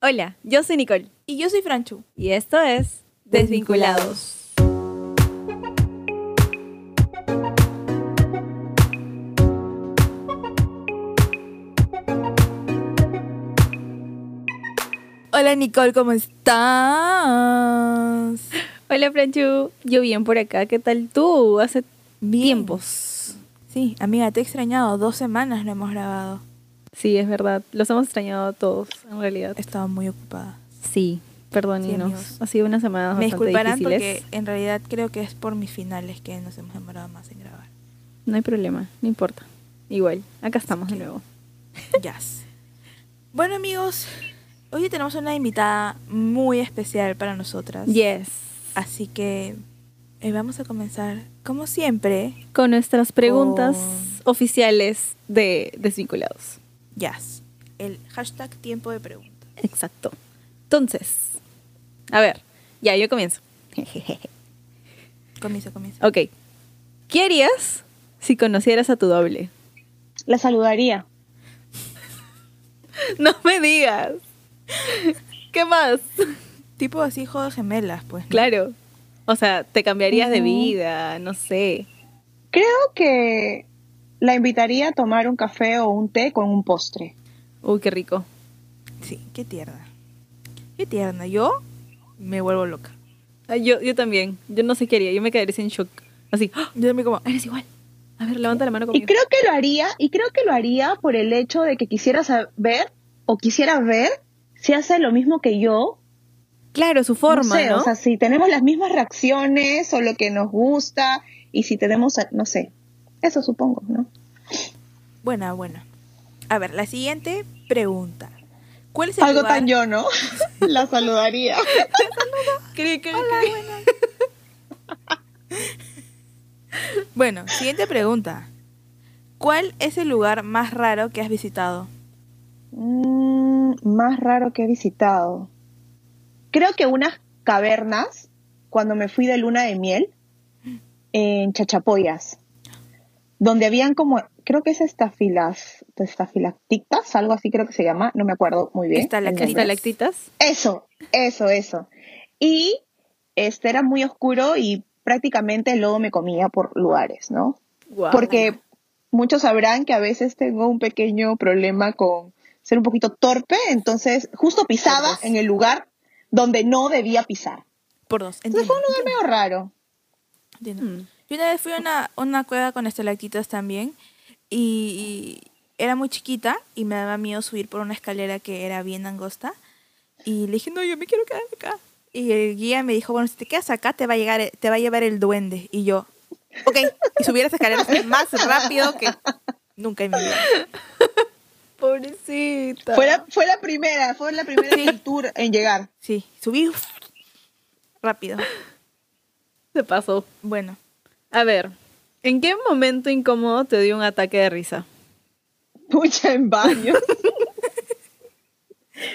Hola, 0.00 0.36
yo 0.44 0.62
soy 0.62 0.76
Nicole 0.76 1.10
Y 1.26 1.38
yo 1.38 1.50
soy 1.50 1.62
Franchu. 1.62 2.04
y 2.14 2.30
esto 2.30 2.60
es 2.60 3.02
Desvinculados. 3.24 4.34
Hola 15.30 15.54
Nicole, 15.54 15.92
¿cómo 15.92 16.12
estás? 16.12 16.48
Hola 18.90 19.12
Franchu, 19.12 19.70
yo 19.84 20.00
bien 20.00 20.24
por 20.24 20.38
acá, 20.38 20.64
¿qué 20.66 20.78
tal 20.78 21.08
tú? 21.12 21.60
Hace 21.60 21.84
Bien. 22.20 22.42
tiempos. 22.44 23.36
Sí, 23.68 23.94
amiga, 24.00 24.30
te 24.32 24.40
he 24.40 24.42
extrañado. 24.42 24.96
Dos 24.98 25.16
semanas 25.16 25.64
no 25.64 25.72
hemos 25.72 25.90
grabado. 25.90 26.40
Sí, 26.98 27.16
es 27.16 27.28
verdad, 27.28 27.62
los 27.72 27.88
hemos 27.90 28.04
extrañado 28.04 28.46
a 28.48 28.52
todos, 28.52 28.88
en 29.10 29.20
realidad. 29.20 29.54
He 29.56 29.60
estado 29.60 29.86
muy 29.88 30.08
ocupada. 30.08 30.56
Sí, 30.92 31.20
perdónenos, 31.50 32.40
ha 32.40 32.46
sido 32.46 32.66
una 32.66 32.80
semana 32.80 33.14
Me 33.14 33.26
bastante 33.26 33.36
disculparán 33.36 33.78
difíciles. 33.78 34.22
porque 34.22 34.36
en 34.36 34.46
realidad 34.46 34.80
creo 34.88 35.08
que 35.10 35.20
es 35.22 35.34
por 35.34 35.54
mis 35.54 35.70
finales 35.70 36.20
que 36.20 36.40
nos 36.40 36.58
hemos 36.58 36.74
demorado 36.74 37.08
más 37.08 37.30
en 37.30 37.40
grabar. 37.40 37.66
No 38.26 38.34
hay 38.36 38.42
problema, 38.42 38.88
no 39.00 39.08
importa. 39.08 39.44
Igual, 39.88 40.22
acá 40.42 40.58
estamos 40.58 40.90
de 40.90 40.96
nuevo. 40.96 41.22
Jazz. 42.02 42.42
bueno 43.32 43.54
amigos, 43.54 44.06
hoy 44.70 44.88
tenemos 44.90 45.14
una 45.14 45.34
invitada 45.34 45.96
muy 46.08 46.58
especial 46.60 47.14
para 47.16 47.36
nosotras. 47.36 47.86
Yes. 47.86 48.28
Así 48.74 49.06
que 49.06 49.54
eh, 50.20 50.32
vamos 50.32 50.58
a 50.60 50.64
comenzar, 50.64 51.22
como 51.44 51.66
siempre, 51.68 52.34
Con 52.52 52.72
nuestras 52.72 53.12
preguntas 53.12 53.76
Con- 53.76 54.32
oficiales 54.32 55.14
de 55.28 55.72
Desvinculados. 55.78 56.58
Jazz. 56.98 57.42
El 57.78 57.98
hashtag 58.10 58.50
tiempo 58.56 58.90
de 58.90 59.00
preguntas. 59.00 59.32
Exacto. 59.56 60.10
Entonces, 60.64 61.32
a 62.10 62.20
ver, 62.20 62.42
ya, 62.80 62.96
yo 62.96 63.08
comienzo. 63.08 63.40
Comienza, 65.40 65.70
comienza. 65.70 66.06
ok. 66.06 66.18
¿Qué 67.06 67.24
harías 67.24 67.84
si 68.20 68.36
conocieras 68.36 68.90
a 68.90 68.96
tu 68.96 69.06
doble? 69.06 69.50
La 70.26 70.38
saludaría. 70.38 71.06
No 73.20 73.32
me 73.44 73.60
digas. 73.60 74.14
¿Qué 75.52 75.64
más? 75.64 76.00
Tipo 76.76 77.00
así, 77.00 77.26
juego 77.26 77.44
de 77.46 77.52
gemelas, 77.52 78.02
pues. 78.02 78.24
¿no? 78.24 78.30
Claro. 78.30 78.72
O 79.26 79.36
sea, 79.36 79.62
te 79.62 79.84
cambiarías 79.84 80.30
de 80.30 80.40
vida, 80.40 81.20
no 81.20 81.32
sé. 81.34 81.86
Creo 82.50 82.92
que 82.96 83.66
la 84.20 84.34
invitaría 84.34 84.88
a 84.88 84.92
tomar 84.92 85.28
un 85.28 85.36
café 85.36 85.78
o 85.80 85.88
un 85.90 86.08
té 86.08 86.32
con 86.32 86.48
un 86.48 86.62
postre. 86.64 87.14
Uy, 87.62 87.80
qué 87.80 87.90
rico. 87.90 88.24
Sí, 89.02 89.20
qué 89.32 89.44
tierna. 89.44 89.86
Qué 90.76 90.86
tierna. 90.86 91.26
Yo 91.26 91.52
me 92.18 92.40
vuelvo 92.40 92.66
loca. 92.66 92.90
Ay, 93.46 93.64
yo, 93.64 93.80
yo 93.80 93.94
también. 93.94 94.38
Yo 94.48 94.62
no 94.64 94.74
sé 94.74 94.86
qué 94.86 94.96
haría. 94.96 95.12
Yo 95.12 95.22
me 95.22 95.30
quedaría 95.30 95.54
sin 95.54 95.68
shock. 95.68 95.88
Así. 96.30 96.50
¡ah! 96.54 96.70
Yo 96.74 96.88
también 96.88 97.04
como, 97.04 97.20
Eres 97.24 97.46
igual. 97.46 97.64
A 98.18 98.26
ver, 98.26 98.40
levanta 98.40 98.64
la 98.64 98.70
mano 98.72 98.84
Y 98.84 98.86
conmigo. 98.88 99.06
creo 99.06 99.22
que 99.30 99.46
lo 99.46 99.52
haría, 99.52 99.86
y 99.96 100.10
creo 100.10 100.26
que 100.34 100.44
lo 100.44 100.52
haría 100.52 100.96
por 101.00 101.14
el 101.14 101.32
hecho 101.32 101.62
de 101.62 101.76
que 101.76 101.86
quisiera 101.86 102.24
saber 102.24 102.92
o 103.26 103.38
quisiera 103.38 103.78
ver 103.80 104.08
si 104.56 104.72
hace 104.72 104.98
lo 104.98 105.12
mismo 105.12 105.40
que 105.40 105.60
yo. 105.60 105.98
Claro, 106.72 107.04
su 107.04 107.14
forma, 107.14 107.42
no 107.44 107.54
sé, 107.54 107.68
¿no? 107.70 107.76
o 107.76 107.80
sea, 107.80 107.94
si 107.94 108.18
tenemos 108.18 108.48
las 108.48 108.62
mismas 108.62 108.90
reacciones 108.92 109.92
o 109.94 110.00
lo 110.00 110.14
que 110.16 110.30
nos 110.30 110.50
gusta 110.50 111.22
y 111.52 111.62
si 111.62 111.76
tenemos, 111.76 112.16
no 112.32 112.44
sé, 112.44 112.72
eso 113.22 113.42
supongo, 113.42 113.82
¿no? 113.88 114.06
buena, 115.22 115.52
buena. 115.52 115.84
A 116.48 116.58
ver, 116.58 116.72
la 116.74 116.86
siguiente 116.86 117.44
pregunta. 117.68 118.30
¿Cuál 118.92 119.10
es 119.10 119.18
el 119.18 119.24
Algo 119.24 119.40
lugar? 119.40 119.54
tan 119.58 119.66
yo, 119.66 119.86
¿no? 119.86 120.06
la 120.60 120.86
saludaría. 120.86 121.56
Creí 122.74 123.00
que- 123.00 123.12
Bueno, 127.14 127.46
siguiente 127.48 127.86
pregunta. 127.86 128.48
¿Cuál 129.38 129.74
es 129.78 129.98
el 129.98 130.08
lugar 130.08 130.42
más 130.42 130.72
raro 130.72 131.10
que 131.10 131.20
has 131.20 131.28
visitado? 131.28 131.86
Mm, 132.72 133.74
más 133.84 134.18
raro 134.20 134.52
que 134.52 134.64
he 134.64 134.66
visitado. 134.66 135.48
Creo 136.50 136.72
que 136.74 136.86
unas 136.86 137.20
cavernas 137.44 138.28
cuando 138.70 138.94
me 138.94 139.08
fui 139.08 139.26
de 139.26 139.36
luna 139.38 139.62
de 139.62 139.78
miel 139.78 140.10
en 141.12 141.52
Chachapoyas, 141.52 142.37
donde 143.38 143.66
habían 143.66 143.94
como, 143.94 144.20
creo 144.44 144.62
que 144.62 144.70
es 144.70 144.80
estafilas, 144.80 145.84
estafilactitas, 145.96 147.14
algo 147.14 147.32
así 147.32 147.50
creo 147.50 147.66
que 147.66 147.72
se 147.72 147.84
llama, 147.84 148.10
no 148.14 148.24
me 148.24 148.32
acuerdo 148.32 148.70
muy 148.74 148.88
bien. 148.88 149.02
Estalactitas. 149.02 150.30
Eso, 150.38 150.86
eso, 151.12 151.48
eso. 151.48 151.88
Y 152.38 152.80
este 153.36 153.68
era 153.68 153.82
muy 153.82 154.02
oscuro 154.04 154.56
y 154.56 154.84
prácticamente 155.04 155.72
el 155.72 155.80
lodo 155.80 155.98
me 156.00 156.10
comía 156.10 156.48
por 156.48 156.76
lugares, 156.76 157.30
¿no? 157.30 157.58
Porque 158.12 158.60
muchos 159.10 159.42
sabrán 159.42 159.84
que 159.84 159.94
a 159.94 160.00
veces 160.00 160.36
tengo 160.36 160.66
un 160.66 160.78
pequeño 160.78 161.36
problema 161.36 161.92
con 161.92 162.34
ser 162.62 162.78
un 162.78 162.84
poquito 162.84 163.10
torpe, 163.10 163.56
entonces 163.70 164.28
justo 164.34 164.66
pisaba 164.66 165.18
en 165.22 165.36
el 165.36 165.46
lugar 165.46 165.88
donde 166.30 166.64
no 166.64 166.88
debía 166.88 167.22
pisar. 167.22 167.64
Por 168.08 168.22
dos. 168.22 168.40
Entonces 168.42 168.66
fue 168.66 168.76
un 168.76 168.82
lugar 168.82 169.04
medio 169.04 169.22
raro. 169.22 169.72
entiendo. 170.58 170.82
Mm. 170.82 171.06
Yo 171.28 171.36
una 171.36 171.50
vez 171.50 171.60
fui 171.60 171.72
a 171.72 171.78
una, 171.78 172.10
una 172.16 172.44
cueva 172.44 172.72
con 172.72 172.86
estalactitas 172.86 173.48
también 173.48 173.94
y, 174.50 175.40
y 175.40 175.50
era 175.78 175.94
muy 175.94 176.08
chiquita 176.08 176.58
y 176.74 176.84
me 176.84 176.96
daba 176.96 177.18
miedo 177.18 177.42
subir 177.42 177.68
por 177.68 177.80
una 177.80 177.94
escalera 177.94 178.38
que 178.38 178.66
era 178.66 178.82
bien 178.82 179.06
angosta 179.06 179.54
y 180.24 180.46
le 180.46 180.52
dije, 180.52 180.70
no, 180.70 180.82
yo 180.82 180.96
me 180.96 181.06
quiero 181.06 181.24
quedar 181.24 181.42
acá. 181.52 181.78
Y 182.12 182.32
el 182.32 182.56
guía 182.56 182.82
me 182.82 182.92
dijo, 182.92 183.12
bueno, 183.12 183.28
si 183.28 183.36
te 183.36 183.46
quedas 183.46 183.70
acá 183.70 183.92
te 183.92 184.06
va 184.06 184.14
a, 184.14 184.16
llegar, 184.16 184.50
te 184.58 184.70
va 184.70 184.76
a 184.76 184.78
llevar 184.78 185.02
el 185.02 185.20
duende. 185.20 185.68
Y 185.70 185.84
yo, 185.84 186.06
ok, 186.66 186.76
y 187.20 187.24
subí 187.24 187.42
las 187.42 187.52
escaleras 187.52 187.86
más 188.06 188.30
rápido 188.46 188.96
que 188.98 189.08
nunca 189.76 190.04
en 190.04 190.12
mi 190.12 190.18
vida. 190.18 190.36
Pobrecita. 191.78 192.94
Fue 192.96 193.06
la, 193.06 193.24
fue 193.28 193.46
la 193.46 193.60
primera, 193.60 194.14
fue 194.14 194.32
la 194.32 194.44
primera 194.44 194.98
tour 194.98 195.30
en 195.36 195.52
llegar. 195.52 195.88
Sí, 196.00 196.24
subí 196.40 196.70
rápido. 198.02 198.38
Se 199.72 199.84
pasó. 199.84 200.24
Bueno, 200.42 200.76
A 201.30 201.44
ver, 201.44 201.70
¿en 202.22 202.40
qué 202.40 202.54
momento 202.68 203.10
incómodo 203.10 203.64
te 203.64 203.80
dio 203.80 203.96
un 203.96 204.02
ataque 204.02 204.38
de 204.38 204.50
risa? 204.50 204.86
Pucha, 205.90 206.32
en 206.32 206.50
baño. 206.50 206.94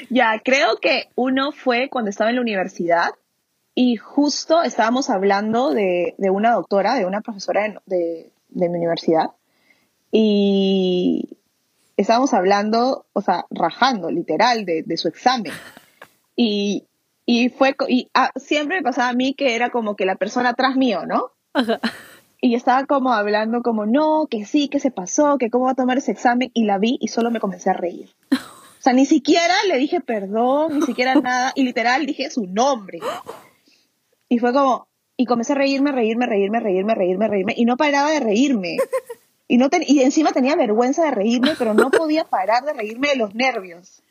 ya, 0.10 0.40
creo 0.44 0.78
que 0.78 1.10
uno 1.16 1.52
fue 1.52 1.90
cuando 1.90 2.10
estaba 2.10 2.30
en 2.30 2.38
la 2.38 2.42
universidad 2.42 3.12
y 3.76 3.96
justo 3.98 4.62
estábamos 4.64 5.10
hablando 5.10 5.72
de, 5.72 6.16
de 6.18 6.30
una 6.30 6.52
doctora, 6.54 6.96
de 6.96 7.06
una 7.06 7.22
profesora 7.22 7.64
de, 7.86 8.32
de- 8.50 8.70
mi 8.70 8.78
universidad 8.78 9.32
y 10.12 11.38
estábamos 11.98 12.34
hablando, 12.34 13.06
o 13.14 13.22
sea, 13.22 13.46
rajando, 13.50 14.12
literal, 14.12 14.66
de, 14.66 14.84
de 14.84 14.98
su 14.98 15.08
examen. 15.08 15.52
Y, 16.36 16.86
y 17.26 17.50
fue, 17.50 17.76
y 17.88 18.10
ah, 18.14 18.32
siempre 18.36 18.78
me 18.78 18.84
pasaba 18.84 19.10
a 19.10 19.14
mí 19.14 19.34
que 19.34 19.56
era 19.56 19.70
como 19.72 19.96
que 19.96 20.06
la 20.06 20.16
persona 20.16 20.50
atrás 20.50 20.76
mío, 20.76 21.06
¿no? 21.08 21.32
Ajá. 21.54 21.80
Y 22.42 22.52
yo 22.52 22.58
estaba 22.58 22.86
como 22.86 23.14
hablando 23.14 23.62
como, 23.62 23.86
no, 23.86 24.28
que 24.30 24.46
sí, 24.46 24.68
que 24.68 24.80
se 24.80 24.92
pasó, 24.92 25.38
que 25.38 25.50
cómo 25.50 25.66
va 25.66 25.72
a 25.72 25.76
tomar 25.76 25.98
ese 25.98 26.12
examen, 26.12 26.52
y 26.54 26.66
la 26.66 26.78
vi 26.78 26.98
y 27.00 27.08
solo 27.08 27.32
me 27.32 27.40
comencé 27.40 27.70
a 27.70 27.74
reír. 27.74 28.10
O 28.32 28.38
sea, 28.84 28.92
ni 28.92 29.06
siquiera 29.06 29.54
le 29.70 29.78
dije 29.78 30.02
perdón, 30.02 30.80
ni 30.80 30.86
siquiera 30.86 31.16
nada, 31.22 31.54
y 31.56 31.64
literal 31.64 32.06
dije 32.06 32.30
su 32.30 32.46
nombre. 32.48 33.00
Y 34.28 34.40
fue 34.40 34.52
como, 34.52 34.88
y 35.16 35.26
comencé 35.26 35.54
a 35.54 35.56
reírme, 35.56 35.92
reírme, 35.94 36.26
reírme, 36.26 36.60
reírme, 36.60 36.96
reírme, 36.96 37.28
reírme, 37.30 37.54
y 37.56 37.64
no 37.66 37.78
paraba 37.78 38.12
de 38.12 38.20
reírme. 38.20 38.78
Y, 39.48 39.58
no 39.58 39.70
ten- 39.70 39.84
y 39.88 40.02
encima 40.02 40.32
tenía 40.32 40.56
vergüenza 40.56 41.04
de 41.06 41.12
reírme, 41.12 41.54
pero 41.58 41.74
no 41.74 41.92
podía 41.92 42.26
parar 42.26 42.66
de 42.66 42.74
reírme 42.74 43.10
de 43.10 43.16
los 43.18 43.36
nervios. 43.36 44.02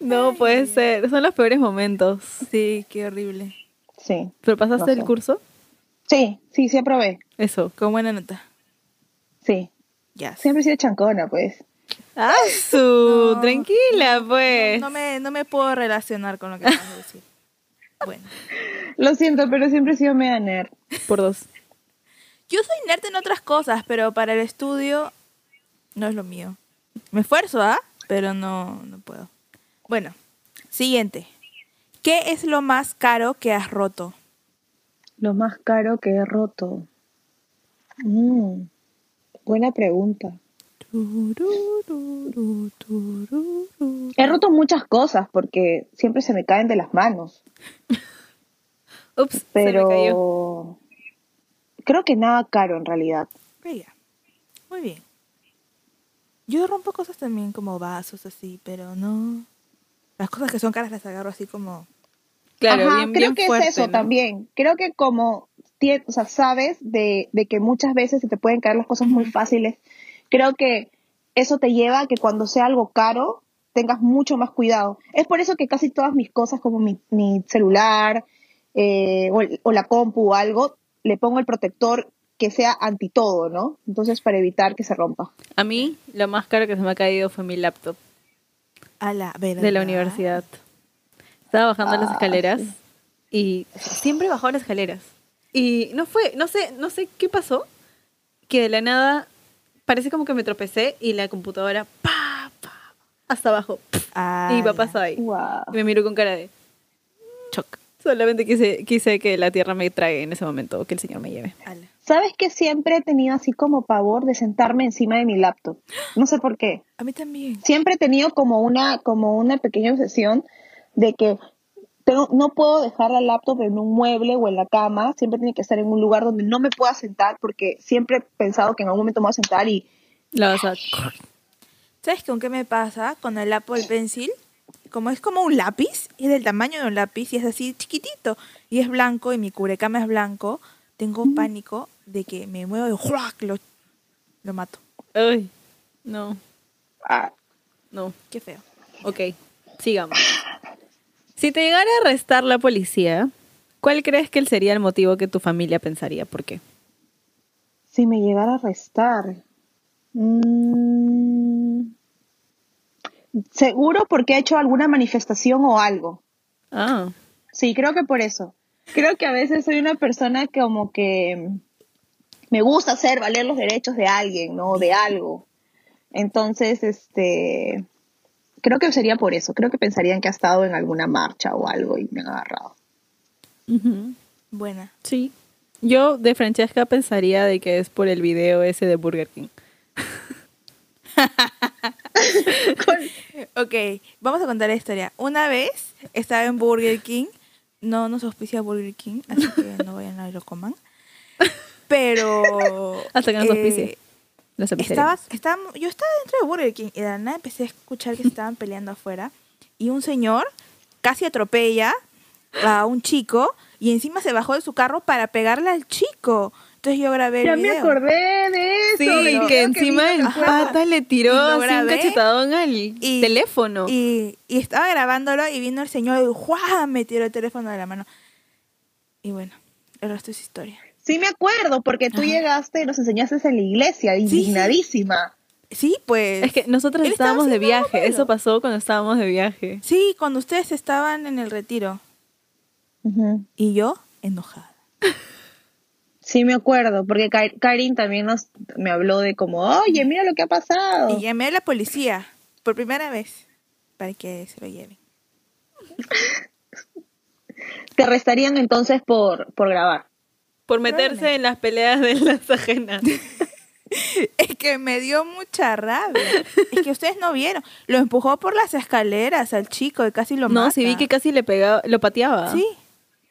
No 0.00 0.34
puede 0.34 0.66
ser. 0.66 1.08
Son 1.10 1.22
los 1.22 1.34
peores 1.34 1.58
momentos. 1.58 2.22
sí, 2.50 2.86
qué 2.88 3.06
horrible. 3.06 3.54
Sí, 3.98 4.30
¿Pero 4.40 4.56
pasaste 4.56 4.94
No 4.96 5.00
el 5.00 5.04
curso? 5.06 5.40
Sí, 6.16 6.38
sí, 6.52 6.68
sí 6.68 6.78
aprobé. 6.78 7.18
Eso. 7.38 7.72
Con 7.76 7.92
buena 7.92 8.12
nota. 8.12 8.42
Sí, 9.44 9.70
Ya. 10.14 10.36
siempre 10.36 10.60
he 10.60 10.64
sido 10.64 10.76
chancona, 10.76 11.26
pues. 11.28 11.64
¡Ah, 12.16 12.34
su! 12.70 12.76
No. 13.34 13.40
Tranquila, 13.40 14.22
pues. 14.26 14.80
No 14.80 14.90
me, 14.90 15.18
no 15.20 15.30
me 15.30 15.44
puedo 15.44 15.74
relacionar 15.74 16.38
con 16.38 16.50
lo 16.50 16.58
que 16.58 16.66
acabas 16.66 16.90
de 16.90 16.96
decir. 16.96 17.22
Bueno. 18.04 18.22
Lo 18.96 19.14
siento, 19.14 19.48
pero 19.48 19.70
siempre 19.70 19.94
he 19.94 19.96
sido 19.96 20.12
media 20.12 20.40
nerd. 20.40 20.68
Por 21.06 21.18
dos. 21.20 21.44
Yo 22.48 22.58
soy 22.64 22.76
nerd 22.88 23.04
en 23.06 23.14
otras 23.14 23.40
cosas, 23.40 23.84
pero 23.86 24.10
para 24.12 24.32
el 24.34 24.40
estudio 24.40 25.12
no 25.94 26.08
es 26.08 26.14
lo 26.16 26.24
mío. 26.24 26.56
Me 27.12 27.20
esfuerzo, 27.20 27.62
¿ah? 27.62 27.78
Pero 28.08 28.34
no, 28.34 28.82
no 28.86 28.98
puedo. 28.98 29.28
Bueno, 29.86 30.14
siguiente. 30.68 31.28
¿Qué 32.02 32.32
es 32.32 32.42
lo 32.42 32.60
más 32.60 32.94
caro 32.94 33.34
que 33.34 33.52
has 33.52 33.70
roto? 33.70 34.14
Lo 35.22 35.34
más 35.34 35.56
caro 35.62 35.98
que 35.98 36.10
he 36.10 36.24
roto. 36.24 36.82
Mm, 37.98 38.62
buena 39.44 39.70
pregunta. 39.70 40.32
He 44.16 44.26
roto 44.26 44.50
muchas 44.50 44.84
cosas 44.84 45.28
porque 45.30 45.86
siempre 45.92 46.22
se 46.22 46.34
me 46.34 46.44
caen 46.44 46.66
de 46.66 46.74
las 46.74 46.92
manos. 46.92 47.44
Ups, 49.16 49.46
se 49.52 49.64
me 49.64 49.72
cayó. 49.74 49.86
Pero 49.86 50.78
creo 51.84 52.02
que 52.02 52.16
nada 52.16 52.44
caro 52.50 52.76
en 52.76 52.84
realidad. 52.84 53.28
Bella. 53.62 53.94
Muy 54.70 54.80
bien. 54.80 55.04
Yo 56.48 56.66
rompo 56.66 56.92
cosas 56.92 57.16
también 57.16 57.52
como 57.52 57.78
vasos 57.78 58.26
así, 58.26 58.58
pero 58.64 58.96
no. 58.96 59.44
Las 60.18 60.30
cosas 60.30 60.50
que 60.50 60.58
son 60.58 60.72
caras 60.72 60.90
las 60.90 61.06
agarro 61.06 61.30
así 61.30 61.46
como. 61.46 61.86
Claro, 62.62 62.86
Ajá, 62.86 62.96
bien, 62.98 63.12
creo 63.12 63.20
bien 63.30 63.34
que 63.34 63.46
fuerte, 63.46 63.68
es 63.68 63.76
eso 63.76 63.86
¿no? 63.88 63.92
también. 63.92 64.48
Creo 64.54 64.76
que 64.76 64.92
como 64.92 65.48
tie- 65.80 66.02
o 66.06 66.12
sea, 66.12 66.24
sabes 66.26 66.78
de, 66.80 67.28
de 67.32 67.46
que 67.46 67.58
muchas 67.60 67.92
veces 67.94 68.20
se 68.20 68.28
te 68.28 68.36
pueden 68.36 68.60
caer 68.60 68.76
las 68.76 68.86
cosas 68.86 69.08
muy 69.08 69.24
fáciles, 69.24 69.76
creo 70.30 70.54
que 70.54 70.88
eso 71.34 71.58
te 71.58 71.72
lleva 71.72 72.00
a 72.00 72.06
que 72.06 72.16
cuando 72.16 72.46
sea 72.46 72.66
algo 72.66 72.88
caro 72.88 73.42
tengas 73.72 74.00
mucho 74.00 74.36
más 74.36 74.50
cuidado. 74.50 74.98
Es 75.12 75.26
por 75.26 75.40
eso 75.40 75.56
que 75.56 75.66
casi 75.66 75.90
todas 75.90 76.14
mis 76.14 76.30
cosas, 76.30 76.60
como 76.60 76.78
mi, 76.78 76.98
mi 77.10 77.42
celular 77.48 78.24
eh, 78.74 79.30
o 79.62 79.72
la 79.72 79.84
compu 79.84 80.30
o 80.30 80.34
algo, 80.34 80.76
le 81.02 81.16
pongo 81.16 81.38
el 81.38 81.46
protector 81.46 82.10
que 82.38 82.50
sea 82.50 82.76
anti 82.80 83.08
todo, 83.08 83.48
¿no? 83.48 83.78
Entonces 83.86 84.20
para 84.20 84.38
evitar 84.38 84.74
que 84.74 84.84
se 84.84 84.94
rompa. 84.94 85.32
A 85.56 85.64
mí, 85.64 85.96
lo 86.14 86.28
más 86.28 86.46
caro 86.46 86.66
que 86.66 86.76
se 86.76 86.82
me 86.82 86.90
ha 86.90 86.94
caído 86.94 87.28
fue 87.28 87.44
mi 87.44 87.56
laptop 87.56 87.96
A 88.98 89.12
la 89.14 89.32
verdad. 89.38 89.62
de 89.62 89.70
la 89.72 89.82
universidad. 89.82 90.44
Estaba 91.52 91.66
bajando 91.66 91.98
las 91.98 92.08
Ah, 92.08 92.12
escaleras 92.14 92.60
sí. 92.62 92.72
y 93.30 93.66
siempre 93.78 94.26
bajaba 94.30 94.52
las 94.52 94.62
escaleras. 94.62 95.00
Y 95.52 95.90
no 95.92 96.06
fue, 96.06 96.32
no 96.34 96.48
sé, 96.48 96.72
no 96.78 96.88
sé 96.88 97.10
qué 97.18 97.28
pasó, 97.28 97.66
que 98.48 98.62
de 98.62 98.68
la 98.70 98.80
nada 98.80 99.28
parece 99.84 100.10
como 100.10 100.24
que 100.24 100.32
me 100.32 100.44
tropecé 100.44 100.96
y 100.98 101.12
la 101.12 101.28
computadora 101.28 101.84
pa, 102.00 102.50
pa, 102.62 102.72
hasta 103.28 103.50
abajo. 103.50 103.78
pf, 103.90 104.08
y 104.50 104.54
mi 104.54 104.62
papá 104.62 104.84
estaba 104.84 105.04
ahí. 105.04 105.16
Wow. 105.16 105.64
Y 105.72 105.76
me 105.76 105.84
miró 105.84 106.02
con 106.02 106.14
cara 106.14 106.30
de 106.36 106.48
shock. 107.54 107.78
Solamente 108.02 108.46
quise, 108.46 108.82
quise 108.86 109.18
que 109.18 109.36
la 109.36 109.50
tierra 109.50 109.74
me 109.74 109.90
trague 109.90 110.22
en 110.22 110.32
ese 110.32 110.46
momento, 110.46 110.80
o 110.80 110.86
que 110.86 110.94
el 110.94 111.00
Señor 111.00 111.20
me 111.20 111.30
lleve. 111.30 111.54
Ala. 111.66 111.86
¿Sabes 112.00 112.32
que 112.36 112.48
siempre 112.48 112.96
he 112.96 113.02
tenido 113.02 113.34
así 113.36 113.52
como 113.52 113.82
pavor 113.82 114.24
de 114.24 114.34
sentarme 114.34 114.84
encima 114.86 115.18
de 115.18 115.26
mi 115.26 115.36
laptop? 115.36 115.76
No 116.16 116.26
sé 116.26 116.38
por 116.38 116.56
qué. 116.56 116.80
A 116.96 117.04
mí 117.04 117.12
también. 117.12 117.62
siempre 117.62 117.94
he 117.94 117.98
tenido 117.98 118.30
como 118.30 118.62
una, 118.62 118.96
como 118.98 119.36
una 119.36 119.58
pequeña 119.58 119.92
obsesión 119.92 120.44
de 120.94 121.14
que 121.14 121.38
tengo- 122.04 122.28
no 122.32 122.48
puedo 122.50 122.82
dejar 122.82 123.10
la 123.10 123.20
laptop 123.20 123.62
en 123.62 123.78
un 123.78 123.94
mueble 123.94 124.36
o 124.36 124.48
en 124.48 124.56
la 124.56 124.66
cama, 124.66 125.14
siempre 125.16 125.38
tiene 125.38 125.54
que 125.54 125.62
estar 125.62 125.78
en 125.78 125.86
un 125.86 126.00
lugar 126.00 126.24
donde 126.24 126.44
no 126.44 126.58
me 126.58 126.70
pueda 126.70 126.94
sentar 126.94 127.36
porque 127.40 127.76
siempre 127.80 128.18
he 128.18 128.20
pensado 128.20 128.74
que 128.74 128.82
en 128.82 128.88
algún 128.88 129.00
momento 129.00 129.20
me 129.20 129.26
voy 129.26 129.30
a 129.30 129.34
sentar 129.34 129.68
y 129.68 129.86
La 130.32 130.48
vas 130.48 130.64
a... 130.64 130.74
¿Sabes 132.02 132.24
con 132.24 132.40
qué 132.40 132.48
me 132.48 132.64
pasa? 132.64 133.16
Con 133.20 133.38
el 133.38 133.52
Apple 133.52 133.84
Pencil. 133.84 134.30
Como 134.90 135.10
es 135.10 135.20
como 135.20 135.42
un 135.42 135.56
lápiz, 135.56 136.08
es 136.18 136.28
del 136.28 136.42
tamaño 136.44 136.80
de 136.80 136.86
un 136.88 136.94
lápiz 136.94 137.32
y 137.32 137.36
es 137.36 137.44
así 137.44 137.74
chiquitito. 137.74 138.36
Y 138.68 138.80
es 138.80 138.88
blanco 138.88 139.32
y 139.32 139.38
mi 139.38 139.50
cubrecama 139.50 140.00
es 140.00 140.06
blanco. 140.06 140.60
Tengo 140.96 141.24
pánico 141.34 141.88
de 142.06 142.24
que 142.24 142.46
me 142.46 142.66
muevo 142.66 142.88
y 142.88 142.96
¡juac! 142.96 143.40
lo, 143.42 143.56
lo 144.42 144.52
mato. 144.52 144.78
Ay, 145.14 145.48
no, 146.04 146.36
ah, 147.08 147.32
no. 147.90 148.12
Qué 148.30 148.40
feo. 148.40 148.58
Ok, 149.04 149.20
sigamos. 149.78 150.18
Si 151.42 151.50
te 151.50 151.60
llegara 151.60 151.90
a 151.90 152.06
arrestar 152.06 152.44
la 152.44 152.60
policía, 152.60 153.28
¿cuál 153.80 154.04
crees 154.04 154.30
que 154.30 154.46
sería 154.46 154.72
el 154.72 154.78
motivo 154.78 155.16
que 155.16 155.26
tu 155.26 155.40
familia 155.40 155.80
pensaría? 155.80 156.24
¿Por 156.24 156.44
qué? 156.44 156.60
si 157.90 158.06
me 158.06 158.20
llegara 158.20 158.52
a 158.52 158.54
arrestar. 158.54 159.42
mm, 160.12 161.82
seguro 163.50 164.06
porque 164.08 164.34
ha 164.34 164.38
hecho 164.38 164.56
alguna 164.56 164.86
manifestación 164.86 165.64
o 165.64 165.80
algo. 165.80 166.22
Ah, 166.70 167.10
Sí, 167.50 167.74
creo 167.74 167.92
que 167.92 168.04
por 168.04 168.20
eso. 168.20 168.54
Creo 168.94 169.16
que 169.16 169.26
a 169.26 169.32
veces 169.32 169.64
soy 169.64 169.80
una 169.80 169.96
persona 169.96 170.46
que 170.46 170.60
como 170.60 170.92
que 170.92 171.50
me 172.50 172.62
gusta 172.62 172.92
hacer 172.92 173.18
valer 173.18 173.46
los 173.46 173.56
derechos 173.56 173.96
de 173.96 174.06
alguien, 174.06 174.54
¿no? 174.54 174.78
De 174.78 174.92
algo. 174.92 175.48
Entonces, 176.12 176.84
este, 176.84 177.84
creo 178.62 178.78
que 178.78 178.90
sería 178.92 179.16
por 179.16 179.34
eso. 179.34 179.52
Creo 179.52 179.70
que 179.70 179.76
pensarían 179.76 180.22
que 180.22 180.28
ha 180.28 180.30
estado 180.30 180.64
en 180.64 180.74
alguna 180.74 181.06
marcha 181.06 181.54
o 181.54 181.68
algo 181.68 181.98
y 181.98 182.08
me 182.10 182.22
han 182.22 182.28
agarrado. 182.28 182.74
Buena. 184.50 184.90
sí. 185.02 185.32
Yo 185.84 186.16
de 186.16 186.36
Francesca 186.36 186.86
pensaría 186.86 187.44
de 187.44 187.58
que 187.58 187.78
es 187.78 187.90
por 187.90 188.06
el 188.06 188.22
video 188.22 188.62
ese 188.62 188.86
de 188.86 188.94
Burger 188.96 189.28
King. 189.28 189.48
Ok, 193.56 193.74
vamos 194.20 194.40
a 194.42 194.46
contar 194.46 194.68
la 194.68 194.76
historia. 194.76 195.12
Una 195.16 195.48
vez 195.48 195.94
estaba 196.12 196.44
en 196.44 196.58
Burger 196.58 197.00
King. 197.00 197.26
No 197.80 198.08
nos 198.08 198.22
auspicia 198.22 198.60
Burger 198.60 198.94
King, 198.94 199.22
así 199.28 199.48
que 199.50 199.84
no 199.84 199.96
vayan 199.96 200.20
a 200.20 200.30
lo 200.30 200.40
coman. 200.40 200.76
Pero. 201.88 203.02
Hasta 203.12 203.32
que 203.32 203.38
nos 203.38 203.46
eh, 203.46 203.50
auspicie. 203.50 203.98
Los 204.70 204.72
estaba, 204.72 205.18
estaba, 205.30 205.56
yo 205.74 205.88
estaba 205.88 206.10
dentro 206.24 206.38
de 206.40 206.46
Burger 206.46 206.74
King 206.74 206.90
y 206.94 207.00
de 207.00 207.18
nada 207.18 207.36
empecé 207.36 207.64
a 207.64 207.66
escuchar 207.66 208.16
que 208.16 208.22
se 208.22 208.28
estaban 208.28 208.56
peleando 208.56 208.90
afuera. 208.92 209.30
Y 209.78 209.90
un 209.90 210.02
señor 210.02 210.46
casi 211.00 211.24
atropella 211.24 211.92
a 212.64 212.84
un 212.86 213.02
chico 213.02 213.54
y 213.80 213.92
encima 213.92 214.20
se 214.20 214.32
bajó 214.32 214.54
de 214.54 214.60
su 214.60 214.72
carro 214.72 215.00
para 215.00 215.26
pegarle 215.28 215.70
al 215.70 215.86
chico. 215.88 216.52
Entonces 216.76 217.00
yo 217.00 217.10
grabé 217.12 217.40
el 217.42 217.46
Ya 217.46 217.56
me 217.56 217.62
video. 217.62 217.78
acordé 217.78 218.50
de 218.50 218.92
eso. 218.94 218.96
Sí, 218.98 219.46
que 219.48 219.62
encima 219.62 220.02
vi 220.12 220.20
el 220.20 220.26
pata 220.26 220.84
le 220.84 221.00
tiró 221.02 221.34
así 221.40 221.72
un 221.74 221.86
cachetadón 221.88 222.54
al 222.54 222.70
y- 222.74 223.20
teléfono. 223.20 223.86
Y, 223.88 224.36
y 224.48 224.58
estaba 224.58 224.88
grabándolo 224.88 225.46
y 225.48 225.60
vino 225.60 225.80
el 225.82 225.88
señor 225.88 226.22
y 226.22 226.32
¡juá! 226.34 226.86
me 226.88 227.04
tiró 227.04 227.24
el 227.24 227.32
teléfono 227.32 227.70
de 227.70 227.78
la 227.78 227.86
mano. 227.86 228.04
Y 229.22 229.30
bueno, 229.30 229.52
el 230.00 230.10
resto 230.10 230.30
es 230.32 230.40
historia. 230.40 230.78
Sí 231.04 231.18
me 231.18 231.26
acuerdo, 231.26 231.82
porque 231.82 232.10
tú 232.10 232.22
llegaste 232.22 232.82
y 232.82 232.86
nos 232.86 232.98
enseñaste 232.98 233.36
en 233.48 233.56
la 233.56 233.62
iglesia, 233.62 234.16
indignadísima. 234.16 235.34
Sí, 235.70 235.96
pues. 236.06 236.44
Es 236.44 236.52
que 236.52 236.64
nosotros 236.68 237.06
estábamos 237.08 237.46
de 237.48 237.58
viaje. 237.58 238.06
Eso 238.06 238.26
pasó 238.26 238.60
cuando 238.60 238.76
estábamos 238.78 239.18
de 239.18 239.26
viaje. 239.26 239.80
Sí, 239.82 240.14
cuando 240.18 240.38
ustedes 240.38 240.70
estaban 240.70 241.26
en 241.26 241.38
el 241.38 241.50
retiro. 241.50 241.98
Y 243.56 243.74
yo, 243.74 243.96
enojada. 244.22 244.70
Sí 246.24 246.44
me 246.44 246.54
acuerdo, 246.54 247.04
porque 247.04 247.28
Ka- 247.28 247.50
Karin 247.60 247.96
también 247.96 248.26
nos, 248.26 248.46
me 248.76 248.90
habló 248.92 249.18
de 249.18 249.34
como, 249.34 249.58
oye, 249.58 250.04
mira 250.04 250.22
lo 250.22 250.34
que 250.34 250.42
ha 250.42 250.46
pasado. 250.46 251.18
Y 251.18 251.20
llamé 251.20 251.46
a 251.46 251.50
la 251.50 251.60
policía 251.60 252.28
por 252.62 252.76
primera 252.76 253.10
vez 253.10 253.48
para 253.96 254.14
que 254.14 254.46
se 254.46 254.60
lo 254.60 254.68
lleven. 254.68 254.96
Te 257.96 258.04
arrestarían 258.04 258.56
entonces 258.56 259.02
por, 259.04 259.52
por 259.54 259.68
grabar. 259.68 260.06
Por 260.72 260.80
meterse 260.80 261.34
en 261.34 261.42
las 261.42 261.58
peleas 261.58 262.00
de 262.00 262.14
las 262.14 262.50
ajenas. 262.50 263.02
Es 264.38 264.56
que 264.56 264.78
me 264.78 265.00
dio 265.00 265.22
mucha 265.26 265.76
rabia. 265.76 266.22
Es 266.72 266.80
que 266.82 266.90
ustedes 266.90 267.18
no 267.20 267.30
vieron. 267.34 267.62
Lo 267.86 267.98
empujó 267.98 268.38
por 268.38 268.54
las 268.56 268.72
escaleras 268.72 269.52
al 269.52 269.68
chico 269.68 270.06
y 270.06 270.12
casi 270.12 270.36
lo 270.36 270.48
mata. 270.48 270.64
No, 270.64 270.70
sí 270.70 270.82
vi 270.86 270.96
que 270.96 271.08
casi 271.08 271.30
le 271.30 271.42
pegaba, 271.42 271.82
lo 271.84 272.00
pateaba. 272.00 272.50
Sí, 272.50 272.64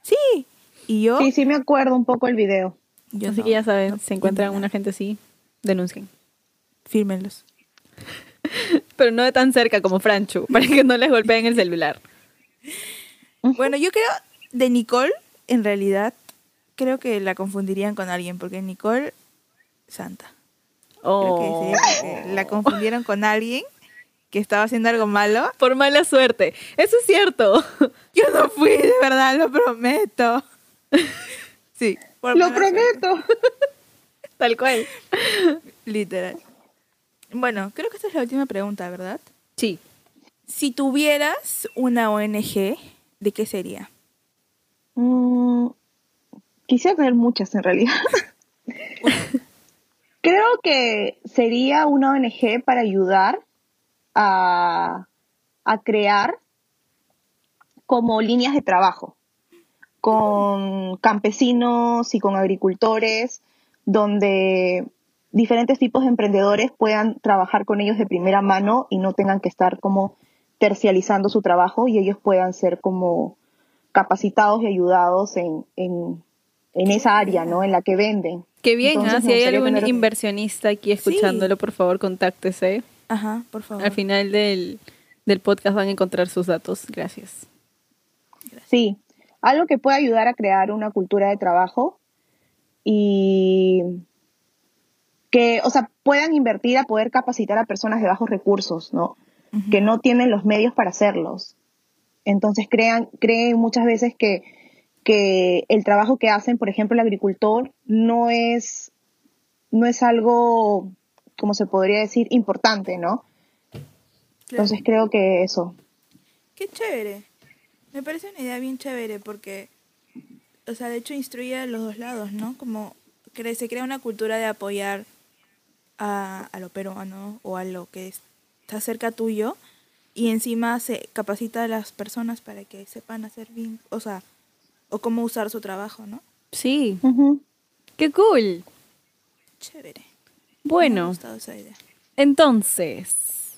sí. 0.03 0.45
Y 0.85 1.01
yo. 1.01 1.17
Sí, 1.17 1.31
sí 1.31 1.47
me 1.47 1.55
acuerdo 1.55 1.95
un 1.95 2.05
poco 2.05 2.27
el 2.27 2.35
video. 2.35 2.77
yo 3.11 3.29
Así 3.31 3.39
no. 3.39 3.45
que 3.45 3.49
ya 3.49 3.63
saben, 3.63 3.89
No, 3.89 3.97
si 3.97 4.13
encuentran 4.13 4.53
una 4.53 4.69
gente 4.69 4.91
así, 4.91 5.17
denuncien. 5.63 6.07
Fírmenlos. 6.85 7.43
Pero 8.97 9.09
no 9.09 9.23
de 9.23 9.31
tan 9.31 9.53
cerca 9.53 9.81
como 9.81 9.99
Franchu, 9.99 10.45
para 10.53 10.67
que 10.67 10.83
no 10.83 10.95
les 10.95 11.09
golpeen 11.09 11.47
el 11.47 11.55
celular. 11.55 11.99
Bueno, 13.41 13.77
yo 13.77 13.89
creo 13.89 14.11
de 14.51 14.69
Nicole, 14.69 15.13
en 15.47 15.63
realidad, 15.63 16.13
creo 16.81 16.97
que 16.97 17.19
la 17.19 17.35
confundirían 17.35 17.93
con 17.93 18.09
alguien, 18.09 18.39
porque 18.39 18.59
Nicole, 18.59 19.13
santa. 19.87 20.33
Creo 20.99 21.35
Oh. 21.35 21.71
que 22.01 22.33
la 22.33 22.45
confundieron 22.47 23.03
con 23.03 23.23
alguien 23.23 23.63
que 24.31 24.39
estaba 24.39 24.63
haciendo 24.63 24.89
algo 24.89 25.05
malo. 25.05 25.51
Por 25.59 25.75
mala 25.75 26.03
suerte. 26.05 26.55
Eso 26.77 26.97
es 26.99 27.05
cierto. 27.05 27.63
Yo 28.15 28.23
no 28.33 28.49
fui, 28.49 28.71
de 28.71 28.93
verdad, 28.99 29.37
lo 29.37 29.51
prometo. 29.51 30.43
Sí, 31.73 31.97
por 32.19 32.35
Lo 32.37 32.49
mala 32.49 32.57
suerte, 32.57 32.79
prometo. 32.99 33.23
Tal 34.37 34.55
cual. 34.57 34.85
literal. 35.85 36.37
Bueno, 37.31 37.71
creo 37.75 37.89
que 37.89 37.97
esta 37.97 38.07
es 38.07 38.13
la 38.15 38.21
última 38.21 38.45
pregunta, 38.47 38.89
¿verdad? 38.89 39.19
Sí. 39.55 39.79
Si 40.47 40.71
tuvieras 40.71 41.67
una 41.75 42.11
ONG, 42.11 42.77
¿de 43.19 43.31
qué 43.31 43.45
sería? 43.47 43.89
Mm, 44.95 45.69
quisiera 46.71 46.95
tener 46.95 47.15
muchas 47.15 47.53
en 47.53 47.63
realidad. 47.63 47.91
Creo 50.21 50.45
que 50.63 51.19
sería 51.25 51.85
una 51.85 52.11
ONG 52.11 52.63
para 52.63 52.79
ayudar 52.79 53.41
a, 54.15 55.07
a 55.65 55.77
crear 55.79 56.35
como 57.85 58.21
líneas 58.21 58.53
de 58.53 58.61
trabajo 58.61 59.17
con 59.99 60.95
campesinos 60.95 62.15
y 62.15 62.21
con 62.21 62.37
agricultores, 62.37 63.41
donde 63.83 64.87
diferentes 65.33 65.77
tipos 65.77 66.03
de 66.03 66.07
emprendedores 66.07 66.71
puedan 66.71 67.19
trabajar 67.19 67.65
con 67.65 67.81
ellos 67.81 67.97
de 67.97 68.05
primera 68.05 68.41
mano 68.41 68.87
y 68.89 68.97
no 68.97 69.11
tengan 69.11 69.41
que 69.41 69.49
estar 69.49 69.81
como 69.81 70.15
tercializando 70.57 71.27
su 71.27 71.41
trabajo 71.41 71.89
y 71.89 71.97
ellos 71.97 72.17
puedan 72.17 72.53
ser 72.53 72.79
como 72.79 73.35
capacitados 73.91 74.61
y 74.63 74.67
ayudados 74.67 75.35
en, 75.35 75.65
en, 75.75 76.23
en 76.73 76.91
esa 76.91 77.17
área, 77.17 77.45
¿no? 77.45 77.63
En 77.63 77.71
la 77.71 77.81
que 77.81 77.95
venden. 77.95 78.45
Qué 78.61 78.75
bien, 78.75 78.93
Entonces, 79.01 79.15
¿ah? 79.17 79.21
Si 79.21 79.31
hay 79.33 79.43
algún 79.43 79.73
tener- 79.73 79.87
inversionista 79.89 80.69
aquí 80.69 80.91
escuchándolo, 80.91 81.57
por 81.57 81.71
favor, 81.71 81.99
contáctese. 81.99 82.83
Ajá, 83.07 83.43
por 83.51 83.63
favor. 83.63 83.83
Al 83.83 83.91
final 83.91 84.31
del, 84.31 84.79
del 85.25 85.39
podcast 85.39 85.75
van 85.75 85.87
a 85.87 85.91
encontrar 85.91 86.27
sus 86.29 86.45
datos. 86.47 86.85
Gracias. 86.87 87.47
Sí, 88.67 88.97
algo 89.41 89.65
que 89.65 89.77
puede 89.77 89.97
ayudar 89.97 90.27
a 90.27 90.33
crear 90.33 90.71
una 90.71 90.91
cultura 90.91 91.29
de 91.29 91.37
trabajo 91.37 91.99
y 92.83 93.81
que, 95.29 95.61
o 95.63 95.69
sea, 95.69 95.89
puedan 96.03 96.33
invertir 96.33 96.77
a 96.77 96.83
poder 96.83 97.11
capacitar 97.11 97.57
a 97.57 97.65
personas 97.65 98.01
de 98.01 98.07
bajos 98.07 98.29
recursos, 98.29 98.93
¿no? 98.93 99.17
Que 99.69 99.81
no 99.81 99.99
tienen 99.99 100.29
los 100.31 100.45
medios 100.45 100.73
para 100.73 100.91
hacerlos. 100.91 101.55
Entonces 102.23 102.67
crean, 102.69 103.09
creen 103.19 103.57
muchas 103.57 103.85
veces 103.85 104.13
que, 104.17 104.43
que 105.03 105.65
el 105.67 105.83
trabajo 105.83 106.17
que 106.17 106.29
hacen, 106.29 106.57
por 106.57 106.69
ejemplo, 106.69 106.95
el 106.95 106.99
agricultor, 106.99 107.71
no 107.85 108.29
es, 108.29 108.91
no 109.71 109.85
es 109.85 110.03
algo, 110.03 110.91
como 111.37 111.53
se 111.53 111.65
podría 111.65 111.99
decir, 111.99 112.27
importante, 112.29 112.97
¿no? 112.97 113.25
Claro. 113.71 113.83
Entonces 114.49 114.81
creo 114.83 115.09
que 115.09 115.43
eso. 115.43 115.75
Qué 116.55 116.67
chévere. 116.67 117.23
Me 117.93 118.03
parece 118.03 118.29
una 118.29 118.39
idea 118.39 118.59
bien 118.59 118.77
chévere 118.77 119.19
porque, 119.19 119.69
o 120.67 120.75
sea, 120.75 120.89
de 120.89 120.97
hecho 120.97 121.13
instruye 121.13 121.57
a 121.57 121.65
los 121.65 121.81
dos 121.81 121.97
lados, 121.97 122.31
¿no? 122.31 122.55
Como 122.57 122.95
se 123.33 123.69
crea 123.69 123.83
una 123.83 123.99
cultura 123.99 124.37
de 124.37 124.45
apoyar 124.45 125.05
a, 125.97 126.49
a 126.51 126.59
lo 126.59 126.69
peruano 126.69 127.39
o 127.43 127.57
a 127.57 127.63
lo 127.63 127.87
que 127.89 128.09
está 128.09 128.79
cerca 128.81 129.11
tuyo 129.11 129.55
y 130.13 130.29
encima 130.29 130.79
se 130.79 131.09
capacita 131.13 131.63
a 131.63 131.67
las 131.67 131.91
personas 131.91 132.41
para 132.41 132.65
que 132.65 132.85
sepan 132.85 133.25
hacer 133.25 133.47
bien, 133.51 133.79
o 133.89 133.99
sea, 133.99 134.23
o 134.91 134.99
cómo 134.99 135.23
usar 135.23 135.49
su 135.49 135.59
trabajo, 135.61 136.05
¿no? 136.05 136.21
Sí, 136.51 136.99
Ujú. 137.01 137.41
qué 137.97 138.11
cool. 138.11 138.63
Chévere. 139.59 140.01
Me 140.01 140.05
ha 140.05 140.73
Bueno, 140.75 141.07
gustado 141.07 141.35
esa 141.35 141.55
idea. 141.55 141.73
entonces, 142.17 143.55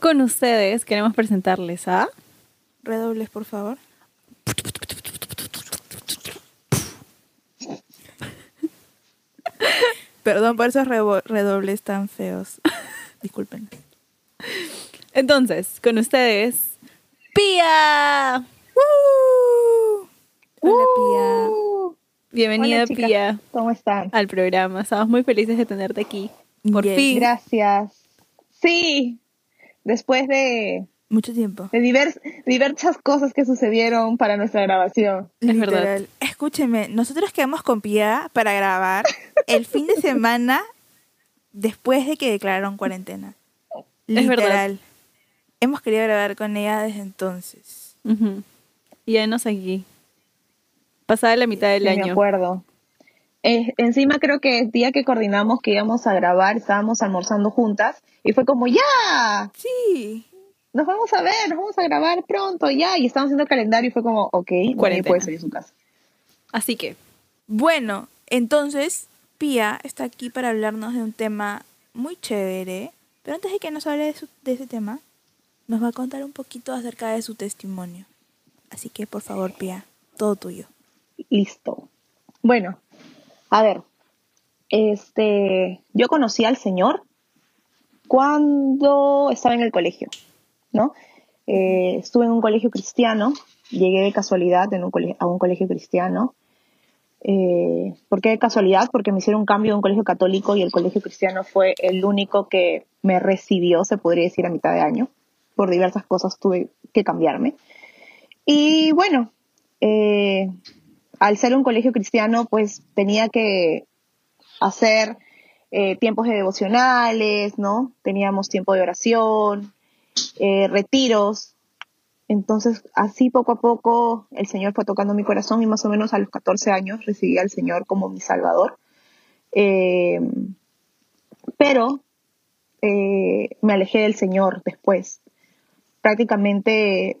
con 0.00 0.20
ustedes 0.20 0.84
queremos 0.84 1.14
presentarles 1.14 1.88
a... 1.88 2.08
Redobles, 2.82 3.30
por 3.30 3.44
favor. 3.44 3.78
Perdón 10.22 10.56
por 10.56 10.68
esos 10.68 10.86
redobles 10.86 11.82
tan 11.82 12.08
feos. 12.08 12.60
Disculpen. 13.22 13.68
Entonces, 15.12 15.80
con 15.82 15.98
ustedes, 15.98 16.76
Pía. 17.34 18.44
¡Woo! 18.74 19.31
Hola, 20.62 20.84
Pía. 20.96 21.50
Uh, 21.50 21.96
Bienvenida, 22.30 22.84
hola. 22.84 22.86
Pía, 23.06 23.40
¿Cómo 23.50 23.70
están? 23.70 24.08
al 24.12 24.28
programa. 24.28 24.80
Estamos 24.82 25.08
muy 25.08 25.22
felices 25.24 25.58
de 25.58 25.66
tenerte 25.66 26.00
aquí. 26.00 26.30
Por 26.70 26.84
Yes. 26.84 26.96
fin. 26.96 27.18
Gracias. 27.18 27.92
Sí, 28.60 29.18
después 29.84 30.28
de, 30.28 30.86
Mucho 31.08 31.32
tiempo. 31.32 31.68
de 31.72 31.80
divers- 31.80 32.20
diversas 32.46 32.96
cosas 32.98 33.32
que 33.34 33.44
sucedieron 33.44 34.16
para 34.16 34.36
nuestra 34.36 34.62
grabación. 34.62 35.28
Es 35.40 35.58
verdad. 35.58 35.78
Literal. 35.80 36.08
Escúcheme, 36.20 36.88
nosotros 36.88 37.32
quedamos 37.32 37.62
con 37.62 37.80
Pia 37.80 38.30
para 38.32 38.52
grabar 38.52 39.04
el 39.48 39.66
fin 39.66 39.86
de 39.88 39.96
semana 39.96 40.62
después 41.52 42.06
de 42.06 42.16
que 42.16 42.30
declararon 42.30 42.76
cuarentena. 42.76 43.34
Es 44.06 44.28
verdad. 44.28 44.44
Literal. 44.44 44.78
Hemos 45.60 45.80
querido 45.82 46.04
grabar 46.04 46.36
con 46.36 46.56
ella 46.56 46.82
desde 46.82 47.00
entonces. 47.00 47.96
Y 49.04 49.12
ya 49.14 49.26
nos 49.26 49.46
aquí. 49.46 49.84
Pasada 51.12 51.36
la 51.36 51.46
mitad 51.46 51.68
del 51.68 51.82
Sí, 51.82 51.88
año. 51.90 52.12
acuerdo. 52.12 52.64
Eh, 53.42 53.74
encima 53.76 54.18
creo 54.18 54.40
que 54.40 54.60
el 54.60 54.70
día 54.70 54.92
que 54.92 55.04
coordinamos 55.04 55.60
que 55.60 55.72
íbamos 55.72 56.06
a 56.06 56.14
grabar, 56.14 56.56
estábamos 56.56 57.02
almorzando 57.02 57.50
juntas 57.50 58.02
y 58.24 58.32
fue 58.32 58.46
como, 58.46 58.66
ya, 58.66 59.50
Sí. 59.54 60.24
nos 60.72 60.86
vamos 60.86 61.12
a 61.12 61.20
ver, 61.20 61.34
nos 61.50 61.58
vamos 61.58 61.76
a 61.78 61.82
grabar 61.82 62.22
pronto, 62.26 62.70
ya. 62.70 62.96
Y 62.96 63.04
estábamos 63.04 63.28
haciendo 63.28 63.42
el 63.42 63.48
calendario 63.50 63.88
y 63.88 63.92
fue 63.92 64.02
como, 64.02 64.30
ok, 64.32 64.50
nadie 64.76 65.02
puede 65.02 65.20
salir 65.20 65.38
de 65.38 65.42
su 65.44 65.50
casa. 65.50 65.74
Así 66.50 66.76
que, 66.76 66.96
Bueno, 67.46 68.08
entonces 68.28 69.06
Pia 69.36 69.80
está 69.82 70.04
aquí 70.04 70.30
para 70.30 70.48
hablarnos 70.48 70.94
de 70.94 71.02
un 71.02 71.12
tema 71.12 71.62
muy 71.92 72.16
chévere. 72.16 72.90
Pero 73.22 73.34
antes 73.34 73.52
de 73.52 73.58
que 73.58 73.70
nos 73.70 73.86
hable 73.86 74.04
de, 74.06 74.14
su- 74.14 74.28
de 74.44 74.52
ese 74.52 74.66
tema, 74.66 74.98
nos 75.68 75.82
va 75.82 75.88
a 75.88 75.92
contar 75.92 76.24
un 76.24 76.32
poquito 76.32 76.72
acerca 76.72 77.10
de 77.10 77.20
su 77.20 77.34
testimonio. 77.34 78.06
Así 78.70 78.88
que, 78.88 79.06
por 79.06 79.20
favor, 79.20 79.52
Pia, 79.52 79.84
todo 80.16 80.36
tuyo. 80.36 80.64
Listo. 81.30 81.88
Bueno, 82.42 82.78
a 83.50 83.62
ver, 83.62 83.82
este, 84.68 85.80
yo 85.92 86.08
conocí 86.08 86.44
al 86.44 86.56
Señor 86.56 87.02
cuando 88.08 89.30
estaba 89.30 89.54
en 89.54 89.62
el 89.62 89.70
colegio, 89.70 90.08
¿no? 90.72 90.92
Eh, 91.46 91.96
estuve 91.98 92.24
en 92.26 92.32
un 92.32 92.40
colegio 92.40 92.70
cristiano, 92.70 93.32
llegué 93.70 94.00
de 94.00 94.12
casualidad 94.12 94.72
en 94.72 94.84
un 94.84 95.16
a 95.18 95.26
un 95.26 95.38
colegio 95.38 95.68
cristiano. 95.68 96.34
Eh, 97.20 97.94
¿Por 98.08 98.20
qué 98.20 98.30
de 98.30 98.38
casualidad? 98.38 98.88
Porque 98.90 99.12
me 99.12 99.18
hicieron 99.18 99.40
un 99.40 99.46
cambio 99.46 99.72
de 99.72 99.76
un 99.76 99.82
colegio 99.82 100.04
católico 100.04 100.56
y 100.56 100.62
el 100.62 100.72
colegio 100.72 101.00
cristiano 101.00 101.44
fue 101.44 101.74
el 101.78 102.04
único 102.04 102.48
que 102.48 102.86
me 103.02 103.20
recibió, 103.20 103.84
se 103.84 103.98
podría 103.98 104.24
decir, 104.24 104.46
a 104.46 104.50
mitad 104.50 104.74
de 104.74 104.80
año. 104.80 105.08
Por 105.54 105.70
diversas 105.70 106.04
cosas 106.06 106.38
tuve 106.38 106.68
que 106.92 107.04
cambiarme. 107.04 107.54
Y 108.44 108.92
bueno, 108.92 109.30
eh, 109.80 110.50
al 111.22 111.36
ser 111.36 111.54
un 111.54 111.62
colegio 111.62 111.92
cristiano, 111.92 112.46
pues 112.46 112.82
tenía 112.94 113.28
que 113.28 113.86
hacer 114.60 115.18
eh, 115.70 115.96
tiempos 115.96 116.26
de 116.26 116.34
devocionales, 116.34 117.58
¿no? 117.58 117.92
Teníamos 118.02 118.48
tiempo 118.48 118.74
de 118.74 118.82
oración, 118.82 119.72
eh, 120.40 120.66
retiros. 120.66 121.54
Entonces, 122.26 122.82
así 122.96 123.30
poco 123.30 123.52
a 123.52 123.60
poco 123.60 124.26
el 124.32 124.48
Señor 124.48 124.74
fue 124.74 124.84
tocando 124.84 125.14
mi 125.14 125.22
corazón 125.22 125.62
y 125.62 125.66
más 125.66 125.84
o 125.84 125.88
menos 125.88 126.12
a 126.12 126.18
los 126.18 126.28
14 126.28 126.72
años 126.72 127.06
recibí 127.06 127.38
al 127.38 127.50
Señor 127.50 127.86
como 127.86 128.08
mi 128.08 128.18
Salvador. 128.18 128.80
Eh, 129.52 130.18
pero 131.56 132.00
me 132.80 133.72
alejé 133.72 134.00
del 134.00 134.16
Señor 134.16 134.60
después. 134.64 135.20
Prácticamente 136.00 137.20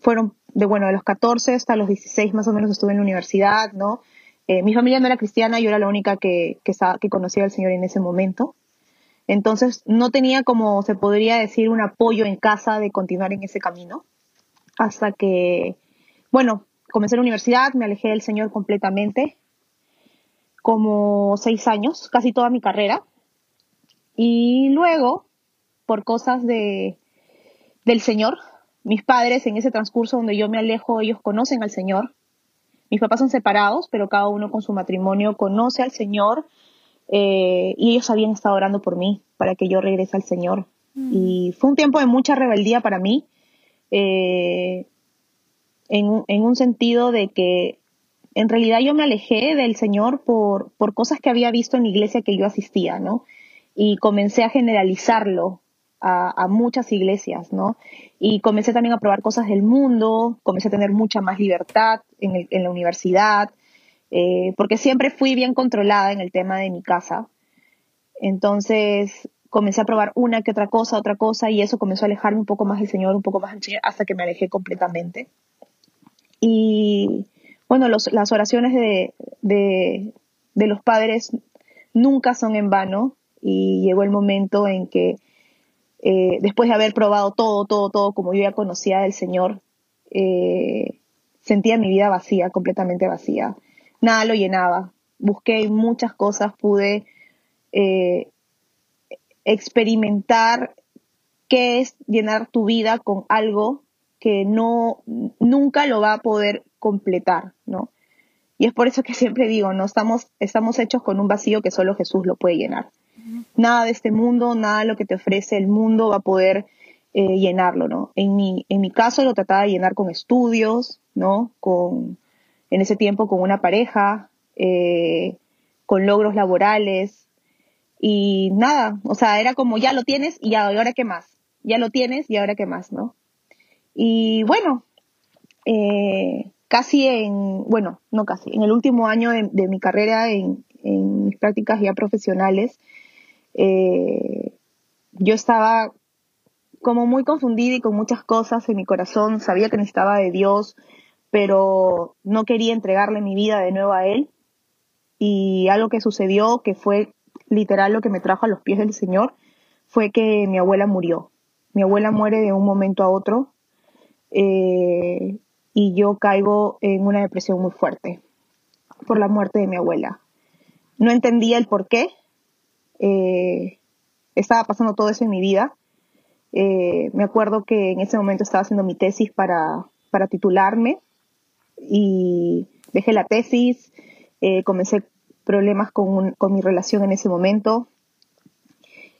fueron 0.00 0.34
de 0.58 0.66
bueno, 0.66 0.86
de 0.86 0.92
los 0.92 1.04
14 1.04 1.54
hasta 1.54 1.76
los 1.76 1.86
16 1.86 2.34
más 2.34 2.48
o 2.48 2.52
menos 2.52 2.72
estuve 2.72 2.90
en 2.90 2.96
la 2.96 3.04
universidad, 3.04 3.72
¿no? 3.74 4.00
Eh, 4.48 4.64
mi 4.64 4.74
familia 4.74 4.98
no 4.98 5.06
era 5.06 5.16
cristiana, 5.16 5.60
yo 5.60 5.68
era 5.68 5.78
la 5.78 5.86
única 5.86 6.16
que, 6.16 6.58
que, 6.64 6.72
que 7.00 7.08
conocía 7.08 7.44
al 7.44 7.52
Señor 7.52 7.70
en 7.70 7.84
ese 7.84 8.00
momento. 8.00 8.56
Entonces 9.28 9.84
no 9.86 10.10
tenía 10.10 10.42
como 10.42 10.82
se 10.82 10.96
podría 10.96 11.36
decir 11.36 11.68
un 11.68 11.80
apoyo 11.80 12.24
en 12.24 12.34
casa 12.34 12.80
de 12.80 12.90
continuar 12.90 13.32
en 13.32 13.44
ese 13.44 13.60
camino. 13.60 14.04
Hasta 14.76 15.12
que, 15.12 15.76
bueno, 16.32 16.64
comencé 16.90 17.14
la 17.14 17.22
universidad, 17.22 17.74
me 17.74 17.84
alejé 17.84 18.08
del 18.08 18.22
Señor 18.22 18.50
completamente, 18.50 19.36
como 20.60 21.36
seis 21.36 21.68
años, 21.68 22.08
casi 22.10 22.32
toda 22.32 22.50
mi 22.50 22.60
carrera. 22.60 23.04
Y 24.16 24.70
luego, 24.70 25.24
por 25.86 26.02
cosas 26.02 26.44
de, 26.44 26.98
del 27.84 28.00
Señor, 28.00 28.38
mis 28.84 29.02
padres 29.02 29.46
en 29.46 29.56
ese 29.56 29.70
transcurso 29.70 30.16
donde 30.16 30.36
yo 30.36 30.48
me 30.48 30.58
alejo, 30.58 31.00
ellos 31.00 31.18
conocen 31.22 31.62
al 31.62 31.70
Señor. 31.70 32.14
Mis 32.90 33.00
papás 33.00 33.18
son 33.20 33.28
separados, 33.30 33.88
pero 33.90 34.08
cada 34.08 34.28
uno 34.28 34.50
con 34.50 34.62
su 34.62 34.72
matrimonio 34.72 35.36
conoce 35.36 35.82
al 35.82 35.90
Señor 35.90 36.46
eh, 37.08 37.74
y 37.76 37.90
ellos 37.92 38.08
habían 38.10 38.30
estado 38.32 38.54
orando 38.54 38.80
por 38.80 38.96
mí 38.96 39.22
para 39.36 39.54
que 39.54 39.68
yo 39.68 39.80
regrese 39.80 40.16
al 40.16 40.22
Señor. 40.22 40.66
Y 41.12 41.54
fue 41.58 41.70
un 41.70 41.76
tiempo 41.76 42.00
de 42.00 42.06
mucha 42.06 42.34
rebeldía 42.34 42.80
para 42.80 42.98
mí, 42.98 43.24
eh, 43.90 44.86
en, 45.88 46.06
un- 46.08 46.24
en 46.28 46.42
un 46.42 46.56
sentido 46.56 47.12
de 47.12 47.28
que 47.28 47.78
en 48.34 48.48
realidad 48.48 48.80
yo 48.80 48.94
me 48.94 49.02
alejé 49.04 49.54
del 49.54 49.76
Señor 49.76 50.22
por, 50.22 50.70
por 50.76 50.94
cosas 50.94 51.18
que 51.20 51.30
había 51.30 51.50
visto 51.50 51.76
en 51.76 51.84
la 51.84 51.88
iglesia 51.90 52.22
que 52.22 52.36
yo 52.36 52.46
asistía, 52.46 52.98
¿no? 52.98 53.24
Y 53.74 53.96
comencé 53.98 54.44
a 54.44 54.50
generalizarlo 54.50 55.60
a, 56.00 56.46
muchas 56.48 56.92
iglesias, 56.92 57.52
¿no? 57.52 57.76
Y 58.18 58.40
comencé 58.40 58.72
también 58.72 58.92
a 58.92 58.98
probar 58.98 59.22
cosas 59.22 59.48
del 59.48 59.62
mundo, 59.62 60.38
comencé 60.42 60.68
a 60.68 60.70
tener 60.70 60.90
mucha 60.90 61.20
más 61.20 61.38
libertad 61.38 62.00
en, 62.20 62.62
la 62.62 62.70
universidad, 62.70 63.50
eh, 64.10 64.54
porque 64.56 64.76
siempre 64.76 65.10
fui 65.10 65.34
bien 65.34 65.54
controlada 65.54 66.12
en 66.12 66.20
el 66.20 66.30
tema 66.30 66.58
de 66.58 66.70
mi 66.70 66.82
casa. 66.82 67.28
Entonces 68.20 69.28
comencé 69.50 69.80
a 69.80 69.86
probar 69.86 70.12
una 70.14 70.42
que 70.42 70.50
otra 70.50 70.68
cosa, 70.68 70.98
otra 70.98 71.16
cosa, 71.16 71.50
y 71.50 71.62
eso 71.62 71.78
comenzó 71.78 72.04
a 72.04 72.06
alejarme 72.06 72.40
un 72.40 72.46
poco 72.46 72.64
más 72.64 72.78
del 72.78 72.88
Señor, 72.88 73.16
un 73.16 73.22
poco 73.22 73.40
más 73.40 73.52
del 73.52 73.62
Señor, 73.62 73.80
hasta 73.82 74.04
que 74.04 74.14
me 74.14 74.22
alejé 74.22 74.48
completamente. 74.48 75.28
Y 76.40 77.26
bueno, 77.68 77.88
las 77.88 78.32
oraciones 78.32 78.72
de 79.42 80.12
los 80.54 80.82
padres 80.82 81.32
nunca 81.92 82.34
son 82.34 82.56
en 82.56 82.70
vano. 82.70 83.14
Y 83.40 83.82
llegó 83.82 84.02
el 84.02 84.10
momento 84.10 84.66
en 84.66 84.88
que, 84.88 85.16
eh, 86.00 86.38
después 86.40 86.68
de 86.68 86.74
haber 86.74 86.94
probado 86.94 87.32
todo, 87.32 87.64
todo, 87.64 87.90
todo, 87.90 88.12
como 88.12 88.34
yo 88.34 88.42
ya 88.42 88.52
conocía 88.52 89.00
del 89.00 89.12
Señor, 89.12 89.60
eh, 90.10 91.00
sentía 91.40 91.78
mi 91.78 91.88
vida 91.88 92.08
vacía, 92.08 92.50
completamente 92.50 93.08
vacía. 93.08 93.56
Nada 94.00 94.24
lo 94.24 94.34
llenaba. 94.34 94.92
Busqué 95.18 95.68
muchas 95.68 96.14
cosas, 96.14 96.52
pude 96.56 97.06
eh, 97.72 98.28
experimentar 99.44 100.74
qué 101.48 101.80
es 101.80 101.96
llenar 102.06 102.46
tu 102.46 102.64
vida 102.66 102.98
con 102.98 103.24
algo 103.28 103.82
que 104.20 104.44
no 104.44 105.02
nunca 105.38 105.86
lo 105.86 106.00
va 106.00 106.14
a 106.14 106.22
poder 106.22 106.62
completar, 106.78 107.52
¿no? 107.66 107.90
Y 108.58 108.66
es 108.66 108.72
por 108.72 108.88
eso 108.88 109.02
que 109.02 109.14
siempre 109.14 109.46
digo, 109.46 109.72
no 109.72 109.84
estamos 109.84 110.28
estamos 110.40 110.78
hechos 110.78 111.02
con 111.02 111.20
un 111.20 111.28
vacío 111.28 111.62
que 111.62 111.70
solo 111.70 111.94
Jesús 111.94 112.26
lo 112.26 112.36
puede 112.36 112.56
llenar. 112.56 112.90
Nada 113.56 113.84
de 113.84 113.90
este 113.90 114.10
mundo, 114.10 114.54
nada 114.54 114.80
de 114.80 114.86
lo 114.86 114.96
que 114.96 115.04
te 115.04 115.16
ofrece 115.16 115.56
el 115.56 115.66
mundo 115.66 116.08
va 116.08 116.16
a 116.16 116.20
poder 116.20 116.66
eh, 117.14 117.38
llenarlo, 117.38 117.88
¿no? 117.88 118.12
En 118.14 118.36
mi 118.36 118.66
en 118.68 118.80
mi 118.80 118.90
caso 118.90 119.24
lo 119.24 119.34
trataba 119.34 119.62
de 119.62 119.70
llenar 119.70 119.94
con 119.94 120.10
estudios, 120.10 121.00
¿no? 121.14 121.50
Con 121.60 122.18
en 122.70 122.80
ese 122.80 122.96
tiempo 122.96 123.28
con 123.28 123.40
una 123.40 123.60
pareja, 123.60 124.30
eh, 124.56 125.36
con 125.86 126.06
logros 126.06 126.34
laborales 126.34 127.28
y 128.00 128.50
nada, 128.52 129.00
o 129.04 129.14
sea, 129.14 129.40
era 129.40 129.54
como 129.54 129.78
ya 129.78 129.92
lo 129.92 130.04
tienes 130.04 130.38
y 130.40 130.50
ya, 130.50 130.72
¿y 130.72 130.76
ahora 130.76 130.92
qué 130.92 131.04
más? 131.04 131.26
Ya 131.62 131.78
lo 131.78 131.90
tienes 131.90 132.30
y 132.30 132.36
ahora 132.36 132.54
qué 132.54 132.66
más, 132.66 132.92
¿no? 132.92 133.14
Y 133.94 134.44
bueno, 134.44 134.84
eh, 135.64 136.50
casi 136.68 137.06
en, 137.06 137.64
bueno, 137.64 138.00
no 138.10 138.24
casi, 138.24 138.50
en 138.52 138.62
el 138.62 138.70
último 138.70 139.08
año 139.08 139.30
de, 139.30 139.68
mi 139.68 139.80
carrera 139.80 140.30
en, 140.30 140.64
mis 140.82 141.36
prácticas 141.36 141.80
ya 141.80 141.92
profesionales, 141.94 142.78
eh, 143.60 144.52
yo 145.10 145.34
estaba 145.34 145.92
como 146.80 147.06
muy 147.06 147.24
confundida 147.24 147.74
y 147.74 147.80
con 147.80 147.96
muchas 147.96 148.22
cosas 148.22 148.68
en 148.68 148.76
mi 148.76 148.84
corazón, 148.84 149.40
sabía 149.40 149.68
que 149.68 149.76
necesitaba 149.76 150.18
de 150.18 150.30
Dios, 150.30 150.76
pero 151.30 152.14
no 152.22 152.44
quería 152.44 152.72
entregarle 152.72 153.20
mi 153.20 153.34
vida 153.34 153.58
de 153.60 153.72
nuevo 153.72 153.92
a 153.92 154.06
Él. 154.06 154.30
Y 155.18 155.66
algo 155.68 155.88
que 155.88 156.00
sucedió, 156.00 156.62
que 156.62 156.76
fue 156.76 157.12
literal 157.48 157.92
lo 157.92 158.00
que 158.00 158.10
me 158.10 158.20
trajo 158.20 158.46
a 158.46 158.48
los 158.48 158.60
pies 158.60 158.78
del 158.78 158.92
Señor, 158.92 159.34
fue 159.88 160.12
que 160.12 160.46
mi 160.46 160.58
abuela 160.58 160.86
murió. 160.86 161.32
Mi 161.72 161.82
abuela 161.82 162.12
muere 162.12 162.40
de 162.40 162.52
un 162.52 162.64
momento 162.64 163.02
a 163.02 163.10
otro 163.10 163.52
eh, 164.30 165.36
y 165.74 165.94
yo 165.94 166.16
caigo 166.16 166.78
en 166.80 167.04
una 167.04 167.22
depresión 167.22 167.60
muy 167.60 167.72
fuerte 167.72 168.20
por 169.06 169.18
la 169.18 169.26
muerte 169.26 169.58
de 169.58 169.66
mi 169.66 169.76
abuela. 169.76 170.20
No 170.96 171.10
entendía 171.10 171.58
el 171.58 171.66
por 171.66 171.88
qué. 171.88 172.08
Eh, 172.98 173.78
estaba 174.34 174.64
pasando 174.64 174.94
todo 174.94 175.08
eso 175.08 175.24
en 175.24 175.30
mi 175.30 175.40
vida. 175.40 175.74
Eh, 176.52 177.10
me 177.12 177.24
acuerdo 177.24 177.64
que 177.64 177.92
en 177.92 178.00
ese 178.00 178.16
momento 178.16 178.42
estaba 178.42 178.62
haciendo 178.62 178.84
mi 178.84 178.94
tesis 178.94 179.32
para, 179.32 179.86
para 180.10 180.28
titularme 180.28 180.98
y 181.76 182.66
dejé 182.92 183.12
la 183.12 183.24
tesis, 183.24 183.92
comencé 184.64 185.02
problemas 185.44 185.90
con, 185.92 186.32
con, 186.32 186.52
mi 186.52 186.60
relación 186.60 187.04
en 187.04 187.12
ese 187.12 187.28
momento 187.28 187.88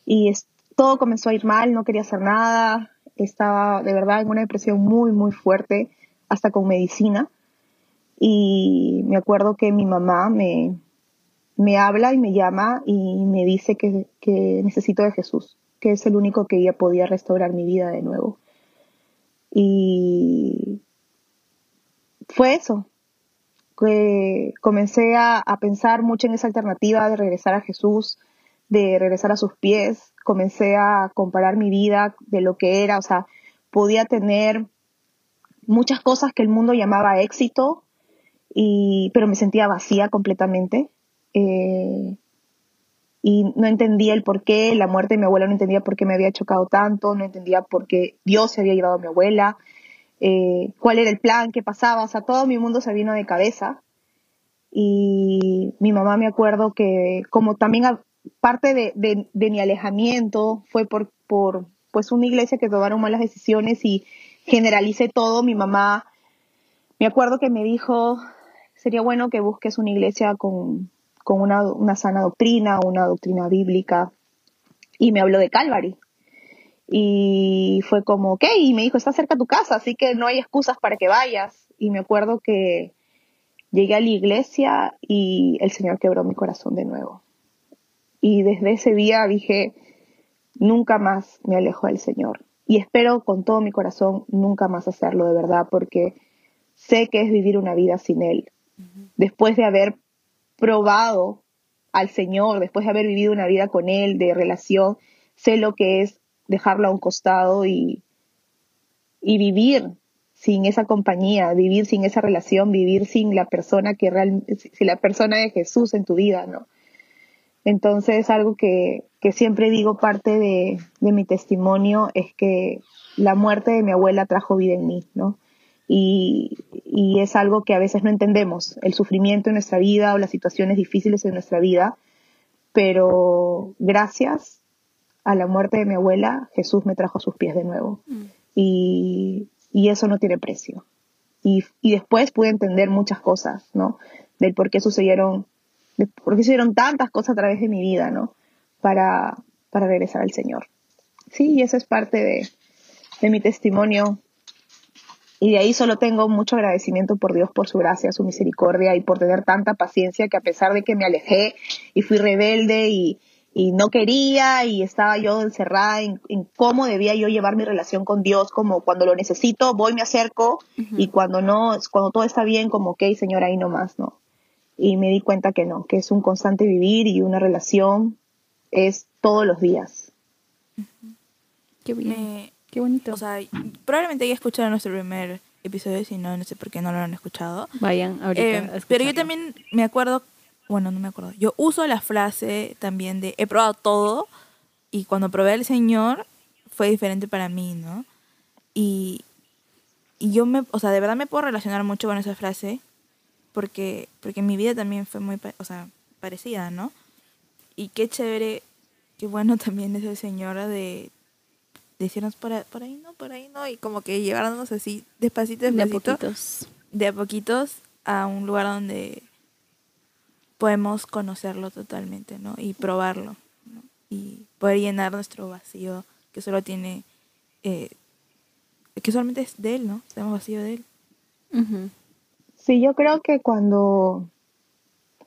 y 0.07 0.33
todo 0.75 0.97
comenzó 0.97 1.29
a 1.29 1.35
ir 1.35 1.45
mal, 1.45 1.73
no 1.73 1.85
quería 1.85 2.01
hacer 2.01 2.21
nada, 2.21 2.91
estaba 3.17 3.83
de 3.83 3.93
verdad 3.93 4.23
en 4.23 4.29
una 4.29 4.41
depresión 4.41 4.81
muy, 4.81 5.13
muy 5.13 5.33
fuerte, 5.33 5.91
hasta 6.29 6.51
con 6.51 6.67
medicina. 6.67 7.29
Y 8.19 9.03
me 9.07 9.17
acuerdo 9.17 9.57
que 9.57 9.71
mi 9.71 9.87
mamá 9.87 10.31
me, 10.31 10.79
me 11.59 11.77
habla 11.77 12.15
y 12.15 12.19
me 12.19 12.33
llama 12.33 12.83
y 12.87 13.27
me 13.27 13.45
dice 13.45 13.75
que, 13.75 14.07
que, 14.21 14.63
necesito 14.63 15.03
de 15.03 15.11
Jesús, 15.11 15.59
que 15.81 15.91
es 15.91 16.07
el 16.07 16.15
único 16.15 16.47
que 16.47 16.57
ella 16.57 16.73
podía 16.73 17.05
restaurar 17.05 17.53
mi 17.53 17.65
vida 17.65 17.91
de 17.91 18.01
nuevo. 18.01 18.39
Y 19.51 20.81
fue 22.29 22.55
eso, 22.55 22.87
que 23.77 24.55
comencé 24.61 25.17
a, 25.17 25.39
a 25.39 25.59
pensar 25.59 26.03
mucho 26.03 26.29
en 26.29 26.35
esa 26.35 26.47
alternativa 26.47 27.11
de 27.11 27.17
regresar 27.17 27.55
a 27.55 27.61
Jesús, 27.61 28.19
de 28.69 28.97
regresar 29.01 29.33
a 29.33 29.37
sus 29.37 29.57
pies, 29.57 30.13
comencé 30.25 30.77
a 30.77 31.11
comparar 31.13 31.57
mi 31.57 31.71
vida 31.71 32.15
de 32.21 32.41
lo 32.41 32.57
que 32.57 32.85
era, 32.85 32.99
o 32.99 33.03
sea, 33.03 33.27
podía 33.71 34.05
tener 34.05 34.67
muchas 35.67 36.01
cosas 36.03 36.33
que 36.33 36.43
el 36.43 36.49
mundo 36.49 36.73
llamaba 36.73 37.21
éxito, 37.21 37.83
y, 38.55 39.11
pero 39.13 39.27
me 39.27 39.35
sentía 39.35 39.67
vacía 39.67 40.09
completamente. 40.09 40.89
Eh, 41.35 42.17
y 43.23 43.45
no 43.57 43.67
entendía 43.67 44.15
el 44.15 44.23
por 44.23 44.43
qué, 44.43 44.75
la 44.75 44.87
muerte 44.87 45.15
de 45.15 45.19
mi 45.19 45.25
abuela 45.25 45.47
no 45.47 45.53
entendía 45.53 45.81
por 45.81 45.97
qué 45.97 46.07
me 46.07 46.15
había 46.15 46.33
chocado 46.33 46.67
tanto, 46.67 47.15
no 47.15 47.25
entendía 47.25 47.63
por 47.63 47.87
qué 47.87 48.17
Dios 48.25 48.53
se 48.53 48.61
había 48.61 48.75
llevado 48.75 48.95
a 48.95 48.99
mi 48.99 49.07
abuela, 49.07 49.59
eh, 50.21 50.73
cuál 50.79 50.99
era 50.99 51.11
el 51.11 51.19
plan, 51.19 51.53
qué 51.53 51.63
pasaba, 51.63 52.05
o 52.05 52.09
sea, 52.09 52.23
todo 52.23 52.47
mi 52.47 52.59
mundo 52.59 52.81
se 52.81 52.93
vino 52.93 53.13
de 53.13 53.27
cabeza. 53.27 53.83
Y 54.71 55.75
mi 55.81 55.93
mamá 55.93 56.17
me 56.17 56.27
acuerdo 56.27 56.73
que 56.75 57.23
como 57.31 57.57
también 57.57 57.85
parte 58.41 58.75
de, 58.75 58.93
de, 58.95 59.51
mi 59.51 59.61
alejamiento 59.61 60.63
fue 60.71 60.87
por, 60.87 61.11
por 61.27 61.67
pues 61.91 62.13
una 62.13 62.27
iglesia 62.27 62.59
que 62.59 62.69
tomaron 62.69 63.01
malas 63.01 63.21
decisiones 63.21 63.85
y 63.85 64.05
generalicé 64.45 65.09
todo. 65.09 65.43
Mi 65.43 65.55
mamá, 65.55 66.05
me 66.99 67.07
acuerdo 67.07 67.39
que 67.39 67.51
me 67.51 67.65
dijo, 67.65 68.19
sería 68.75 69.01
bueno 69.01 69.31
que 69.31 69.41
busques 69.41 69.79
una 69.79 69.91
iglesia 69.91 70.35
con, 70.37 70.91
con 71.29 71.43
una, 71.43 71.71
una 71.71 71.95
sana 71.95 72.23
doctrina, 72.23 72.81
una 72.83 73.05
doctrina 73.05 73.49
bíblica. 73.49 74.13
Y 74.99 75.13
me 75.13 75.21
habló 75.21 75.39
de 75.39 75.51
Calvary. 75.51 75.95
Y 76.87 77.83
fue 77.87 78.03
como, 78.03 78.33
ok, 78.33 78.45
y 78.59 78.73
me 78.73 78.81
dijo, 78.81 78.97
está 78.97 79.13
cerca 79.13 79.35
de 79.35 79.41
tu 79.41 79.47
casa, 79.47 79.75
así 79.75 79.95
que 79.95 80.15
no 80.15 80.27
hay 80.27 80.39
excusas 80.39 80.79
para 80.79 80.97
que 80.97 81.07
vayas. 81.07 81.67
Y 81.77 81.91
me 81.91 81.99
acuerdo 81.99 82.41
que 82.41 82.95
llegué 83.71 83.95
a 83.95 84.01
la 84.01 84.09
iglesia 84.09 84.97
y 85.03 85.59
el 85.61 85.71
Señor 85.71 85.99
quebró 85.99 86.25
mi 86.25 86.35
corazón 86.35 86.75
de 86.77 86.87
nuevo. 86.87 87.21
Y 88.23 88.43
desde 88.43 88.73
ese 88.73 88.95
día 88.95 89.27
dije, 89.27 89.75
nunca 90.55 90.97
más 90.97 91.41
me 91.45 91.57
alejo 91.57 91.89
del 91.89 91.99
Señor. 91.99 92.47
Y 92.67 92.79
espero 92.79 93.23
con 93.23 93.45
todo 93.45 93.61
mi 93.61 93.71
corazón 93.71 94.25
nunca 94.29 94.67
más 94.67 94.89
hacerlo 94.89 95.27
de 95.27 95.35
verdad, 95.35 95.69
porque 95.71 96.15
sé 96.75 97.09
que 97.09 97.21
es 97.21 97.31
vivir 97.31 97.59
una 97.59 97.75
vida 97.75 97.99
sin 97.99 98.23
Él. 98.23 98.49
Después 99.19 99.57
de 99.57 99.67
haber 99.67 99.97
probado 100.59 101.43
al 101.93 102.11
Señor, 102.11 102.61
después 102.61 102.85
de 102.85 102.91
haber 102.91 103.07
vivido 103.07 103.33
una 103.33 103.47
vida 103.47 103.69
con 103.69 103.89
Él, 103.89 104.19
de 104.19 104.35
relación, 104.35 104.99
sé 105.37 105.57
lo 105.57 105.75
que 105.75 106.03
es 106.03 106.21
dejarlo 106.47 106.89
a 106.89 106.91
un 106.91 106.99
costado 106.99 107.65
y, 107.65 108.03
y 109.23 109.39
vivir 109.39 109.93
sin 110.35 110.67
esa 110.67 110.85
compañía, 110.85 111.53
vivir 111.55 111.87
sin 111.87 112.05
esa 112.05 112.21
relación, 112.21 112.71
vivir 112.71 113.07
sin 113.07 113.35
la 113.35 113.47
persona 113.47 113.95
que 113.95 114.11
realmente, 114.11 114.57
sin 114.57 114.87
la 114.87 114.97
persona 114.97 115.39
de 115.39 115.51
Jesús 115.51 115.95
en 115.95 116.05
tu 116.05 116.15
vida, 116.15 116.47
¿no? 116.47 116.67
Entonces, 117.65 118.31
algo 118.31 118.57
que, 118.57 119.05
siempre 119.33 119.69
digo, 119.69 119.99
parte 119.99 120.39
de, 120.39 120.79
mi 121.01 121.25
testimonio, 121.25 122.09
es 122.15 122.33
que 122.35 122.81
la 123.17 123.35
muerte 123.35 123.73
de 123.73 123.83
mi 123.83 123.93
abuela 123.93 124.27
trajo 124.27 124.57
vida 124.57 124.75
en 124.75 124.87
mí, 124.87 125.05
¿no? 125.15 125.39
Y, 125.89 126.57
es 127.21 127.35
algo 127.35 127.65
que 127.65 127.75
a 127.75 127.79
veces 127.79 128.05
no 128.05 128.11
entendemos, 128.11 128.79
el 128.83 128.95
sufrimiento 128.95 129.51
en 129.51 129.55
nuestra 129.55 129.79
vida 129.79 130.15
o 130.15 130.19
las 130.19 130.31
situaciones 130.31 130.77
difíciles 130.77 131.25
en 131.25 131.33
nuestra 131.33 131.59
vida, 131.59 131.97
pero 132.73 133.75
gracias 133.79 134.61
a 135.25 135.35
la 135.35 135.47
muerte 135.47 135.79
de 135.79 135.87
mi 135.87 135.95
abuela, 135.95 136.49
Jesús 136.55 136.87
me 136.87 136.95
trajo 136.95 137.19
a 137.19 137.21
sus 137.21 137.35
pies 137.37 137.55
de 137.55 137.65
nuevo. 137.65 138.01
Mm. 138.07 138.25
Y, 138.55 139.49
y, 139.73 139.89
eso 139.89 140.07
no 140.07 140.19
tiene 140.19 140.39
precio. 140.39 140.85
Y, 141.43 141.65
y 141.81 141.93
después 141.93 142.31
pude 142.31 142.51
entender 142.51 142.91
muchas 142.91 143.21
cosas, 143.21 143.69
¿no? 143.75 143.99
Del 144.39 144.55
por 144.55 144.71
qué 144.71 144.81
sucedieron 144.81 145.47
porque 146.25 146.43
hicieron 146.43 146.75
tantas 146.75 147.11
cosas 147.11 147.31
a 147.31 147.41
través 147.41 147.61
de 147.61 147.69
mi 147.69 147.81
vida, 147.81 148.11
¿no? 148.11 148.35
Para, 148.81 149.37
para 149.71 149.87
regresar 149.87 150.23
al 150.23 150.31
Señor. 150.31 150.69
Sí, 151.31 151.55
y 151.55 151.63
eso 151.63 151.77
es 151.77 151.85
parte 151.85 152.19
de, 152.19 152.49
de 153.21 153.31
mi 153.31 153.41
testimonio. 153.41 154.19
Y 155.41 155.53
de 155.53 155.59
ahí 155.59 155.73
solo 155.73 155.97
tengo 155.97 156.29
mucho 156.29 156.57
agradecimiento 156.57 157.17
por 157.17 157.33
Dios, 157.33 157.51
por 157.55 157.69
su 157.69 157.79
gracia, 157.79 158.13
su 158.13 158.25
misericordia 158.25 158.97
y 158.97 159.01
por 159.01 159.19
tener 159.19 159.45
tanta 159.45 159.75
paciencia 159.75 160.29
que 160.29 160.37
a 160.37 160.41
pesar 160.41 160.73
de 160.73 160.83
que 160.83 160.97
me 160.97 161.05
alejé 161.05 161.55
y 161.95 162.03
fui 162.03 162.19
rebelde 162.19 162.89
y, 162.89 163.19
y 163.55 163.73
no 163.73 163.89
quería 163.89 164.65
y 164.65 164.83
estaba 164.83 165.17
yo 165.17 165.41
encerrada 165.41 166.03
en, 166.03 166.21
en, 166.29 166.49
cómo 166.57 166.87
debía 166.87 167.15
yo 167.15 167.29
llevar 167.29 167.55
mi 167.55 167.65
relación 167.65 168.05
con 168.05 168.23
Dios, 168.23 168.51
como 168.51 168.81
cuando 168.81 169.07
lo 169.07 169.15
necesito 169.15 169.75
voy, 169.75 169.95
me 169.95 170.03
acerco 170.03 170.59
y 170.77 171.09
cuando 171.09 171.41
no, 171.41 171.77
cuando 171.93 172.11
todo 172.11 172.25
está 172.25 172.43
bien, 172.43 172.69
como 172.69 172.91
ok, 172.91 173.05
Señor, 173.17 173.45
ahí 173.45 173.57
nomás, 173.57 173.99
¿no? 173.99 174.19
y 174.79 174.97
me 174.97 175.11
di 175.11 175.21
cuenta 175.21 175.53
que 175.53 175.67
no, 175.67 175.85
que 175.85 175.97
es 175.97 176.11
un 176.13 176.23
constante 176.23 176.65
vivir 176.65 177.09
y 177.09 177.21
una 177.21 177.41
relación 177.41 178.17
es 178.71 179.09
todos 179.21 179.45
los 179.45 179.61
días. 179.61 180.13
Qué 181.85 181.95
bien. 181.95 182.51
Qué 182.71 182.81
bonito. 182.81 183.15
O 183.15 183.17
sea, 183.17 183.41
probablemente 183.85 184.27
ya 184.29 184.35
escucharon 184.35 184.71
nuestro 184.71 184.93
primer 184.93 185.41
episodio, 185.63 186.05
si 186.05 186.19
no, 186.19 186.37
no 186.37 186.45
sé 186.45 186.57
por 186.57 186.71
qué 186.71 186.83
no 186.83 186.93
lo 186.93 186.99
han 186.99 187.15
escuchado. 187.15 187.69
Vayan 187.81 188.23
ahorita. 188.23 188.77
Eh, 188.77 188.81
pero 188.87 189.05
yo 189.05 189.15
también 189.15 189.55
me 189.73 189.85
acuerdo 189.85 190.23
bueno, 190.69 190.91
no 190.91 191.01
me 191.01 191.09
acuerdo, 191.09 191.33
yo 191.39 191.55
uso 191.57 191.87
la 191.87 192.01
frase 192.01 192.77
también 192.79 193.21
de 193.21 193.35
he 193.39 193.47
probado 193.47 193.75
todo 193.75 194.29
y 194.91 195.07
cuando 195.07 195.31
probé 195.31 195.53
al 195.53 195.65
Señor 195.65 196.27
fue 196.71 196.91
diferente 196.91 197.27
para 197.27 197.49
mí, 197.49 197.75
¿no? 197.75 198.05
Y, 198.75 199.25
y 200.19 200.33
yo 200.33 200.47
me, 200.47 200.65
o 200.71 200.79
sea, 200.79 200.91
de 200.91 201.01
verdad 201.01 201.17
me 201.17 201.27
puedo 201.27 201.43
relacionar 201.43 201.83
mucho 201.85 202.07
con 202.07 202.19
esa 202.19 202.35
frase 202.35 202.81
porque, 203.53 204.09
porque 204.21 204.43
mi 204.43 204.57
vida 204.57 204.75
también 204.75 205.07
fue 205.07 205.21
muy, 205.21 205.41
o 205.57 205.65
sea, 205.65 205.89
parecida, 206.21 206.71
¿no? 206.71 206.93
Y 207.75 207.89
qué 207.89 208.09
chévere, 208.09 208.63
qué 209.17 209.27
bueno 209.27 209.57
también 209.65 209.97
es 209.97 210.05
el 210.05 210.17
Señor 210.19 210.57
de 210.57 211.11
decirnos 211.99 212.37
por, 212.37 212.53
ahí- 212.53 212.65
por 212.71 212.83
ahí 212.83 213.01
no, 213.03 213.13
por 213.15 213.33
ahí 213.33 213.49
no, 213.53 213.67
y 213.67 213.77
como 213.77 214.01
que 214.03 214.21
llevarnos 214.23 214.71
así 214.73 215.05
despacito, 215.19 215.63
De 215.63 215.69
a 215.69 215.73
despacito, 215.87 216.13
poquitos. 216.13 216.69
de 216.93 217.07
a 217.09 217.13
poquitos 217.13 217.77
a 218.05 218.27
un 218.27 218.47
lugar 218.47 218.67
donde 218.67 219.23
podemos 220.59 221.07
conocerlo 221.07 221.71
totalmente, 221.71 222.39
¿no? 222.39 222.55
Y 222.57 222.75
probarlo, 222.75 223.37
¿no? 223.67 223.83
Y 224.11 224.47
poder 224.59 224.79
llenar 224.79 225.13
nuestro 225.13 225.49
vacío 225.49 226.05
que 226.33 226.41
solo 226.41 226.63
tiene, 226.63 227.03
eh, 227.63 227.91
que 229.03 229.13
solamente 229.13 229.41
es 229.43 229.55
de 229.61 229.77
Él, 229.77 229.87
¿no? 229.87 230.01
Tenemos 230.15 230.33
vacío 230.35 230.61
de 230.63 230.75
Él. 230.75 230.85
Sí, 232.57 232.81
yo 232.81 232.95
creo 232.95 233.21
que 233.23 233.41
cuando 233.41 234.25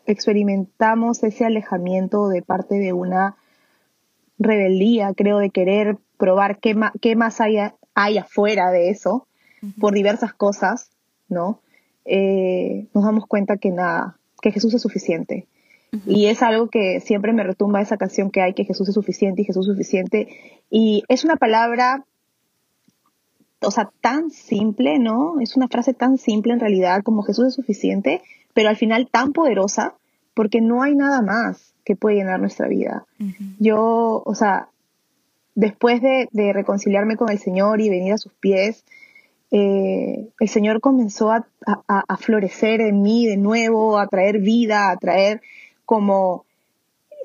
experimentamos 0.05 1.23
ese 1.23 1.45
alejamiento 1.45 2.27
de 2.27 2.41
parte 2.41 2.75
de 2.75 2.93
una 2.93 3.35
rebeldía, 4.39 5.13
creo, 5.13 5.37
de 5.37 5.49
querer 5.49 5.97
probar 6.21 6.59
qué, 6.59 6.75
ma- 6.75 6.93
qué 7.01 7.15
más 7.15 7.41
hay, 7.41 7.57
hay 7.95 8.17
afuera 8.19 8.69
de 8.69 8.91
eso, 8.91 9.27
por 9.79 9.93
diversas 9.93 10.33
cosas, 10.33 10.91
¿no? 11.27 11.59
Eh, 12.05 12.85
nos 12.93 13.03
damos 13.03 13.25
cuenta 13.25 13.57
que 13.57 13.71
nada, 13.71 14.17
que 14.41 14.51
Jesús 14.51 14.73
es 14.75 14.81
suficiente. 14.81 15.47
Y 16.05 16.27
es 16.27 16.41
algo 16.41 16.69
que 16.69 17.01
siempre 17.01 17.33
me 17.33 17.43
retumba 17.43 17.81
esa 17.81 17.97
canción 17.97 18.31
que 18.31 18.41
hay, 18.41 18.53
que 18.53 18.63
Jesús 18.63 18.87
es 18.87 18.95
suficiente 18.95 19.41
y 19.41 19.45
Jesús 19.45 19.67
es 19.67 19.73
suficiente. 19.73 20.29
Y 20.69 21.03
es 21.09 21.25
una 21.25 21.35
palabra 21.35 22.05
o 23.63 23.71
sea, 23.71 23.91
tan 24.01 24.31
simple, 24.31 24.99
¿no? 24.99 25.39
Es 25.39 25.55
una 25.55 25.67
frase 25.67 25.93
tan 25.93 26.17
simple 26.17 26.53
en 26.53 26.59
realidad 26.59 27.03
como 27.03 27.23
Jesús 27.23 27.47
es 27.47 27.53
suficiente, 27.53 28.21
pero 28.53 28.69
al 28.69 28.77
final 28.77 29.07
tan 29.11 29.33
poderosa 29.33 29.95
porque 30.33 30.61
no 30.61 30.81
hay 30.81 30.95
nada 30.95 31.21
más 31.21 31.73
que 31.85 31.95
puede 31.95 32.15
llenar 32.17 32.39
nuestra 32.39 32.67
vida. 32.67 33.05
Yo, 33.59 34.23
o 34.25 34.35
sea, 34.35 34.69
después 35.55 36.01
de, 36.01 36.27
de 36.31 36.53
reconciliarme 36.53 37.17
con 37.17 37.29
el 37.29 37.39
Señor 37.39 37.81
y 37.81 37.89
venir 37.89 38.13
a 38.13 38.17
sus 38.17 38.33
pies, 38.33 38.83
eh, 39.51 40.29
el 40.39 40.49
Señor 40.49 40.79
comenzó 40.79 41.31
a, 41.31 41.45
a- 41.65 42.17
florecer 42.17 42.79
en 42.81 43.01
mí 43.01 43.25
de 43.25 43.35
nuevo, 43.37 43.99
a 43.99 44.07
traer 44.07 44.39
vida, 44.39 44.89
a 44.89 44.97
traer 44.97 45.41
como 45.85 46.45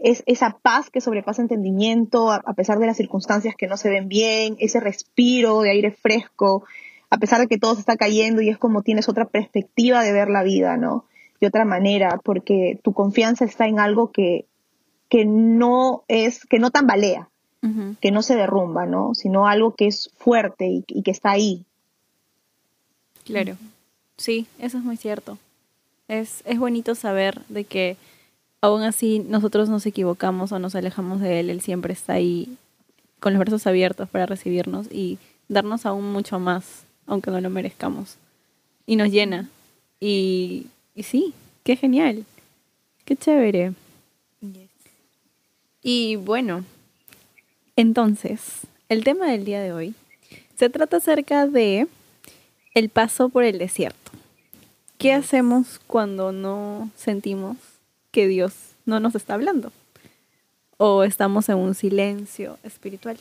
es 0.03 0.23
esa 0.27 0.59
paz 0.61 0.91
que 0.91 1.01
sobrepasa 1.01 1.41
entendimiento 1.43 2.31
a, 2.31 2.37
a 2.45 2.53
pesar 2.55 2.79
de 2.79 2.87
las 2.87 2.97
circunstancias 2.97 3.55
que 3.57 3.69
no 3.69 3.77
se 3.77 3.91
ven 3.91 4.09
bien, 4.09 4.57
ese 4.59 4.81
respiro 4.81 5.61
de 5.63 5.71
aire 5.71 5.91
fresco, 5.93 6.65
a 7.11 7.19
pesar 7.19 7.41
de 7.41 7.47
que 7.47 7.59
todo 7.59 7.75
se 7.75 7.81
está 7.81 7.97
cayendo 7.97 8.43
y 8.43 8.49
es 8.49 8.59
como 8.59 8.83
tienes 8.83 9.09
otra 9.09 9.27
perspectiva 9.27 10.03
de 10.03 10.13
ver 10.13 10.29
la 10.29 10.43
vida, 10.43 10.77
¿no? 10.77 11.05
De 11.41 11.47
otra 11.47 11.65
manera, 11.65 12.19
porque 12.25 12.79
tu 12.83 12.93
confianza 12.93 13.45
está 13.45 13.67
en 13.69 13.79
algo 13.79 14.11
que, 14.11 14.47
que 15.09 15.25
no 15.25 16.03
es, 16.09 16.45
que 16.45 16.59
no 16.59 16.71
tambalea, 16.71 17.29
Que 18.01 18.11
no 18.11 18.23
se 18.23 18.37
derrumba, 18.37 18.87
¿no? 18.87 19.15
Sino 19.15 19.47
algo 19.47 19.75
que 19.75 19.87
es 19.87 20.11
fuerte 20.19 20.67
y, 20.67 20.85
y 20.89 21.03
que 21.03 21.11
está 21.11 21.31
ahí. 21.31 21.65
Claro. 23.25 23.57
Sí, 24.17 24.47
eso 24.59 24.79
es 24.79 24.85
muy 24.85 24.97
cierto. 24.97 25.39
Es, 26.09 26.43
es 26.47 26.59
bonito 26.59 26.95
saber 26.95 27.43
de 27.49 27.65
que 27.65 27.97
aún 28.61 28.83
así 28.83 29.19
nosotros 29.19 29.69
nos 29.69 29.85
equivocamos 29.87 30.53
o 30.53 30.59
nos 30.59 30.75
alejamos 30.75 31.21
de 31.21 31.41
Él, 31.41 31.51
Él 31.51 31.61
siempre 31.61 31.93
está 31.93 32.15
ahí 32.15 32.57
con 33.21 33.33
los 33.33 33.41
brazos 33.41 33.67
abiertos 33.67 34.09
para 34.09 34.27
recibirnos 34.27 34.87
y 34.91 35.19
darnos 35.49 35.87
aún 35.87 36.13
mucho 36.13 36.39
más, 36.39 36.85
aunque 37.07 37.31
no 37.31 37.41
lo 37.41 37.51
merezcamos. 37.51 38.17
Y 38.87 38.97
nos 38.97 39.11
llena. 39.11 39.49
Y, 40.01 40.67
y 40.95 41.03
sí, 41.03 41.35
qué 41.65 41.77
genial. 41.77 42.25
Qué 43.05 43.17
chévere. 43.17 43.73
Yes. 44.41 44.71
Y 45.83 46.17
bueno, 46.17 46.65
entonces, 47.77 48.41
el 48.89 49.05
tema 49.05 49.27
del 49.31 49.45
día 49.45 49.61
de 49.61 49.73
hoy 49.73 49.95
se 50.57 50.71
trata 50.71 50.97
acerca 50.97 51.47
de 51.47 51.87
el 52.75 52.89
paso 52.89 53.29
por 53.29 53.45
el 53.45 53.59
desierto. 53.59 54.13
¿Qué 54.99 55.13
hacemos 55.13 55.79
cuando 55.87 56.33
no 56.33 56.91
sentimos 56.97 57.59
que 58.11 58.27
Dios 58.27 58.55
no 58.87 58.99
nos 58.99 59.15
está 59.15 59.35
hablando? 59.35 59.73
O 60.79 61.05
estamos 61.05 61.49
en 61.51 61.57
un 61.57 61.75
silencio 61.75 62.59
espiritual. 62.63 63.19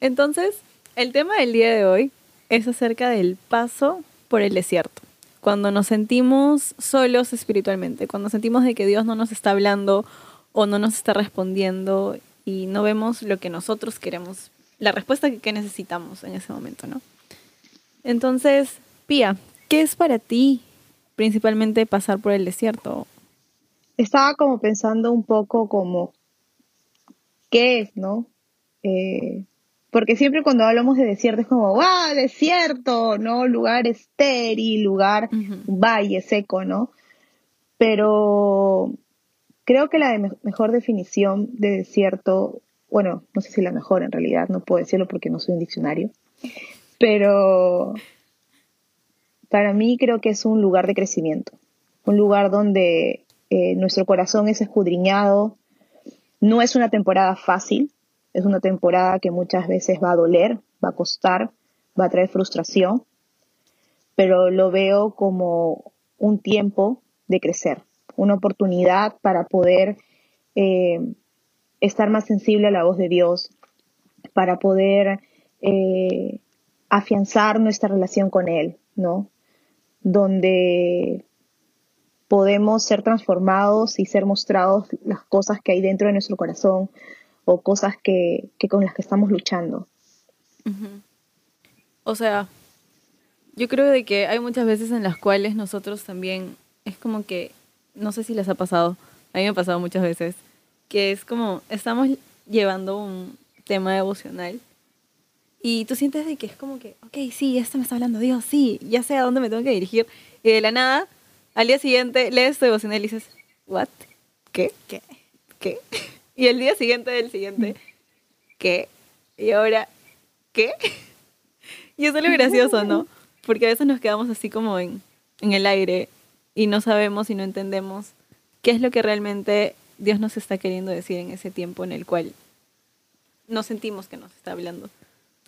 Entonces, 0.00 0.56
el 0.96 1.12
tema 1.12 1.36
del 1.36 1.52
día 1.52 1.72
de 1.72 1.84
hoy 1.84 2.10
es 2.48 2.66
acerca 2.66 3.08
del 3.10 3.36
paso 3.48 4.02
por 4.28 4.42
el 4.42 4.54
desierto. 4.54 5.02
Cuando 5.40 5.70
nos 5.70 5.86
sentimos 5.86 6.74
solos 6.78 7.32
espiritualmente, 7.32 8.08
cuando 8.08 8.28
sentimos 8.28 8.64
de 8.64 8.74
que 8.74 8.86
Dios 8.86 9.04
no 9.04 9.14
nos 9.14 9.30
está 9.30 9.52
hablando 9.52 10.04
o 10.52 10.66
no 10.66 10.78
nos 10.78 10.94
está 10.94 11.12
respondiendo 11.12 12.16
y 12.44 12.66
no 12.66 12.82
vemos 12.82 13.22
lo 13.22 13.38
que 13.38 13.50
nosotros 13.50 13.98
queremos, 13.98 14.50
la 14.78 14.92
respuesta 14.92 15.30
que 15.30 15.52
necesitamos 15.52 16.24
en 16.24 16.34
ese 16.34 16.52
momento, 16.52 16.86
¿no? 16.86 17.00
Entonces, 18.02 18.78
Pía, 19.06 19.36
¿qué 19.68 19.80
es 19.80 19.96
para 19.96 20.18
ti 20.18 20.60
principalmente 21.16 21.86
pasar 21.86 22.18
por 22.18 22.32
el 22.32 22.44
desierto? 22.44 23.06
Estaba 23.96 24.34
como 24.34 24.58
pensando 24.58 25.12
un 25.12 25.22
poco 25.22 25.68
como, 25.68 26.12
¿qué 27.50 27.80
es, 27.80 27.96
no? 27.96 28.26
Eh, 28.82 29.44
porque 29.90 30.16
siempre 30.16 30.42
cuando 30.42 30.64
hablamos 30.64 30.96
de 30.96 31.04
desierto 31.04 31.42
es 31.42 31.46
como, 31.46 31.74
¡wow! 31.74 32.14
Desierto, 32.14 33.16
¿no? 33.16 33.46
Lugar 33.46 33.86
estéril, 33.86 34.82
lugar, 34.82 35.28
valle 35.32 36.20
seco, 36.20 36.64
¿no? 36.64 36.90
Pero 37.78 38.92
creo 39.64 39.88
que 39.88 39.98
la 39.98 40.18
mejor 40.42 40.72
definición 40.72 41.48
de 41.52 41.70
desierto, 41.70 42.60
bueno, 42.90 43.24
no 43.34 43.40
sé 43.40 43.50
si 43.50 43.62
la 43.62 43.72
mejor 43.72 44.02
en 44.02 44.12
realidad, 44.12 44.48
no 44.48 44.60
puedo 44.60 44.84
decirlo 44.84 45.06
porque 45.08 45.30
no 45.30 45.38
soy 45.38 45.54
un 45.54 45.60
diccionario, 45.60 46.10
pero 46.98 47.94
para 49.48 49.72
mí 49.72 49.96
creo 49.98 50.20
que 50.20 50.30
es 50.30 50.44
un 50.44 50.60
lugar 50.60 50.86
de 50.86 50.94
crecimiento, 50.94 51.52
un 52.04 52.16
lugar 52.16 52.50
donde 52.50 53.24
eh, 53.50 53.76
nuestro 53.76 54.04
corazón 54.04 54.48
es 54.48 54.60
escudriñado. 54.60 55.56
No 56.40 56.60
es 56.60 56.74
una 56.74 56.90
temporada 56.90 57.36
fácil, 57.36 57.92
es 58.32 58.44
una 58.44 58.60
temporada 58.60 59.18
que 59.20 59.30
muchas 59.30 59.68
veces 59.68 59.98
va 60.02 60.10
a 60.10 60.16
doler, 60.16 60.58
va 60.84 60.88
a 60.88 60.96
costar, 60.96 61.50
va 61.98 62.06
a 62.06 62.10
traer 62.10 62.28
frustración, 62.28 63.04
pero 64.16 64.50
lo 64.50 64.70
veo 64.70 65.14
como 65.14 65.92
un 66.18 66.38
tiempo 66.40 67.00
de 67.28 67.38
crecer, 67.40 67.82
una 68.16 68.34
oportunidad 68.34 69.16
para 69.20 69.44
poder 69.44 69.96
eh, 70.54 71.00
estar 71.80 72.10
más 72.10 72.24
sensible 72.26 72.68
a 72.68 72.70
la 72.70 72.84
voz 72.84 72.96
de 72.96 73.08
Dios, 73.08 73.50
para 74.32 74.58
poder 74.58 75.20
eh, 75.60 76.40
afianzar 76.88 77.60
nuestra 77.60 77.88
relación 77.88 78.30
con 78.30 78.48
Él, 78.48 78.76
¿no? 78.96 79.28
Donde 80.00 81.24
podemos 82.28 82.82
ser 82.82 83.02
transformados 83.02 83.98
y 83.98 84.06
ser 84.06 84.26
mostrados 84.26 84.88
las 85.04 85.22
cosas 85.22 85.60
que 85.62 85.72
hay 85.72 85.80
dentro 85.80 86.06
de 86.06 86.14
nuestro 86.14 86.36
corazón 86.36 86.90
o 87.44 87.60
cosas 87.60 87.94
que, 88.02 88.50
con 88.68 88.84
las 88.84 88.94
que 88.94 89.02
estamos 89.02 89.30
luchando. 89.30 89.86
O 92.04 92.14
sea, 92.14 92.48
yo 93.54 93.68
creo 93.68 93.86
de 93.86 94.04
que 94.04 94.26
hay 94.26 94.40
muchas 94.40 94.66
veces 94.66 94.90
en 94.90 95.02
las 95.02 95.16
cuales 95.16 95.54
nosotros 95.54 96.04
también 96.04 96.56
es 96.84 96.96
como 96.96 97.24
que, 97.24 97.52
no 97.94 98.12
sé 98.12 98.24
si 98.24 98.34
les 98.34 98.48
ha 98.48 98.54
pasado, 98.54 98.96
a 99.32 99.38
mí 99.38 99.44
me 99.44 99.50
ha 99.50 99.54
pasado 99.54 99.80
muchas 99.80 100.02
veces, 100.02 100.34
que 100.88 101.12
es 101.12 101.24
como 101.24 101.62
estamos 101.68 102.08
llevando 102.48 102.98
un 102.98 103.36
tema 103.64 103.94
devocional 103.94 104.60
y 105.62 105.86
tú 105.86 105.96
sientes 105.96 106.26
de 106.26 106.36
que 106.36 106.46
es 106.46 106.56
como 106.56 106.78
que, 106.78 106.94
ok, 107.06 107.32
sí, 107.32 107.56
esto 107.58 107.78
me 107.78 107.84
está 107.84 107.94
hablando 107.94 108.18
Dios, 108.18 108.44
sí, 108.44 108.78
ya 108.82 109.02
sé 109.02 109.16
a 109.16 109.22
dónde 109.22 109.40
me 109.40 109.48
tengo 109.48 109.62
que 109.62 109.70
dirigir 109.70 110.06
y 110.42 110.50
de 110.50 110.60
la 110.60 110.70
nada, 110.70 111.08
al 111.54 111.66
día 111.68 111.78
siguiente 111.78 112.30
lees 112.30 112.58
tu 112.58 112.66
devocional 112.66 112.98
y 112.98 113.02
dices, 113.02 113.28
¿what? 113.66 113.88
¿Qué? 114.52 114.72
¿Qué? 114.88 115.02
¿Qué? 115.58 115.78
Y 116.36 116.48
el 116.48 116.58
día 116.58 116.74
siguiente 116.74 117.12
del 117.12 117.30
siguiente, 117.30 117.76
¿qué? 118.58 118.88
Y 119.36 119.52
ahora, 119.52 119.88
¿qué? 120.52 120.72
Y 121.96 122.06
eso 122.06 122.18
es 122.18 122.24
lo 122.24 122.32
gracioso, 122.32 122.82
¿no? 122.82 123.06
Porque 123.46 123.66
a 123.66 123.68
veces 123.68 123.86
nos 123.86 124.00
quedamos 124.00 124.28
así 124.28 124.50
como 124.50 124.80
en, 124.80 125.00
en 125.40 125.52
el 125.52 125.64
aire 125.64 126.08
y 126.54 126.66
no 126.66 126.80
sabemos 126.80 127.30
y 127.30 127.34
no 127.34 127.42
entendemos 127.42 128.12
qué 128.62 128.70
es 128.70 128.80
lo 128.80 128.90
que 128.90 129.02
realmente 129.02 129.74
Dios 129.98 130.20
nos 130.20 130.36
está 130.36 130.58
queriendo 130.58 130.90
decir 130.90 131.18
en 131.18 131.30
ese 131.30 131.50
tiempo 131.50 131.84
en 131.84 131.92
el 131.92 132.06
cual 132.06 132.32
no 133.48 133.62
sentimos 133.62 134.08
que 134.08 134.16
nos 134.16 134.32
está 134.32 134.52
hablando. 134.52 134.88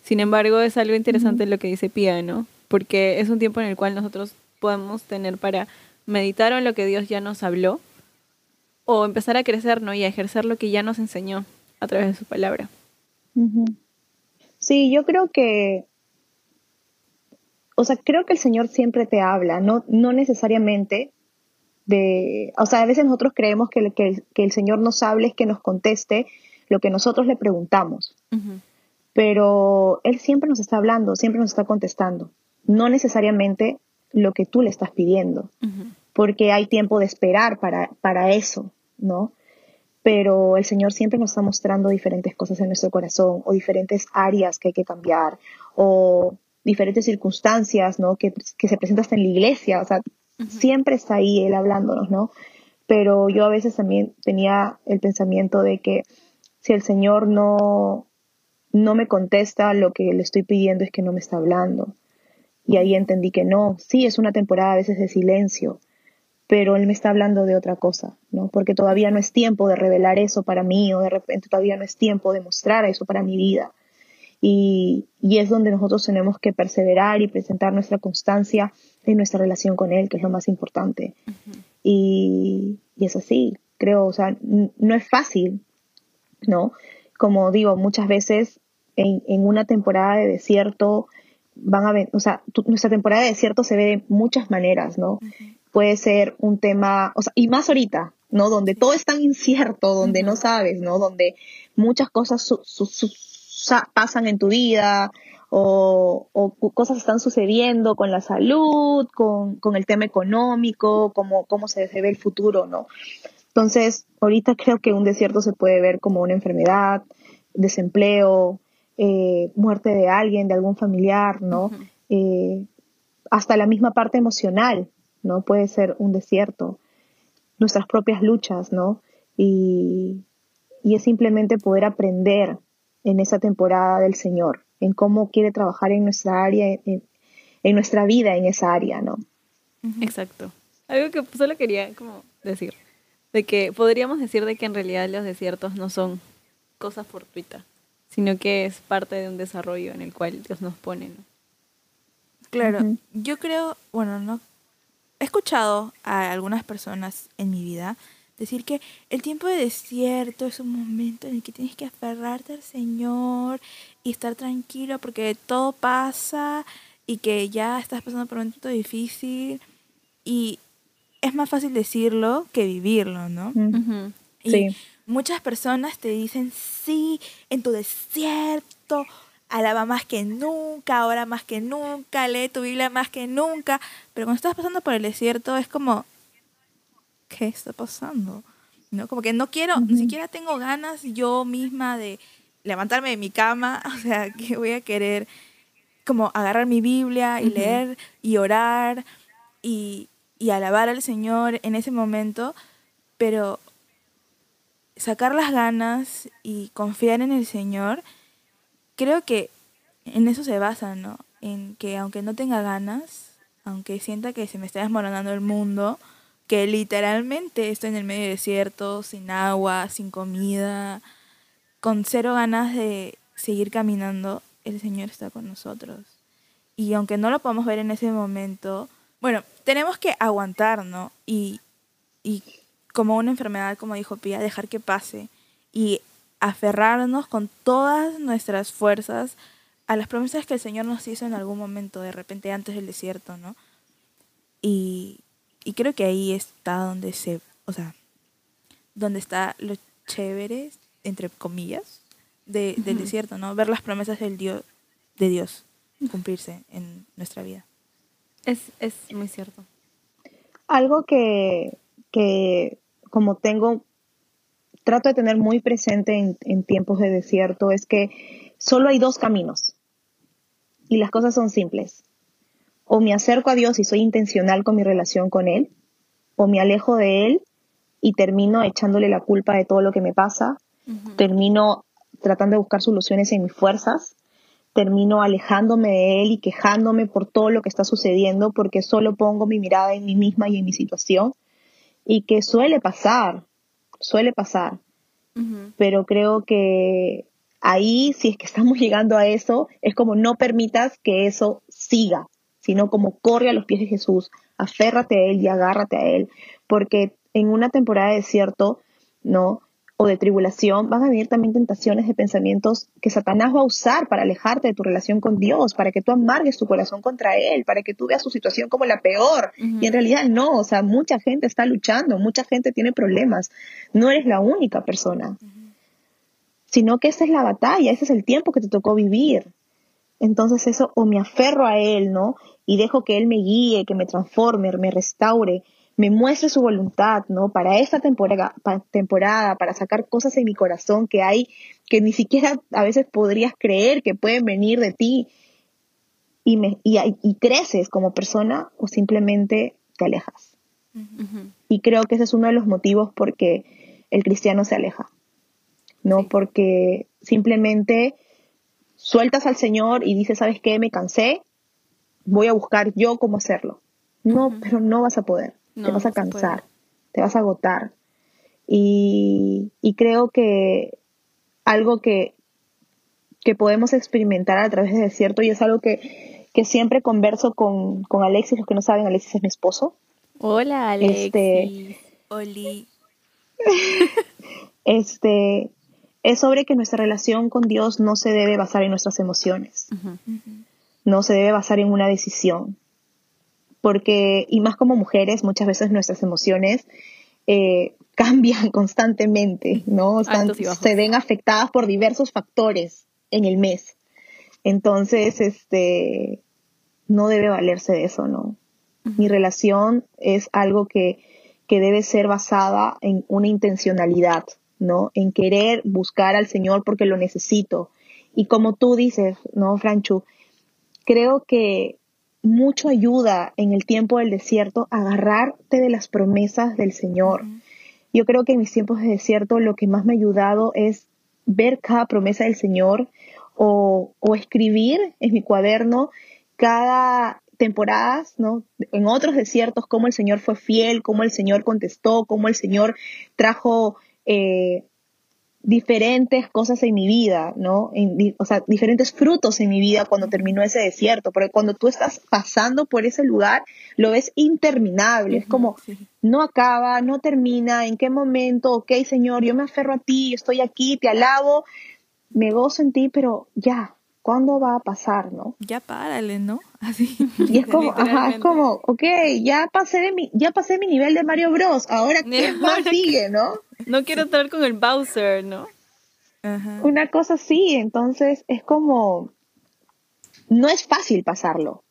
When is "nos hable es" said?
24.79-25.33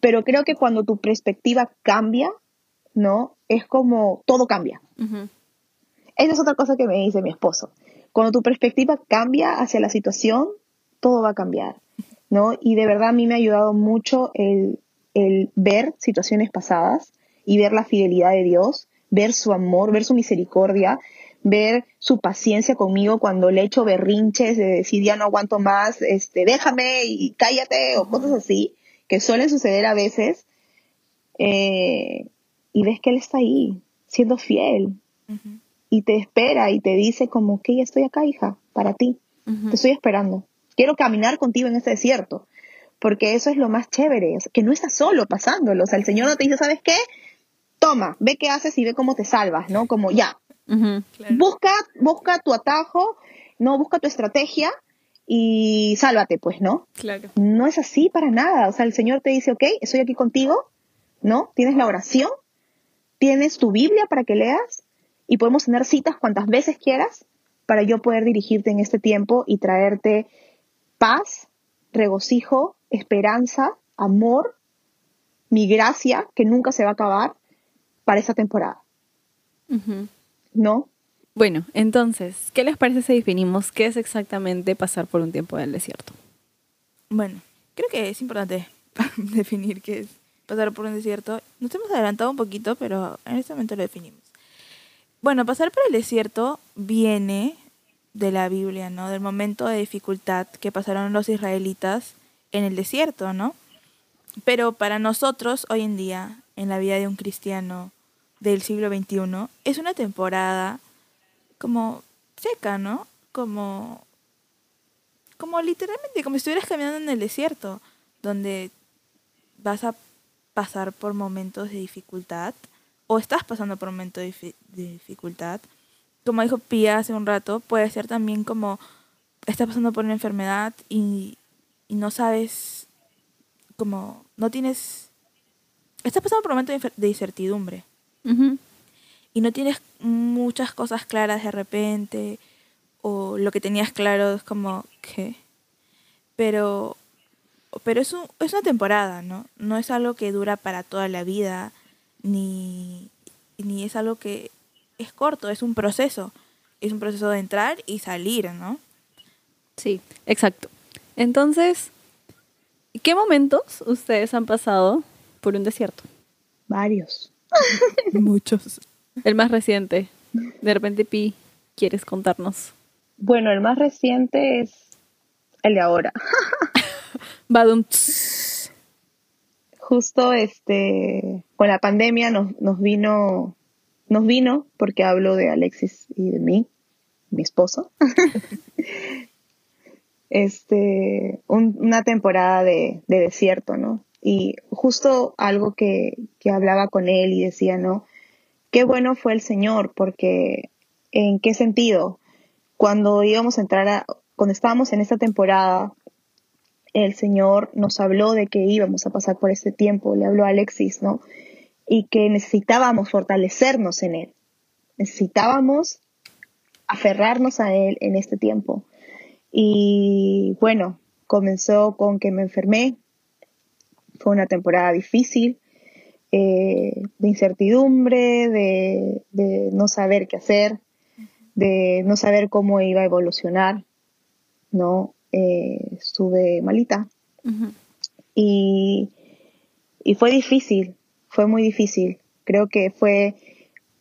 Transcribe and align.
pero 0.00 0.24
creo 0.24 0.42
que 0.44 0.54
cuando 0.54 0.84
tu 0.84 0.96
perspectiva 0.96 1.70
cambia, 1.82 2.30
¿no? 2.94 3.36
Es 3.46 3.66
como, 3.66 4.22
todo 4.24 4.46
cambia. 4.46 4.80
Esa 6.16 6.32
es 6.32 6.40
otra 6.40 6.54
cosa 6.54 6.76
que 6.78 6.86
me 6.86 6.96
dice 6.96 7.20
mi 7.20 7.28
esposo. 7.28 7.72
Cuando 8.12 8.32
tu 8.32 8.40
perspectiva 8.40 8.98
cambia 9.06 9.58
hacia 9.58 9.80
la 9.80 9.90
situación, 9.90 10.48
todo 11.04 11.20
va 11.20 11.28
a 11.28 11.34
cambiar, 11.34 11.76
¿no? 12.30 12.54
Y 12.62 12.76
de 12.76 12.86
verdad 12.86 13.10
a 13.10 13.12
mí 13.12 13.26
me 13.26 13.34
ha 13.34 13.36
ayudado 13.36 13.74
mucho 13.74 14.30
el, 14.32 14.78
el 15.12 15.50
ver 15.54 15.92
situaciones 15.98 16.50
pasadas 16.50 17.12
y 17.44 17.58
ver 17.58 17.72
la 17.72 17.84
fidelidad 17.84 18.30
de 18.30 18.42
Dios, 18.42 18.88
ver 19.10 19.34
su 19.34 19.52
amor, 19.52 19.92
ver 19.92 20.02
su 20.06 20.14
misericordia, 20.14 20.98
ver 21.42 21.84
su 21.98 22.20
paciencia 22.20 22.74
conmigo 22.74 23.18
cuando 23.18 23.50
le 23.50 23.60
echo 23.60 23.84
berrinches 23.84 24.56
de 24.56 24.64
decir 24.64 25.02
ya 25.02 25.16
no 25.16 25.24
aguanto 25.24 25.58
más, 25.58 26.00
este, 26.00 26.46
déjame 26.46 27.04
y 27.04 27.34
cállate 27.36 27.98
o 27.98 28.08
cosas 28.08 28.32
así, 28.32 28.74
que 29.06 29.20
suelen 29.20 29.50
suceder 29.50 29.84
a 29.84 29.92
veces. 29.92 30.46
Eh, 31.38 32.28
y 32.72 32.82
ves 32.82 32.98
que 33.00 33.10
él 33.10 33.16
está 33.16 33.36
ahí, 33.36 33.82
siendo 34.06 34.38
fiel. 34.38 34.94
Y 35.90 36.00
te 36.00 36.16
espera 36.16 36.70
y 36.70 36.80
te 36.80 36.94
dice 36.96 37.28
como 37.28 37.60
que 37.60 37.76
ya 37.76 37.82
estoy 37.82 38.04
acá, 38.04 38.24
hija, 38.24 38.56
para 38.72 38.94
ti. 38.94 39.18
Te 39.44 39.74
estoy 39.74 39.90
esperando. 39.90 40.44
Quiero 40.76 40.96
caminar 40.96 41.38
contigo 41.38 41.68
en 41.68 41.76
este 41.76 41.90
desierto. 41.90 42.46
Porque 42.98 43.34
eso 43.34 43.50
es 43.50 43.56
lo 43.56 43.68
más 43.68 43.90
chévere, 43.90 44.38
que 44.52 44.62
no 44.62 44.72
estás 44.72 44.94
solo 44.94 45.26
pasándolo. 45.26 45.84
O 45.84 45.86
sea, 45.86 45.98
el 45.98 46.04
Señor 46.04 46.28
no 46.28 46.36
te 46.36 46.44
dice, 46.44 46.56
¿sabes 46.56 46.80
qué? 46.82 46.96
Toma, 47.78 48.16
ve 48.18 48.36
qué 48.36 48.48
haces 48.48 48.78
y 48.78 48.84
ve 48.84 48.94
cómo 48.94 49.14
te 49.14 49.24
salvas, 49.24 49.68
¿no? 49.68 49.86
Como 49.86 50.10
ya, 50.10 50.38
Busca, 50.66 51.72
busca 52.00 52.38
tu 52.38 52.54
atajo, 52.54 53.16
no 53.58 53.78
busca 53.78 53.98
tu 53.98 54.08
estrategia 54.08 54.70
y 55.26 55.96
sálvate, 55.98 56.38
pues, 56.38 56.60
¿no? 56.60 56.86
Claro. 56.94 57.28
No 57.36 57.66
es 57.66 57.78
así 57.78 58.10
para 58.10 58.30
nada. 58.30 58.68
O 58.68 58.72
sea, 58.72 58.84
el 58.84 58.92
Señor 58.92 59.20
te 59.20 59.30
dice, 59.30 59.52
ok, 59.52 59.62
estoy 59.80 60.00
aquí 60.00 60.14
contigo, 60.14 60.70
¿no? 61.22 61.50
Tienes 61.54 61.76
la 61.76 61.86
oración, 61.86 62.30
tienes 63.18 63.58
tu 63.58 63.72
Biblia 63.72 64.06
para 64.08 64.24
que 64.24 64.34
leas 64.34 64.84
y 65.26 65.38
podemos 65.38 65.64
tener 65.64 65.84
citas 65.84 66.16
cuantas 66.16 66.46
veces 66.46 66.78
quieras 66.78 67.24
para 67.66 67.82
yo 67.82 68.02
poder 68.02 68.24
dirigirte 68.24 68.70
en 68.70 68.80
este 68.80 68.98
tiempo 68.98 69.44
y 69.46 69.58
traerte 69.58 70.26
paz, 71.04 71.48
regocijo, 71.92 72.76
esperanza, 72.88 73.72
amor, 73.98 74.56
mi 75.50 75.68
gracia, 75.68 76.26
que 76.34 76.46
nunca 76.46 76.72
se 76.72 76.82
va 76.82 76.88
a 76.88 76.92
acabar 76.94 77.34
para 78.04 78.20
esta 78.20 78.32
temporada. 78.32 78.78
¿no? 80.54 80.88
Bueno, 81.34 81.66
entonces, 81.74 82.50
¿qué 82.54 82.64
les 82.64 82.78
parece 82.78 83.02
si 83.02 83.16
definimos 83.16 83.70
qué 83.70 83.84
es 83.84 83.98
exactamente 83.98 84.74
pasar 84.76 85.06
por 85.06 85.20
un 85.20 85.30
tiempo 85.30 85.58
del 85.58 85.72
desierto? 85.72 86.14
Bueno, 87.10 87.42
creo 87.74 87.90
que 87.90 88.08
es 88.08 88.22
importante 88.22 88.66
definir 89.18 89.82
qué 89.82 89.98
es 90.00 90.06
pasar 90.46 90.72
por 90.72 90.86
un 90.86 90.94
desierto. 90.94 91.42
Nos 91.60 91.74
hemos 91.74 91.90
adelantado 91.90 92.30
un 92.30 92.36
poquito, 92.36 92.76
pero 92.76 93.18
en 93.26 93.36
este 93.36 93.52
momento 93.52 93.76
lo 93.76 93.82
definimos. 93.82 94.20
Bueno, 95.20 95.44
pasar 95.44 95.70
por 95.70 95.82
el 95.86 95.92
desierto 95.92 96.60
viene 96.74 97.58
de 98.14 98.30
la 98.32 98.48
Biblia, 98.48 98.90
¿no? 98.90 99.10
Del 99.10 99.20
momento 99.20 99.66
de 99.66 99.78
dificultad 99.78 100.46
que 100.46 100.72
pasaron 100.72 101.12
los 101.12 101.28
israelitas 101.28 102.14
en 102.52 102.64
el 102.64 102.76
desierto, 102.76 103.32
¿no? 103.32 103.54
Pero 104.44 104.72
para 104.72 104.98
nosotros, 104.98 105.66
hoy 105.68 105.82
en 105.82 105.96
día, 105.96 106.38
en 106.56 106.68
la 106.68 106.78
vida 106.78 106.94
de 106.96 107.06
un 107.08 107.16
cristiano, 107.16 107.90
del 108.40 108.62
siglo 108.62 108.88
XXI, 108.88 109.48
es 109.64 109.78
una 109.78 109.94
temporada 109.94 110.78
como 111.58 112.02
seca, 112.36 112.78
¿no? 112.78 113.06
Como, 113.32 114.06
como 115.36 115.60
literalmente, 115.62 116.22
como 116.22 116.34
si 116.34 116.38
estuvieras 116.38 116.68
caminando 116.68 116.98
en 116.98 117.08
el 117.08 117.18
desierto, 117.20 117.80
donde 118.22 118.70
vas 119.58 119.82
a 119.84 119.94
pasar 120.52 120.92
por 120.92 121.14
momentos 121.14 121.70
de 121.70 121.76
dificultad, 121.78 122.54
o 123.06 123.18
estás 123.18 123.44
pasando 123.44 123.76
por 123.76 123.88
un 123.88 123.96
momento 123.96 124.20
de, 124.20 124.28
difi- 124.32 124.54
de 124.68 124.92
dificultad, 124.92 125.60
como 126.24 126.42
dijo 126.42 126.58
Pia 126.58 126.98
hace 126.98 127.12
un 127.14 127.26
rato, 127.26 127.60
puede 127.60 127.90
ser 127.90 128.06
también 128.06 128.44
como 128.44 128.78
estás 129.46 129.66
pasando 129.68 129.92
por 129.92 130.04
una 130.04 130.14
enfermedad 130.14 130.72
y, 130.88 131.36
y 131.88 131.94
no 131.96 132.10
sabes, 132.10 132.86
como 133.76 134.24
no 134.36 134.50
tienes, 134.50 135.08
estás 136.02 136.22
pasando 136.22 136.42
por 136.42 136.52
un 136.52 136.58
momento 136.64 136.88
de 136.96 137.08
incertidumbre. 137.08 137.84
Ujú. 138.24 138.56
y 139.34 139.40
no 139.42 139.52
tienes 139.52 139.82
muchas 140.00 140.72
cosas 140.72 141.04
claras 141.04 141.42
de 141.44 141.50
repente 141.50 142.38
o 143.02 143.36
lo 143.36 143.50
que 143.50 143.60
tenías 143.60 143.92
claro 143.92 144.32
es 144.34 144.42
como 144.42 144.86
que 145.02 145.36
pero 146.36 146.96
pero 147.82 148.00
es, 148.00 148.12
un- 148.14 148.26
es 148.40 148.52
una 148.54 148.62
temporada 148.62 149.20
no 149.20 149.44
no 149.58 149.76
es 149.76 149.90
algo 149.90 150.14
que 150.14 150.32
dura 150.32 150.56
para 150.56 150.82
toda 150.84 151.08
la 151.08 151.22
vida 151.24 151.72
ni 152.22 153.10
ni 153.58 153.84
es 153.84 153.94
algo 153.96 154.16
que 154.16 154.50
es 154.98 155.12
corto 155.12 155.50
es 155.50 155.62
un 155.62 155.74
proceso 155.74 156.32
es 156.80 156.92
un 156.92 157.00
proceso 157.00 157.28
de 157.30 157.38
entrar 157.38 157.78
y 157.86 158.00
salir 158.00 158.50
no 158.52 158.78
Sí, 159.76 160.00
exacto. 160.26 160.68
Entonces, 161.16 161.90
¿qué 163.02 163.14
momentos 163.14 163.82
ustedes 163.86 164.34
han 164.34 164.46
pasado 164.46 165.02
por 165.40 165.56
un 165.56 165.64
desierto? 165.64 166.04
Varios. 166.68 167.32
muchos 168.12 168.80
El 169.24 169.34
más 169.34 169.50
reciente. 169.50 170.08
De 170.32 170.74
repente, 170.74 171.04
Pi, 171.04 171.34
¿quieres 171.76 172.04
contarnos? 172.04 172.72
Bueno, 173.16 173.52
el 173.52 173.60
más 173.60 173.78
reciente 173.78 174.60
es 174.60 174.72
el 175.62 175.74
de 175.74 175.80
ahora. 175.80 176.12
Badum. 177.48 177.84
Justo 179.78 180.32
este 180.32 181.44
con 181.56 181.68
la 181.68 181.78
pandemia 181.78 182.30
nos, 182.30 182.60
nos 182.60 182.80
vino 182.80 183.54
nos 184.14 184.26
vino 184.26 184.66
porque 184.76 185.04
hablo 185.04 185.36
de 185.36 185.50
Alexis 185.50 186.06
y 186.16 186.30
de 186.30 186.38
mí, 186.38 186.66
mi 187.30 187.42
esposo. 187.42 187.90
este 190.30 191.40
un- 191.46 191.76
una 191.78 192.02
temporada 192.02 192.64
de, 192.64 193.02
de 193.06 193.18
desierto, 193.20 193.76
¿no? 193.76 194.04
Y 194.20 194.56
justo 194.70 195.34
algo 195.36 195.74
que, 195.74 196.14
que 196.38 196.50
hablaba 196.50 196.88
con 196.88 197.08
él 197.08 197.32
y 197.32 197.44
decía, 197.44 197.76
¿no? 197.76 198.04
Qué 198.70 198.84
bueno 198.84 199.14
fue 199.14 199.34
el 199.34 199.40
Señor, 199.40 199.92
porque 199.94 200.70
¿en 201.12 201.38
qué 201.38 201.54
sentido? 201.54 202.18
Cuando 202.76 203.22
íbamos 203.22 203.58
a 203.58 203.60
entrar 203.60 203.86
a, 203.88 204.06
cuando 204.34 204.52
estábamos 204.52 204.92
en 204.92 205.00
esta 205.00 205.18
temporada, 205.18 205.92
el 206.94 207.14
Señor 207.14 207.70
nos 207.74 208.00
habló 208.00 208.32
de 208.32 208.46
que 208.46 208.64
íbamos 208.64 209.06
a 209.06 209.10
pasar 209.10 209.36
por 209.38 209.50
este 209.50 209.72
tiempo, 209.72 210.16
le 210.16 210.24
habló 210.24 210.44
a 210.44 210.48
Alexis, 210.48 211.02
¿no? 211.02 211.20
Y 211.86 212.04
que 212.04 212.28
necesitábamos 212.30 213.10
fortalecernos 213.10 214.02
en 214.02 214.14
Él, 214.14 214.32
necesitábamos 214.96 216.00
aferrarnos 216.86 217.60
a 217.60 217.74
Él 217.74 217.98
en 218.00 218.16
este 218.16 218.36
tiempo. 218.36 218.84
Y 219.50 220.56
bueno, 220.60 220.98
comenzó 221.26 221.96
con 221.96 222.18
que 222.18 222.30
me 222.30 222.42
enfermé, 222.42 222.96
fue 224.18 224.32
una 224.32 224.46
temporada 224.46 224.92
difícil, 224.92 225.58
eh, 226.32 227.02
de 227.18 227.28
incertidumbre, 227.28 228.48
de, 228.48 229.22
de 229.30 229.70
no 229.72 229.86
saber 229.86 230.26
qué 230.26 230.36
hacer, 230.36 230.80
de 231.54 232.02
no 232.04 232.16
saber 232.16 232.48
cómo 232.48 232.80
iba 232.80 233.02
a 233.02 233.04
evolucionar, 233.04 233.84
¿no? 234.72 235.14
Eh, 235.32 235.96
estuve 235.98 236.62
malita 236.62 237.08
y, 238.34 239.08
y 240.04 240.14
fue 240.14 240.30
difícil, 240.30 240.94
fue 241.34 241.46
muy 241.46 241.62
difícil. 241.62 242.18
Creo 242.44 242.68
que 242.68 242.90
fue 242.90 243.34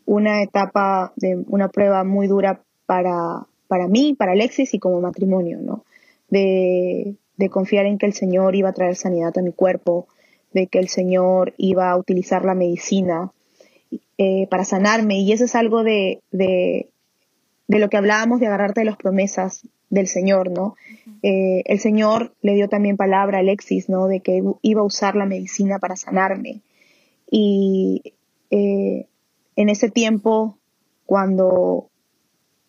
una 0.05 0.43
etapa 0.43 1.13
de 1.15 1.43
una 1.47 1.69
prueba 1.69 2.03
muy 2.03 2.27
dura 2.27 2.61
para, 2.85 3.47
para 3.67 3.87
mí, 3.87 4.13
para 4.13 4.33
Alexis 4.33 4.73
y 4.73 4.79
como 4.79 5.01
matrimonio, 5.01 5.59
¿no? 5.59 5.83
De, 6.29 7.15
de 7.37 7.49
confiar 7.49 7.85
en 7.85 7.97
que 7.97 8.05
el 8.05 8.13
Señor 8.13 8.55
iba 8.55 8.69
a 8.69 8.73
traer 8.73 8.95
sanidad 8.95 9.35
a 9.37 9.41
mi 9.41 9.51
cuerpo, 9.51 10.07
de 10.53 10.67
que 10.67 10.77
el 10.77 10.89
Señor 10.89 11.53
iba 11.57 11.89
a 11.89 11.97
utilizar 11.97 12.45
la 12.45 12.53
medicina 12.53 13.31
eh, 14.17 14.47
para 14.49 14.63
sanarme. 14.63 15.19
Y 15.19 15.31
eso 15.31 15.45
es 15.45 15.55
algo 15.55 15.83
de, 15.83 16.21
de, 16.31 16.89
de 17.67 17.79
lo 17.79 17.89
que 17.89 17.97
hablábamos 17.97 18.39
de 18.39 18.47
agarrarte 18.47 18.81
de 18.81 18.85
las 18.85 18.97
promesas 18.97 19.67
del 19.89 20.07
Señor, 20.07 20.51
¿no? 20.51 20.75
Eh, 21.23 21.63
el 21.65 21.79
Señor 21.79 22.33
le 22.41 22.53
dio 22.53 22.67
también 22.67 22.97
palabra 22.97 23.37
a 23.37 23.41
Alexis, 23.41 23.89
¿no? 23.89 24.07
De 24.07 24.19
que 24.19 24.43
iba 24.61 24.81
a 24.81 24.85
usar 24.85 25.15
la 25.15 25.25
medicina 25.25 25.79
para 25.79 25.95
sanarme. 25.95 26.61
Y 27.29 28.13
eh, 28.49 29.07
en 29.55 29.69
ese 29.69 29.89
tiempo, 29.89 30.57
cuando, 31.05 31.89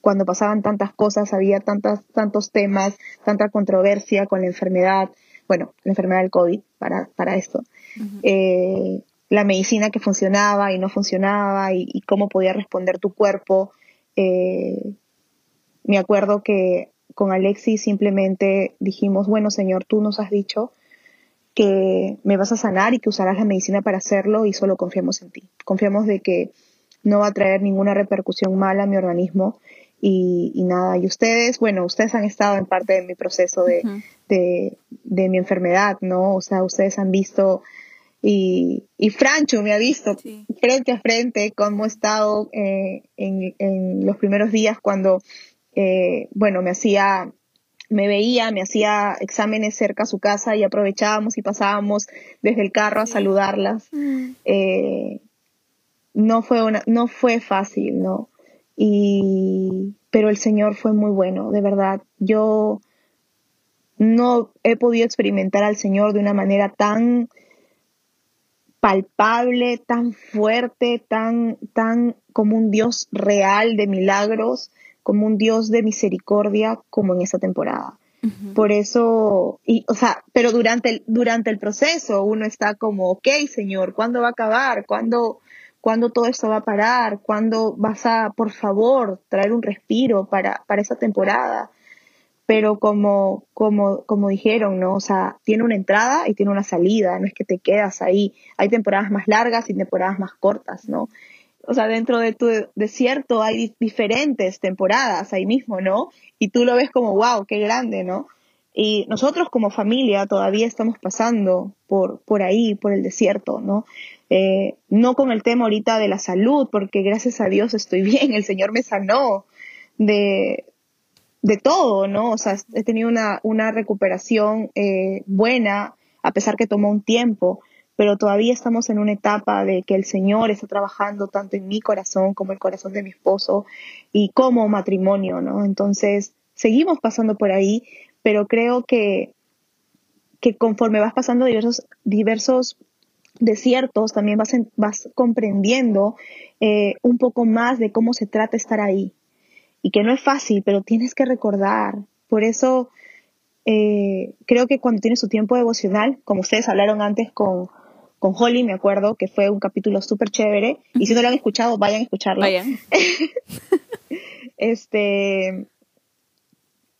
cuando 0.00 0.24
pasaban 0.24 0.62
tantas 0.62 0.92
cosas, 0.92 1.32
había 1.32 1.60
tantas, 1.60 2.04
tantos 2.12 2.50
temas, 2.50 2.96
tanta 3.24 3.48
controversia 3.48 4.26
con 4.26 4.40
la 4.40 4.46
enfermedad, 4.46 5.10
bueno, 5.48 5.74
la 5.84 5.92
enfermedad 5.92 6.22
del 6.22 6.30
COVID 6.30 6.60
para, 6.78 7.08
para 7.16 7.36
esto, 7.36 7.62
eh, 8.22 9.02
la 9.28 9.44
medicina 9.44 9.90
que 9.90 10.00
funcionaba 10.00 10.72
y 10.72 10.78
no 10.78 10.88
funcionaba 10.88 11.72
y, 11.72 11.86
y 11.92 12.00
cómo 12.02 12.28
podía 12.28 12.52
responder 12.52 12.98
tu 12.98 13.12
cuerpo. 13.12 13.72
eh, 14.16 14.94
me 15.84 15.98
acuerdo 15.98 16.42
que 16.42 16.90
con 17.14 17.32
Alexis 17.32 17.82
simplemente 17.82 18.74
dijimos, 18.80 19.28
bueno 19.28 19.50
Señor, 19.50 19.84
tú 19.84 20.00
nos 20.00 20.18
has 20.18 20.30
dicho 20.30 20.72
que 21.54 22.16
me 22.24 22.36
vas 22.36 22.52
a 22.52 22.56
sanar 22.56 22.94
y 22.94 22.98
que 22.98 23.08
usarás 23.08 23.38
la 23.38 23.44
medicina 23.44 23.82
para 23.82 23.98
hacerlo 23.98 24.44
y 24.46 24.52
solo 24.52 24.76
confiamos 24.76 25.22
en 25.22 25.30
ti. 25.30 25.44
Confiamos 25.64 26.06
de 26.06 26.20
que 26.20 26.50
no 27.02 27.20
va 27.20 27.28
a 27.28 27.32
traer 27.32 27.62
ninguna 27.62 27.94
repercusión 27.94 28.56
mala 28.56 28.84
a 28.84 28.86
mi 28.86 28.96
organismo 28.96 29.60
y, 30.00 30.52
y 30.54 30.64
nada. 30.64 30.96
Y 30.98 31.06
ustedes, 31.06 31.58
bueno, 31.58 31.84
ustedes 31.84 32.14
han 32.14 32.24
estado 32.24 32.56
en 32.56 32.66
parte 32.66 32.94
de 32.94 33.02
mi 33.02 33.14
proceso 33.14 33.64
de, 33.64 33.82
de, 34.28 34.78
de 35.04 35.28
mi 35.28 35.38
enfermedad, 35.38 35.96
¿no? 36.00 36.34
O 36.34 36.40
sea, 36.40 36.62
ustedes 36.64 36.98
han 36.98 37.10
visto 37.10 37.62
y, 38.26 38.84
y 38.96 39.10
Francho 39.10 39.62
me 39.62 39.74
ha 39.74 39.78
visto 39.78 40.16
Sí. 40.16 40.46
frente 40.60 40.92
a 40.92 40.98
frente 41.00 41.52
cómo 41.52 41.84
he 41.84 41.88
estado 41.88 42.48
eh, 42.52 43.02
en, 43.18 43.54
en 43.58 44.06
los 44.06 44.16
primeros 44.16 44.50
días 44.50 44.78
cuando, 44.80 45.22
eh, 45.76 46.28
bueno, 46.32 46.62
me 46.62 46.70
hacía, 46.70 47.30
me 47.94 48.08
veía, 48.08 48.50
me 48.50 48.60
hacía 48.60 49.16
exámenes 49.20 49.76
cerca 49.76 50.02
a 50.02 50.06
su 50.06 50.18
casa 50.18 50.56
y 50.56 50.64
aprovechábamos 50.64 51.38
y 51.38 51.42
pasábamos 51.42 52.08
desde 52.42 52.60
el 52.62 52.72
carro 52.72 53.02
a 53.02 53.06
saludarlas. 53.06 53.88
Eh, 54.44 55.20
no 56.12 56.42
fue 56.42 56.64
una, 56.64 56.82
no 56.86 57.06
fue 57.06 57.38
fácil, 57.38 58.02
¿no? 58.02 58.30
Y, 58.76 59.94
pero 60.10 60.28
el 60.28 60.38
Señor 60.38 60.74
fue 60.74 60.92
muy 60.92 61.12
bueno, 61.12 61.52
de 61.52 61.60
verdad. 61.60 62.02
Yo 62.18 62.80
no 63.96 64.50
he 64.64 64.76
podido 64.76 65.04
experimentar 65.04 65.62
al 65.62 65.76
Señor 65.76 66.14
de 66.14 66.18
una 66.18 66.34
manera 66.34 66.70
tan 66.70 67.28
palpable, 68.80 69.78
tan 69.78 70.14
fuerte, 70.14 71.00
tan, 71.06 71.58
tan 71.72 72.16
como 72.32 72.56
un 72.56 72.72
Dios 72.72 73.06
real 73.12 73.76
de 73.76 73.86
milagros, 73.86 74.72
como 75.04 75.26
un 75.26 75.38
Dios 75.38 75.70
de 75.70 75.84
misericordia, 75.84 76.80
como 76.90 77.14
en 77.14 77.20
esta 77.22 77.38
temporada. 77.38 77.98
Por 78.54 78.72
eso, 78.72 79.60
y, 79.66 79.84
o 79.86 79.92
sea, 79.92 80.24
pero 80.32 80.50
durante 80.50 80.88
el, 80.88 81.04
durante 81.06 81.50
el 81.50 81.58
proceso 81.58 82.24
uno 82.24 82.46
está 82.46 82.74
como, 82.74 83.10
ok, 83.10 83.28
Señor, 83.54 83.92
¿cuándo 83.92 84.22
va 84.22 84.28
a 84.28 84.30
acabar? 84.30 84.86
¿Cuándo, 84.86 85.40
¿Cuándo 85.82 86.08
todo 86.08 86.24
esto 86.24 86.48
va 86.48 86.56
a 86.56 86.64
parar? 86.64 87.20
¿Cuándo 87.20 87.74
vas 87.76 88.06
a, 88.06 88.32
por 88.34 88.50
favor, 88.50 89.20
traer 89.28 89.52
un 89.52 89.60
respiro 89.60 90.24
para, 90.24 90.64
para 90.66 90.80
esa 90.80 90.96
temporada? 90.96 91.70
Pero 92.46 92.78
como, 92.78 93.44
como, 93.52 94.04
como 94.04 94.30
dijeron, 94.30 94.80
¿no? 94.80 94.94
O 94.94 95.00
sea, 95.00 95.36
tiene 95.44 95.62
una 95.62 95.74
entrada 95.74 96.26
y 96.26 96.32
tiene 96.32 96.50
una 96.50 96.62
salida, 96.62 97.18
no 97.18 97.26
es 97.26 97.34
que 97.34 97.44
te 97.44 97.58
quedas 97.58 98.00
ahí. 98.00 98.32
Hay 98.56 98.70
temporadas 98.70 99.10
más 99.10 99.28
largas 99.28 99.68
y 99.68 99.74
temporadas 99.74 100.18
más 100.18 100.32
cortas, 100.32 100.88
¿no? 100.88 101.10
O 101.66 101.74
sea, 101.74 101.86
dentro 101.88 102.18
de 102.18 102.32
tu 102.32 102.46
desierto 102.74 103.42
hay 103.42 103.56
di- 103.56 103.74
diferentes 103.80 104.60
temporadas 104.60 105.32
ahí 105.32 105.46
mismo, 105.46 105.80
¿no? 105.80 106.10
Y 106.38 106.48
tú 106.48 106.64
lo 106.64 106.74
ves 106.76 106.90
como, 106.90 107.14
wow, 107.14 107.44
qué 107.46 107.58
grande, 107.58 108.04
¿no? 108.04 108.26
Y 108.76 109.06
nosotros 109.08 109.48
como 109.50 109.70
familia 109.70 110.26
todavía 110.26 110.66
estamos 110.66 110.96
pasando 111.00 111.72
por, 111.86 112.20
por 112.22 112.42
ahí, 112.42 112.74
por 112.74 112.92
el 112.92 113.02
desierto, 113.02 113.60
¿no? 113.60 113.84
Eh, 114.30 114.74
no 114.88 115.14
con 115.14 115.30
el 115.30 115.42
tema 115.44 115.64
ahorita 115.64 115.98
de 115.98 116.08
la 116.08 116.18
salud, 116.18 116.68
porque 116.72 117.02
gracias 117.02 117.40
a 117.40 117.48
Dios 117.48 117.72
estoy 117.74 118.02
bien, 118.10 118.32
el 118.34 118.44
Señor 118.44 118.72
me 118.72 118.82
sanó 118.82 119.44
de, 119.96 120.64
de 121.42 121.56
todo, 121.56 122.08
¿no? 122.08 122.32
O 122.32 122.38
sea, 122.38 122.56
he 122.74 122.82
tenido 122.82 123.08
una, 123.08 123.38
una 123.42 123.70
recuperación 123.70 124.70
eh, 124.74 125.22
buena, 125.26 125.94
a 126.22 126.32
pesar 126.32 126.56
que 126.56 126.66
tomó 126.66 126.90
un 126.90 127.02
tiempo, 127.02 127.60
pero 127.96 128.16
todavía 128.16 128.52
estamos 128.52 128.90
en 128.90 128.98
una 128.98 129.12
etapa 129.12 129.64
de 129.64 129.82
que 129.82 129.94
el 129.94 130.04
Señor 130.04 130.50
está 130.50 130.66
trabajando 130.66 131.28
tanto 131.28 131.56
en 131.56 131.68
mi 131.68 131.80
corazón 131.80 132.34
como 132.34 132.52
el 132.52 132.58
corazón 132.58 132.92
de 132.92 133.02
mi 133.02 133.10
esposo 133.10 133.66
y 134.12 134.30
como 134.34 134.68
matrimonio, 134.68 135.40
¿no? 135.40 135.64
Entonces, 135.64 136.34
seguimos 136.54 136.98
pasando 137.00 137.36
por 137.36 137.52
ahí, 137.52 137.84
pero 138.22 138.46
creo 138.46 138.82
que, 138.84 139.32
que 140.40 140.56
conforme 140.56 141.00
vas 141.00 141.14
pasando 141.14 141.46
diversos, 141.46 141.86
diversos 142.04 142.76
desiertos 143.40 144.12
también 144.12 144.38
vas, 144.38 144.54
en- 144.54 144.70
vas 144.76 145.08
comprendiendo 145.14 146.16
eh, 146.60 146.94
un 147.02 147.18
poco 147.18 147.44
más 147.44 147.78
de 147.78 147.92
cómo 147.92 148.12
se 148.12 148.26
trata 148.26 148.56
estar 148.56 148.80
ahí. 148.80 149.12
Y 149.82 149.90
que 149.90 150.02
no 150.02 150.12
es 150.12 150.20
fácil, 150.22 150.62
pero 150.64 150.82
tienes 150.82 151.14
que 151.14 151.24
recordar. 151.26 151.96
Por 152.28 152.44
eso 152.44 152.90
eh, 153.66 154.34
creo 154.46 154.66
que 154.66 154.80
cuando 154.80 155.00
tienes 155.00 155.20
tu 155.20 155.28
tiempo 155.28 155.56
devocional, 155.56 156.18
como 156.24 156.40
ustedes 156.40 156.68
hablaron 156.68 157.02
antes 157.02 157.32
con, 157.32 157.68
con 158.24 158.32
Holly, 158.34 158.64
me 158.64 158.72
acuerdo 158.72 159.16
que 159.16 159.28
fue 159.28 159.50
un 159.50 159.60
capítulo 159.60 160.00
súper 160.00 160.30
chévere. 160.30 160.78
Y 160.94 161.04
si 161.04 161.12
no 161.12 161.20
lo 161.20 161.28
han 161.28 161.34
escuchado, 161.34 161.76
vayan 161.76 162.00
a 162.00 162.04
escucharlo. 162.04 162.40
Vayan. 162.40 162.78
Este 164.56 165.66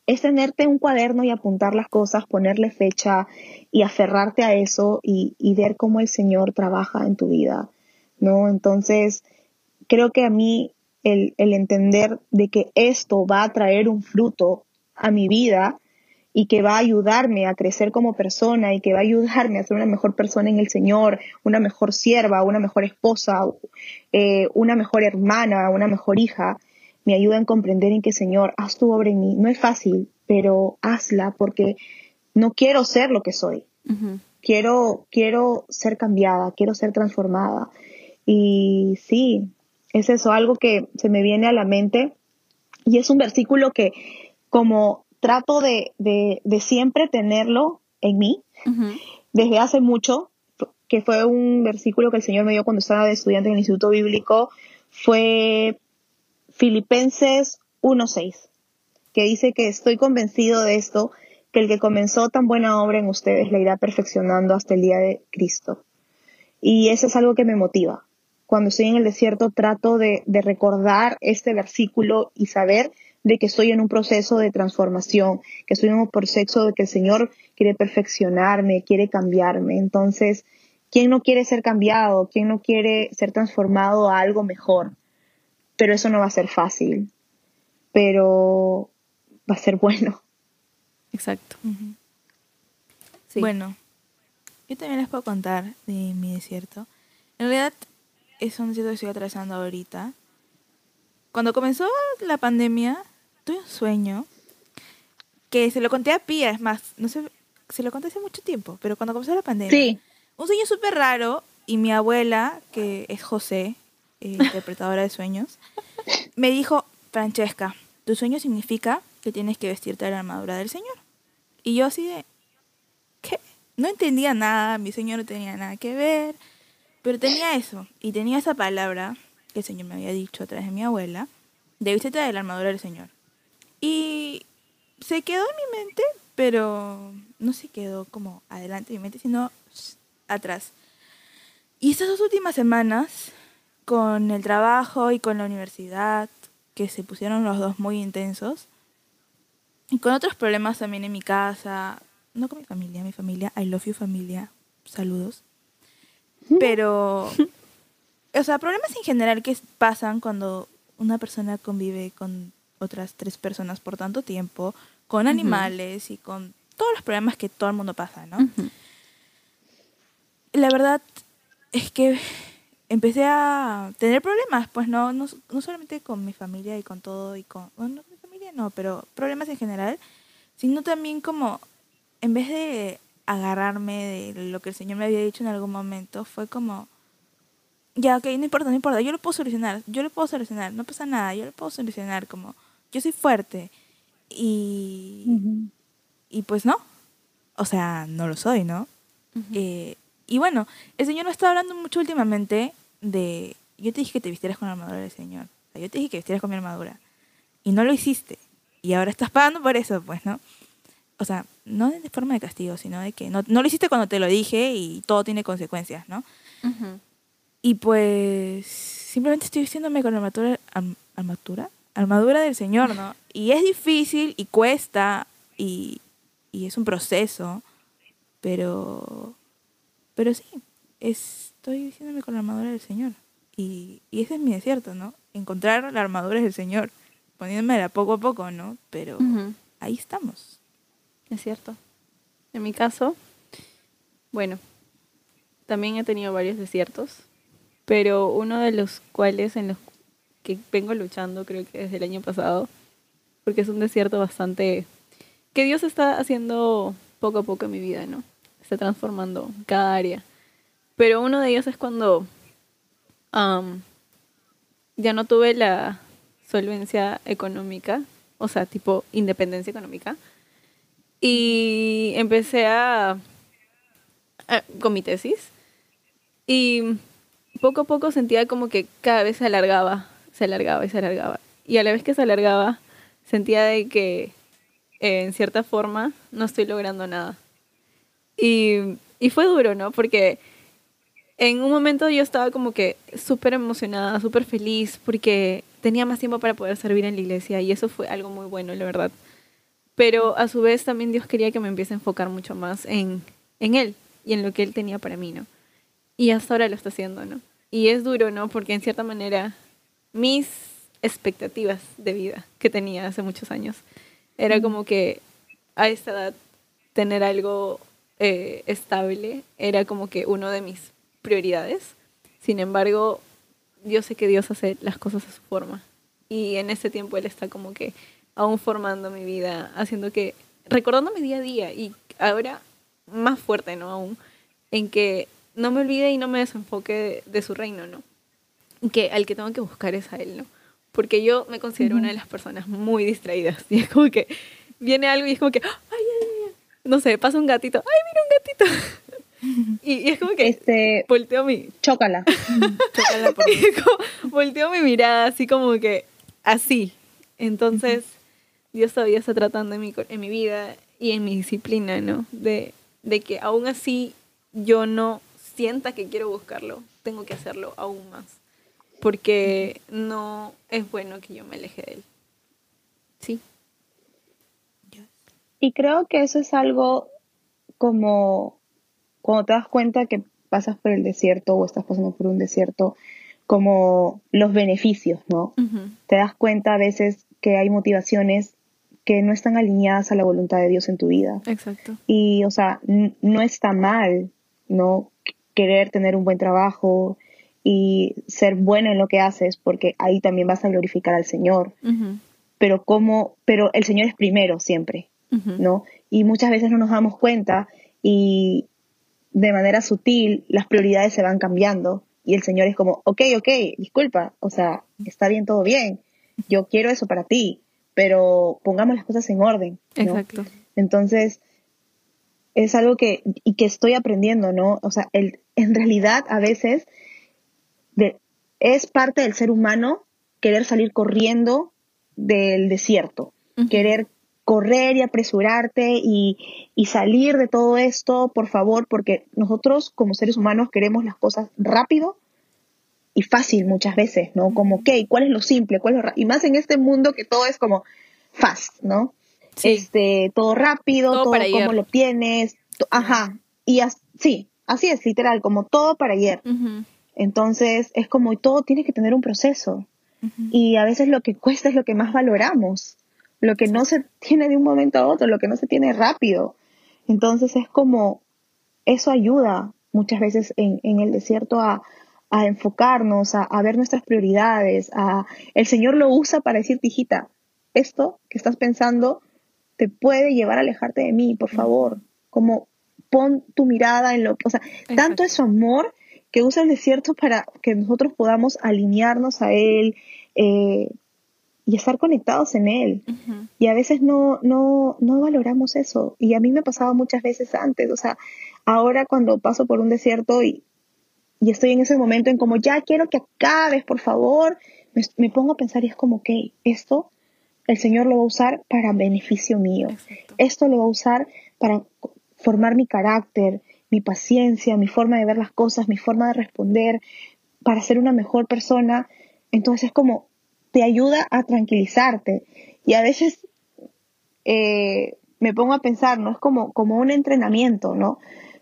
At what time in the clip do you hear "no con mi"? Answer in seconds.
152.33-152.65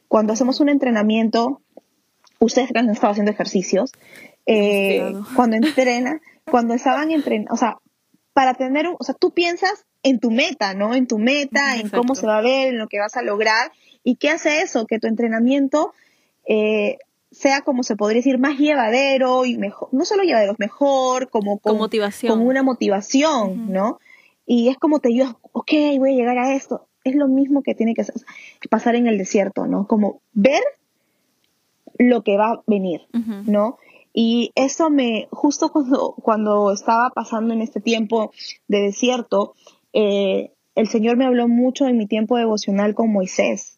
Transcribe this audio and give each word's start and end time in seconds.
Cuando 0.07 0.35
hacemos 0.35 0.61
un 0.61 0.69
entrenamiento, 0.69 1.63
ustedes 2.39 2.71
que 2.71 2.79
han 2.79 2.91
estado 2.91 3.13
haciendo 3.13 3.33
ejercicios, 3.33 3.91
eh, 4.45 5.15
cuando 5.35 5.57
entrenan, 5.57 6.21
cuando 6.45 6.75
estaban 6.75 7.11
entrenando, 7.11 7.55
o 7.55 7.57
sea, 7.57 7.79
para 8.35 8.53
tener, 8.53 8.87
un, 8.87 8.97
o 8.99 9.03
sea, 9.03 9.15
tú 9.15 9.33
piensas 9.33 9.87
en 10.03 10.21
tu 10.21 10.31
meta, 10.31 10.75
¿no? 10.75 10.95
En 10.95 11.07
tu 11.07 11.19
meta, 11.19 11.77
en 11.77 11.89
cómo 11.89 12.15
se 12.15 12.27
va 12.27 12.37
a 12.37 12.43
ver, 12.43 12.69
en 12.69 12.79
lo 12.79 12.89
que 12.89 12.99
vas 12.99 13.17
a 13.17 13.23
lograr. 13.23 13.73
¿Y 14.05 14.17
qué 14.17 14.31
hace 14.31 14.63
eso? 14.63 14.87
Que 14.87 14.99
tu 14.99 15.07
entrenamiento 15.07 15.93
eh, 16.47 16.99
sea, 17.33 17.63
como 17.63 17.83
se 17.83 17.97
podría 17.97 18.19
decir, 18.19 18.39
más 18.39 18.59
llevadero 18.59 19.45
y 19.45 19.57
mejor, 19.57 19.89
no 19.93 20.05
solo 20.05 20.23
llevadero, 20.23 20.55
mejor, 20.59 21.31
como 21.31 21.59
Con 21.59 21.79
motivación. 21.79 22.33
con 22.39 22.47
una 22.47 22.63
motivación. 22.63 23.73
¿no? 23.73 23.99
Y 24.47 24.69
es 24.69 24.77
como 24.79 25.01
te 25.01 25.09
ayudas, 25.09 25.35
ok, 25.53 25.73
voy 25.99 26.13
a 26.13 26.17
llegar 26.17 26.39
a 26.39 26.55
esto. 26.55 26.87
Es 27.05 27.15
lo 27.17 27.27
mismo 27.27 27.63
que 27.63 27.75
tiene 27.75 27.95
que 27.95 28.05
pasar 28.69 28.95
en 28.95 29.07
el 29.09 29.19
desierto, 29.19 29.67
¿no? 29.67 29.89
Como 29.89 30.21
ver 30.33 30.63
lo 31.99 32.23
que 32.23 32.37
va 32.37 32.53
a 32.53 32.63
venir. 32.67 33.03
¿no? 33.13 33.79
Y 34.13 34.53
eso 34.55 34.91
me, 34.91 35.27
justo 35.31 35.71
cuando, 35.73 36.15
cuando 36.23 36.73
estaba 36.73 37.11
pasando 37.11 37.55
en 37.55 37.63
este 37.63 37.81
tiempo 37.81 38.31
de 38.69 38.83
desierto, 38.83 39.55
eh, 39.93 40.53
el 40.75 40.89
Señor 40.89 41.17
me 41.17 41.25
habló 41.25 41.49
mucho 41.49 41.87
en 41.87 41.97
mi 41.97 42.07
tiempo 42.07 42.37
devocional 42.37 42.95
con 42.95 43.13
Moisés. 43.13 43.72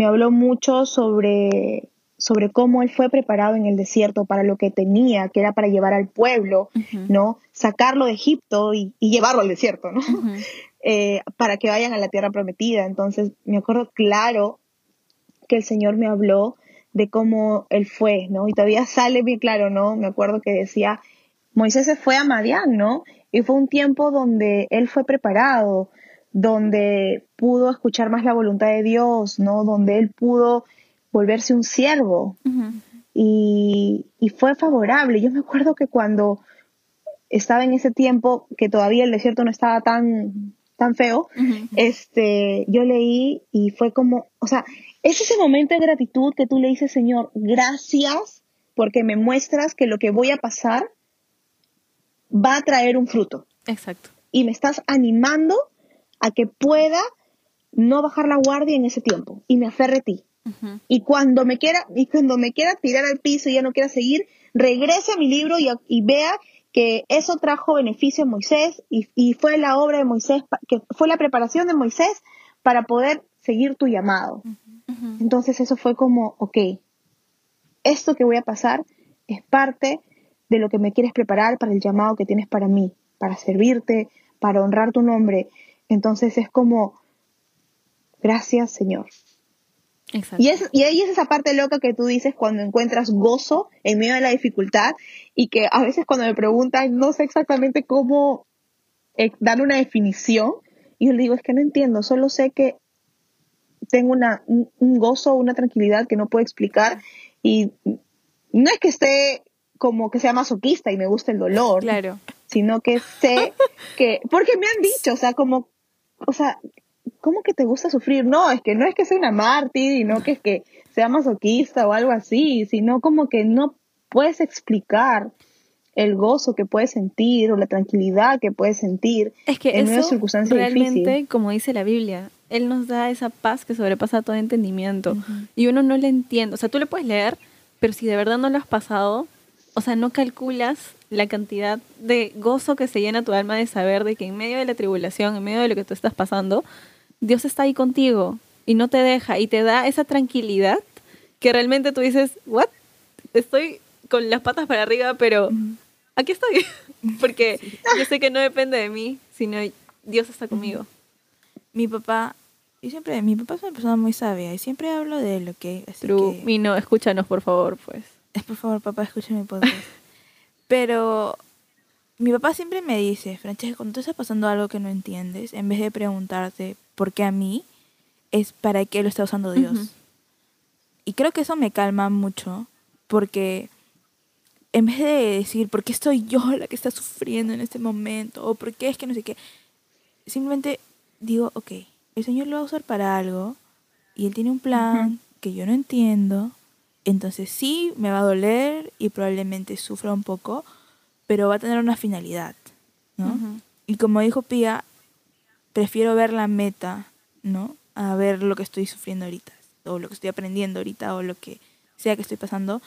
Me 0.00 0.06
habló 0.06 0.30
mucho 0.30 0.86
sobre, 0.86 1.90
sobre 2.16 2.50
cómo 2.50 2.82
él 2.82 2.88
fue 2.88 3.10
preparado 3.10 3.54
en 3.56 3.66
el 3.66 3.76
desierto 3.76 4.24
para 4.24 4.42
lo 4.42 4.56
que 4.56 4.70
tenía, 4.70 5.28
que 5.28 5.40
era 5.40 5.52
para 5.52 5.68
llevar 5.68 5.92
al 5.92 6.08
pueblo, 6.08 6.70
¿no? 7.10 7.36
Sacarlo 7.52 8.06
de 8.06 8.12
Egipto 8.12 8.72
y, 8.72 8.94
llevarlo 8.98 9.42
al 9.42 9.48
desierto, 9.48 9.92
¿no? 9.92 10.00
Eh, 10.82 11.20
para 11.36 11.58
que 11.58 11.68
vayan 11.68 11.92
a 11.92 11.98
la 11.98 12.08
tierra 12.08 12.30
prometida. 12.30 12.86
Entonces, 12.86 13.32
me 13.44 13.58
acuerdo 13.58 13.90
claro 13.92 14.58
que 15.46 15.56
el 15.56 15.62
Señor 15.62 15.98
me 15.98 16.06
habló 16.06 16.56
de 16.94 17.10
cómo 17.10 17.66
él 17.68 17.84
fue, 17.84 18.28
¿no? 18.30 18.48
Y 18.48 18.54
todavía 18.54 18.86
sale 18.86 19.22
bien 19.22 19.38
claro, 19.38 19.68
¿no? 19.68 19.96
Me 19.96 20.06
acuerdo 20.06 20.40
que 20.40 20.52
decía, 20.52 21.02
Moisés 21.52 21.84
se 21.84 21.96
fue 21.96 22.16
a 22.16 22.24
Madián, 22.24 22.78
¿no? 22.78 23.04
Y 23.30 23.42
fue 23.42 23.54
un 23.56 23.68
tiempo 23.68 24.10
donde 24.10 24.66
él 24.70 24.88
fue 24.88 25.04
preparado, 25.04 25.90
donde 26.32 27.26
pudo 27.36 27.70
escuchar 27.70 28.10
más 28.10 28.24
la 28.24 28.32
voluntad 28.32 28.68
de 28.68 28.82
Dios, 28.82 29.38
¿no? 29.38 29.64
Donde 29.64 29.98
él 29.98 30.10
pudo 30.10 30.64
volverse 31.12 31.54
un 31.54 31.64
siervo. 31.64 32.36
y, 33.14 34.06
fue 34.36 34.54
favorable. 34.54 35.20
Yo 35.20 35.30
me 35.30 35.40
acuerdo 35.40 35.74
que 35.74 35.86
cuando 35.86 36.40
estaba 37.28 37.64
en 37.64 37.72
ese 37.72 37.90
tiempo, 37.90 38.46
que 38.56 38.68
todavía 38.68 39.04
el 39.04 39.10
desierto 39.10 39.44
no 39.44 39.50
estaba 39.50 39.80
tan, 39.80 40.54
tan 40.76 40.94
feo, 40.94 41.28
este, 41.76 42.64
yo 42.68 42.84
leí 42.84 43.42
y 43.50 43.70
fue 43.70 43.92
como, 43.92 44.28
o 44.38 44.46
sea, 44.46 44.64
es 45.02 45.20
ese 45.20 45.36
momento 45.36 45.74
de 45.74 45.80
gratitud 45.80 46.32
que 46.34 46.46
tú 46.46 46.58
le 46.58 46.68
dices, 46.68 46.92
Señor, 46.92 47.30
gracias 47.34 48.42
porque 48.74 49.04
me 49.04 49.16
muestras 49.16 49.74
que 49.74 49.86
lo 49.86 49.98
que 49.98 50.10
voy 50.10 50.30
a 50.30 50.36
pasar 50.36 50.90
va 52.32 52.56
a 52.56 52.62
traer 52.62 52.96
un 52.96 53.06
fruto. 53.06 53.46
Exacto. 53.66 54.10
Y 54.32 54.44
me 54.44 54.52
estás 54.52 54.82
animando 54.86 55.56
a 56.20 56.30
que 56.30 56.46
pueda 56.46 57.00
no 57.72 58.02
bajar 58.02 58.28
la 58.28 58.36
guardia 58.36 58.76
en 58.76 58.84
ese 58.84 59.00
tiempo 59.00 59.42
y 59.46 59.56
me 59.56 59.66
aferre 59.66 59.98
a 59.98 60.02
ti. 60.02 60.24
Y 60.88 61.02
cuando 61.02 61.44
me 61.44 61.58
quiera, 61.58 61.86
y 61.94 62.06
cuando 62.06 62.36
me 62.36 62.52
quiera 62.52 62.74
tirar 62.74 63.04
al 63.04 63.18
piso 63.18 63.48
y 63.48 63.54
ya 63.54 63.62
no 63.62 63.72
quiera 63.72 63.88
seguir, 63.88 64.26
regrese 64.54 65.12
a 65.12 65.16
mi 65.16 65.28
libro 65.28 65.56
y, 65.58 66.02
vea 66.02 66.32
que 66.72 67.04
eso 67.08 67.36
trajo 67.36 67.74
beneficio 67.74 68.24
a 68.24 68.26
Moisés 68.26 68.82
y, 68.88 69.34
fue 69.34 69.58
la 69.58 69.78
obra 69.78 69.98
de 69.98 70.04
Moisés, 70.04 70.42
que 70.66 70.80
fue 70.90 71.08
la 71.08 71.18
preparación 71.18 71.66
de 71.66 71.74
Moisés 71.74 72.22
para 72.62 72.84
poder 72.84 73.22
seguir 73.40 73.76
tu 73.76 73.86
llamado. 73.86 74.42
Entonces 75.20 75.60
eso 75.60 75.76
fue 75.76 75.94
como, 75.94 76.34
ok, 76.38 76.56
esto 77.84 78.14
que 78.14 78.24
voy 78.24 78.36
a 78.36 78.42
pasar 78.42 78.84
es 79.28 79.42
parte 79.44 80.00
de 80.48 80.58
lo 80.58 80.68
que 80.68 80.78
me 80.78 80.92
quieres 80.92 81.12
preparar 81.12 81.58
para 81.58 81.72
el 81.72 81.80
llamado 81.80 82.16
que 82.16 82.26
tienes 82.26 82.48
para 82.48 82.66
mí, 82.66 82.92
para 83.18 83.36
servirte, 83.36 84.08
para 84.40 84.62
honrar 84.62 84.90
tu 84.90 85.02
nombre. 85.02 85.48
Entonces 85.90 86.38
es 86.38 86.48
como, 86.48 87.00
gracias 88.22 88.70
Señor. 88.70 89.06
Y, 90.38 90.48
es, 90.48 90.68
y 90.72 90.82
ahí 90.82 91.02
es 91.02 91.10
esa 91.10 91.26
parte 91.26 91.54
loca 91.54 91.78
que 91.78 91.94
tú 91.94 92.06
dices 92.06 92.34
cuando 92.34 92.62
encuentras 92.62 93.10
gozo 93.10 93.68
en 93.84 93.98
medio 93.98 94.14
de 94.14 94.20
la 94.20 94.30
dificultad 94.30 94.92
y 95.36 95.48
que 95.48 95.68
a 95.70 95.82
veces 95.82 96.04
cuando 96.04 96.26
me 96.26 96.34
preguntan 96.34 96.96
no 96.96 97.12
sé 97.12 97.22
exactamente 97.22 97.84
cómo 97.84 98.46
eh, 99.16 99.30
dar 99.38 99.60
una 99.60 99.76
definición 99.76 100.54
y 100.98 101.06
yo 101.06 101.12
le 101.12 101.22
digo 101.22 101.34
es 101.34 101.42
que 101.42 101.52
no 101.52 101.60
entiendo, 101.60 102.02
solo 102.02 102.28
sé 102.28 102.50
que 102.50 102.76
tengo 103.88 104.12
una, 104.12 104.42
un, 104.46 104.98
gozo, 104.98 105.34
una 105.34 105.54
tranquilidad 105.54 106.06
que 106.06 106.16
no 106.16 106.28
puedo 106.28 106.42
explicar 106.42 107.00
y 107.42 107.72
no 108.52 108.70
es 108.70 108.78
que 108.78 108.88
esté 108.88 109.42
como 109.78 110.10
que 110.10 110.18
sea 110.18 110.32
masoquista 110.32 110.90
y 110.92 110.96
me 110.96 111.06
guste 111.06 111.32
el 111.32 111.38
dolor, 111.38 111.82
claro. 111.82 112.18
sino 112.46 112.80
que 112.80 112.98
sé 112.98 113.52
que, 113.96 114.20
porque 114.28 114.56
me 114.56 114.66
han 114.66 114.82
dicho, 114.82 115.14
o 115.14 115.16
sea, 115.16 115.32
como, 115.34 115.68
o 116.26 116.32
sea, 116.32 116.58
¿cómo 117.20 117.42
que 117.42 117.54
te 117.54 117.64
gusta 117.64 117.90
sufrir? 117.90 118.24
No, 118.24 118.50
es 118.50 118.60
que 118.60 118.74
no 118.74 118.86
es 118.86 118.94
que 118.94 119.04
sea 119.04 119.18
una 119.18 119.32
mártir 119.32 120.00
y 120.00 120.04
no 120.04 120.22
que 120.22 120.32
es 120.32 120.40
que 120.40 120.64
sea 120.92 121.08
masoquista 121.08 121.86
o 121.86 121.92
algo 121.92 122.10
así, 122.10 122.66
sino 122.66 123.00
como 123.00 123.28
que 123.28 123.44
no 123.44 123.74
puedes 124.08 124.40
explicar 124.40 125.30
el 125.94 126.14
gozo 126.14 126.54
que 126.54 126.66
puedes 126.66 126.92
sentir 126.92 127.52
o 127.52 127.56
la 127.56 127.66
tranquilidad 127.66 128.40
que 128.40 128.52
puedes 128.52 128.78
sentir 128.78 129.32
es 129.46 129.58
que 129.58 129.78
en 129.78 129.88
eso 129.88 130.08
circunstancias 130.08 130.56
realmente, 130.56 131.26
como 131.26 131.50
dice 131.50 131.72
la 131.72 131.84
Biblia, 131.84 132.30
Él 132.48 132.68
nos 132.68 132.86
da 132.86 133.10
esa 133.10 133.28
paz 133.28 133.64
que 133.64 133.74
sobrepasa 133.74 134.22
todo 134.22 134.36
entendimiento 134.36 135.16
y 135.56 135.66
uno 135.66 135.82
no 135.82 135.96
le 135.96 136.08
entiende. 136.08 136.54
O 136.54 136.56
sea, 136.56 136.68
tú 136.68 136.78
le 136.78 136.86
puedes 136.86 137.06
leer, 137.06 137.36
pero 137.80 137.92
si 137.92 138.06
de 138.06 138.16
verdad 138.16 138.38
no 138.38 138.48
lo 138.50 138.58
has 138.58 138.66
pasado, 138.66 139.26
o 139.74 139.80
sea, 139.80 139.96
no 139.96 140.10
calculas 140.10 140.78
la 141.10 141.26
cantidad 141.26 141.80
de 141.98 142.32
gozo 142.36 142.76
que 142.76 142.88
se 142.88 143.00
llena 143.00 143.22
tu 143.22 143.32
alma 143.32 143.56
de 143.56 143.66
saber 143.66 144.04
de 144.04 144.16
que 144.16 144.26
en 144.26 144.36
medio 144.36 144.58
de 144.58 144.64
la 144.64 144.74
tribulación, 144.74 145.36
en 145.36 145.44
medio 145.44 145.60
de 145.60 145.68
lo 145.68 145.74
que 145.74 145.84
tú 145.84 145.94
estás 145.94 146.14
pasando, 146.14 146.64
Dios 147.20 147.44
está 147.44 147.64
ahí 147.64 147.74
contigo 147.74 148.38
y 148.66 148.74
no 148.74 148.88
te 148.88 148.98
deja 148.98 149.38
y 149.38 149.46
te 149.46 149.62
da 149.62 149.86
esa 149.86 150.04
tranquilidad 150.04 150.78
que 151.38 151.52
realmente 151.52 151.92
tú 151.92 152.00
dices, 152.00 152.32
¿what? 152.46 152.68
Estoy 153.34 153.80
con 154.08 154.28
las 154.30 154.40
patas 154.40 154.66
para 154.66 154.82
arriba, 154.82 155.14
pero 155.14 155.50
aquí 156.14 156.32
estoy. 156.32 156.64
Porque 157.20 157.58
yo 157.96 158.04
sé 158.04 158.20
que 158.20 158.30
no 158.30 158.40
depende 158.40 158.76
de 158.76 158.90
mí, 158.90 159.18
sino 159.34 159.58
Dios 160.02 160.28
está 160.28 160.48
conmigo. 160.48 160.86
Mi 161.72 161.88
papá, 161.88 162.36
y 162.82 162.90
siempre, 162.90 163.20
mi 163.22 163.36
papá 163.36 163.54
es 163.54 163.62
una 163.62 163.72
persona 163.72 163.96
muy 163.96 164.12
sabia 164.12 164.52
y 164.52 164.58
siempre 164.58 164.90
hablo 164.90 165.18
de 165.18 165.40
lo 165.40 165.54
que... 165.54 165.84
True. 165.98 166.42
Y 166.46 166.58
no, 166.58 166.76
escúchanos 166.76 167.26
por 167.26 167.40
favor, 167.40 167.78
pues. 167.78 168.04
Es 168.32 168.44
por 168.44 168.56
favor, 168.56 168.80
papá, 168.80 169.02
escucha 169.02 169.34
mi 169.34 169.44
podcast. 169.44 169.74
pero 170.68 171.36
mi 172.18 172.32
papá 172.32 172.54
siempre 172.54 172.82
me 172.82 172.98
dice, 172.98 173.38
Francesca, 173.38 173.76
cuando 173.76 173.94
tú 173.94 174.00
estás 174.00 174.14
pasando 174.14 174.46
algo 174.48 174.68
que 174.68 174.80
no 174.80 174.88
entiendes, 174.88 175.52
en 175.54 175.68
vez 175.68 175.80
de 175.80 175.90
preguntarte 175.90 176.76
por 176.94 177.12
qué 177.12 177.24
a 177.24 177.32
mí, 177.32 177.64
es 178.30 178.52
para 178.52 178.84
qué 178.84 179.02
lo 179.02 179.08
está 179.08 179.24
usando 179.24 179.52
Dios. 179.52 179.90
Y 181.04 181.14
creo 181.14 181.32
que 181.32 181.40
eso 181.40 181.56
me 181.56 181.70
calma 181.70 182.10
mucho, 182.10 182.66
porque 183.06 183.68
en 184.72 184.86
vez 184.86 184.98
de 184.98 185.38
decir, 185.38 185.68
¿por 185.68 185.82
qué 185.82 185.92
estoy 185.92 186.24
yo 186.24 186.40
la 186.56 186.68
que 186.68 186.76
está 186.76 186.90
sufriendo 186.90 187.52
en 187.52 187.60
este 187.60 187.78
momento? 187.78 188.46
O 188.46 188.54
¿por 188.54 188.72
qué 188.74 188.88
es 188.88 188.98
que 188.98 189.06
no 189.06 189.14
sé 189.14 189.22
qué? 189.22 189.36
Simplemente 190.26 190.78
digo, 191.18 191.50
ok, 191.54 191.72
el 192.14 192.24
Señor 192.24 192.46
lo 192.46 192.56
va 192.56 192.62
a 192.62 192.66
usar 192.66 192.82
para 192.82 193.16
algo 193.16 193.56
y 194.14 194.26
Él 194.26 194.34
tiene 194.34 194.50
un 194.50 194.60
plan 194.60 195.18
que 195.40 195.54
yo 195.54 195.66
no 195.66 195.72
entiendo. 195.72 196.52
Entonces 197.04 197.50
sí, 197.50 197.92
me 197.96 198.10
va 198.10 198.20
a 198.20 198.24
doler 198.24 198.92
y 198.98 199.08
probablemente 199.08 199.76
sufra 199.76 200.12
un 200.12 200.22
poco, 200.22 200.64
pero 201.26 201.48
va 201.48 201.56
a 201.56 201.58
tener 201.58 201.78
una 201.78 201.96
finalidad, 201.96 202.54
¿no? 203.16 203.38
Y 203.86 203.96
como 203.96 204.20
dijo 204.20 204.42
Pía, 204.42 204.84
prefiero 205.72 206.14
ver 206.14 206.32
la 206.32 206.48
meta, 206.48 207.06
¿no? 207.42 207.76
A 207.94 208.14
ver 208.14 208.42
lo 208.42 208.54
que 208.56 208.62
estoy 208.62 208.86
sufriendo 208.86 209.24
ahorita, 209.24 209.52
o 209.84 209.98
lo 209.98 210.08
que 210.08 210.14
estoy 210.14 210.28
aprendiendo 210.28 210.80
ahorita, 210.80 211.14
o 211.14 211.22
lo 211.22 211.34
que 211.34 211.58
sea 211.96 212.16
que 212.16 212.22
estoy 212.22 212.36
pasando. 212.36 212.82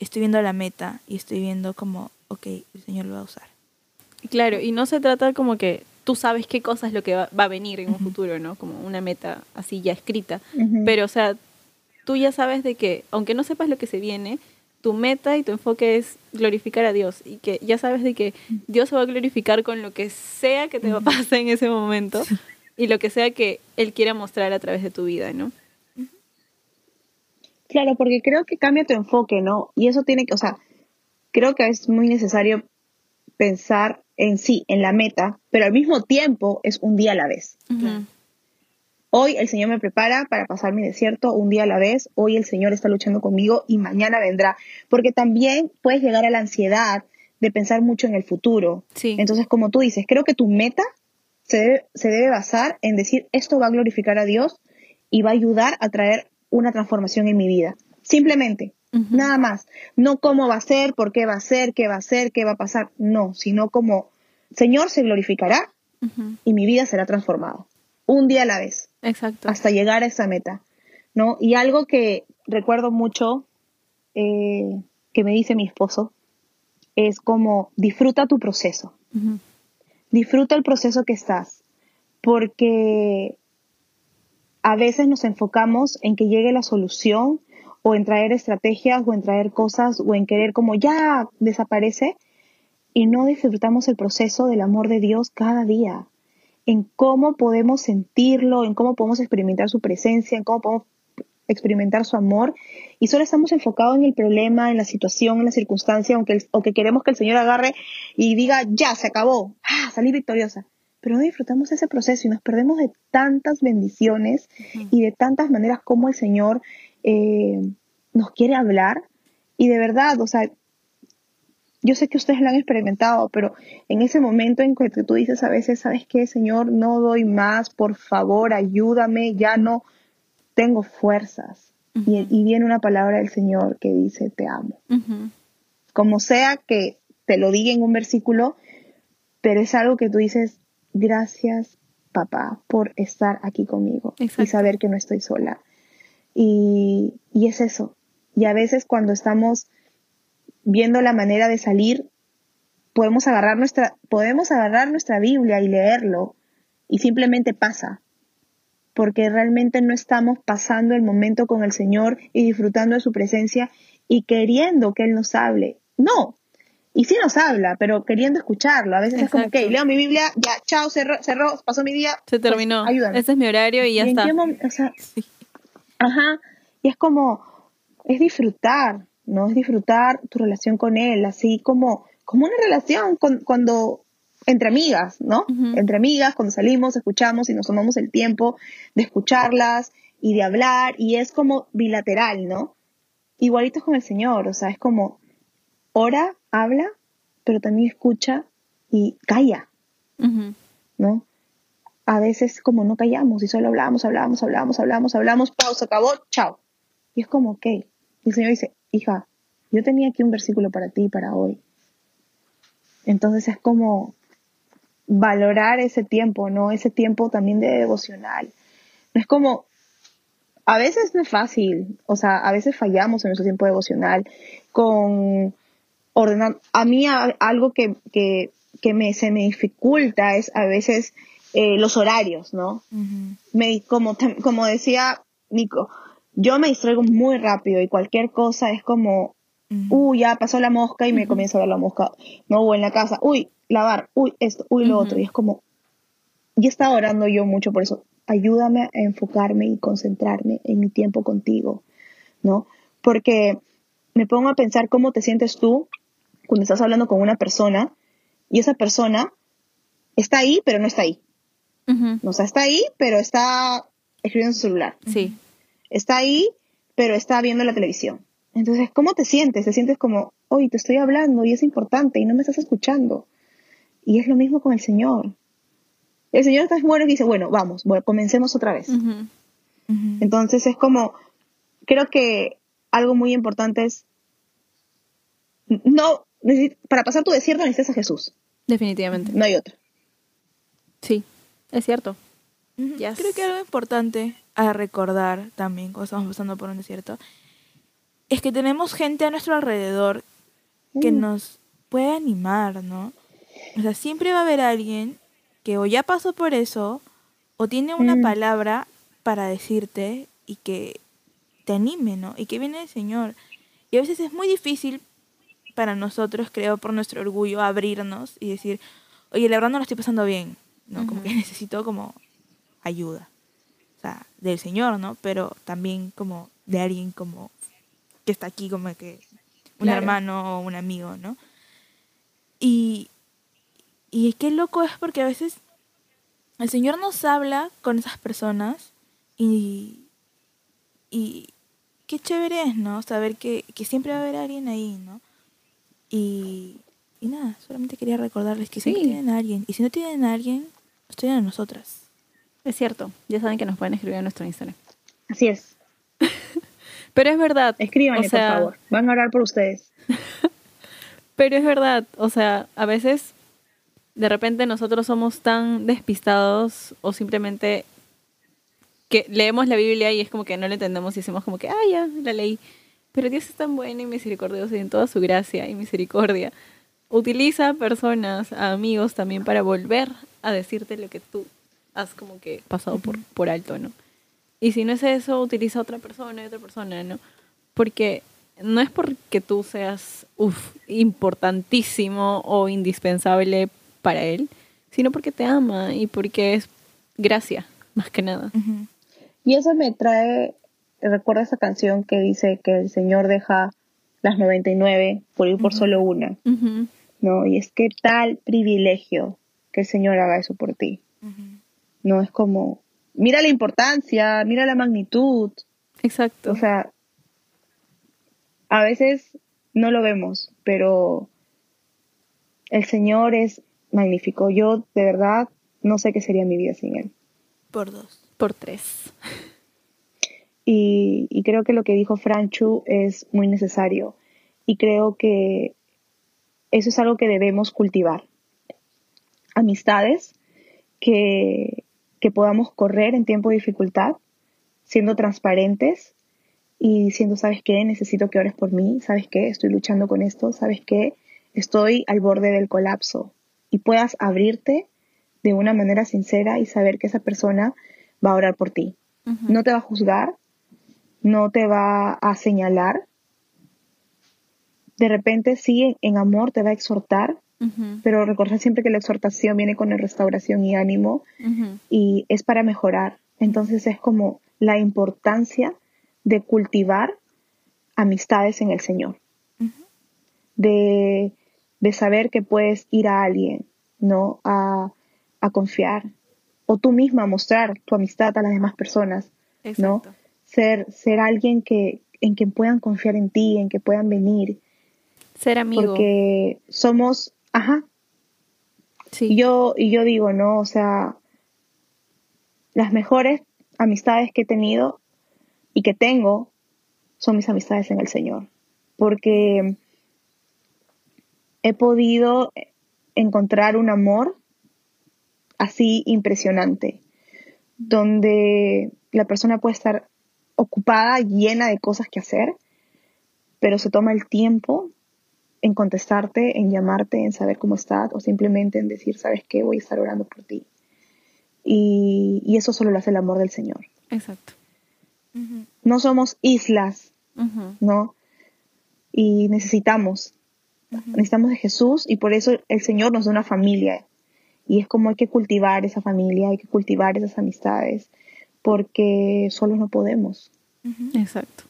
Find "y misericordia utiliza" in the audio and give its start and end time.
375.68-377.74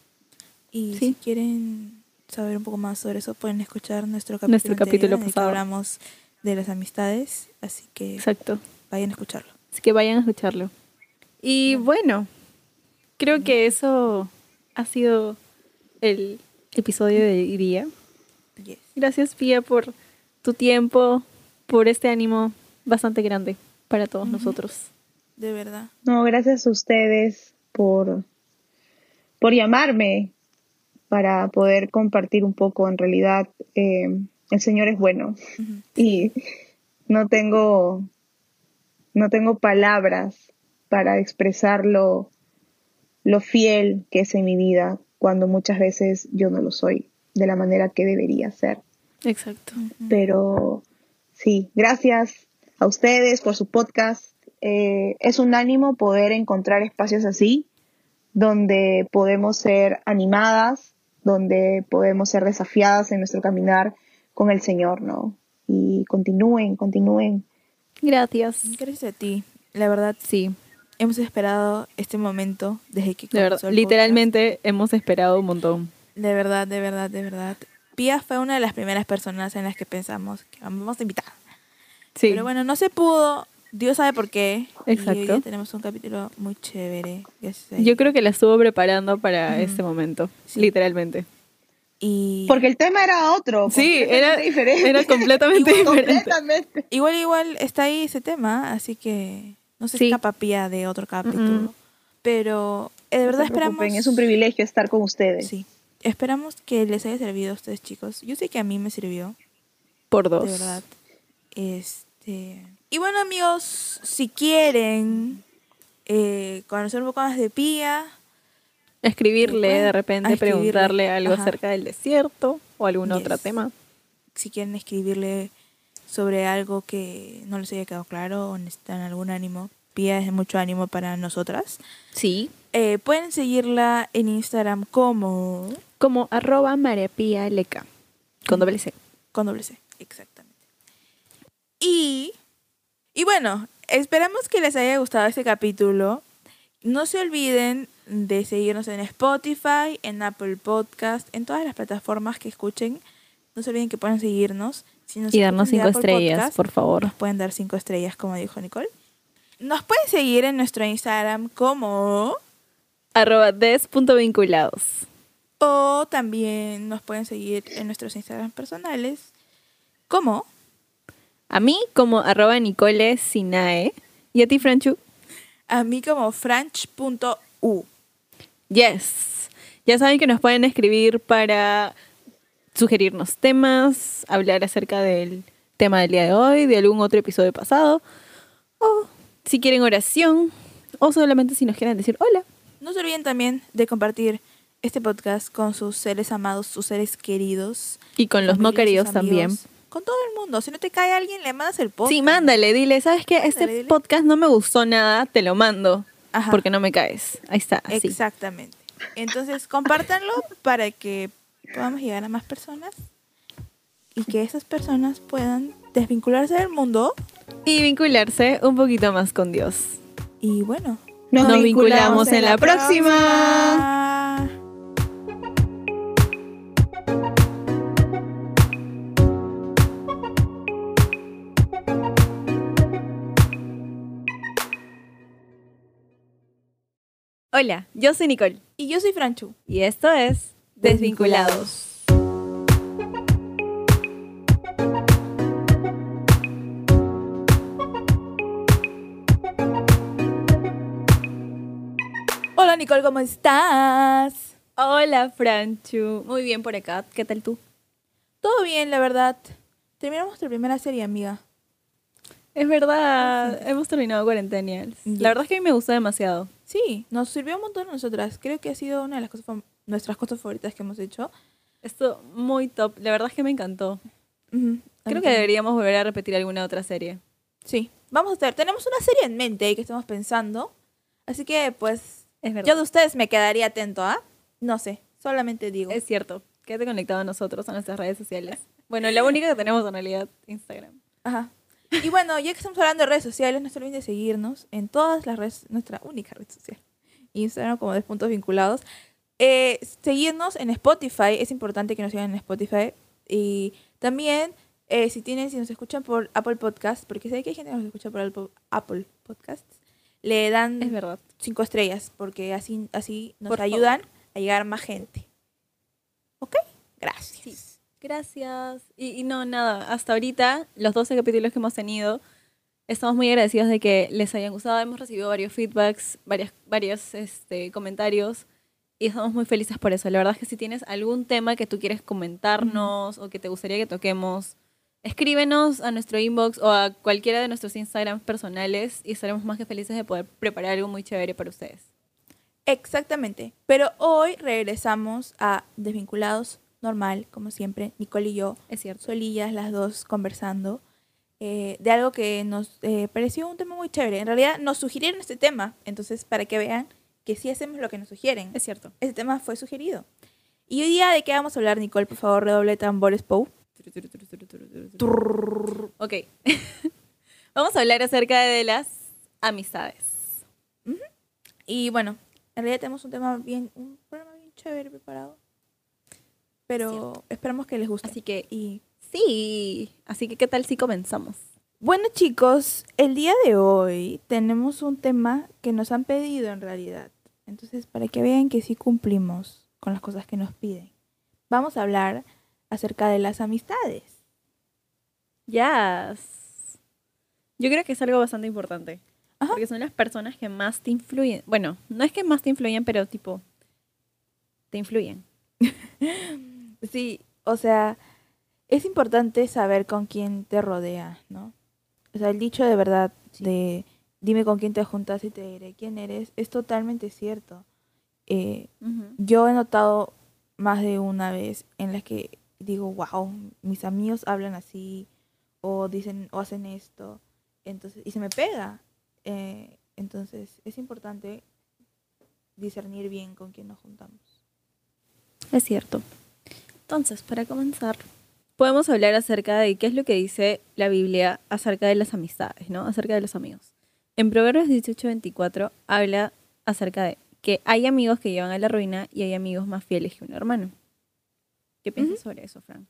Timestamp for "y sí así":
378.51-380.29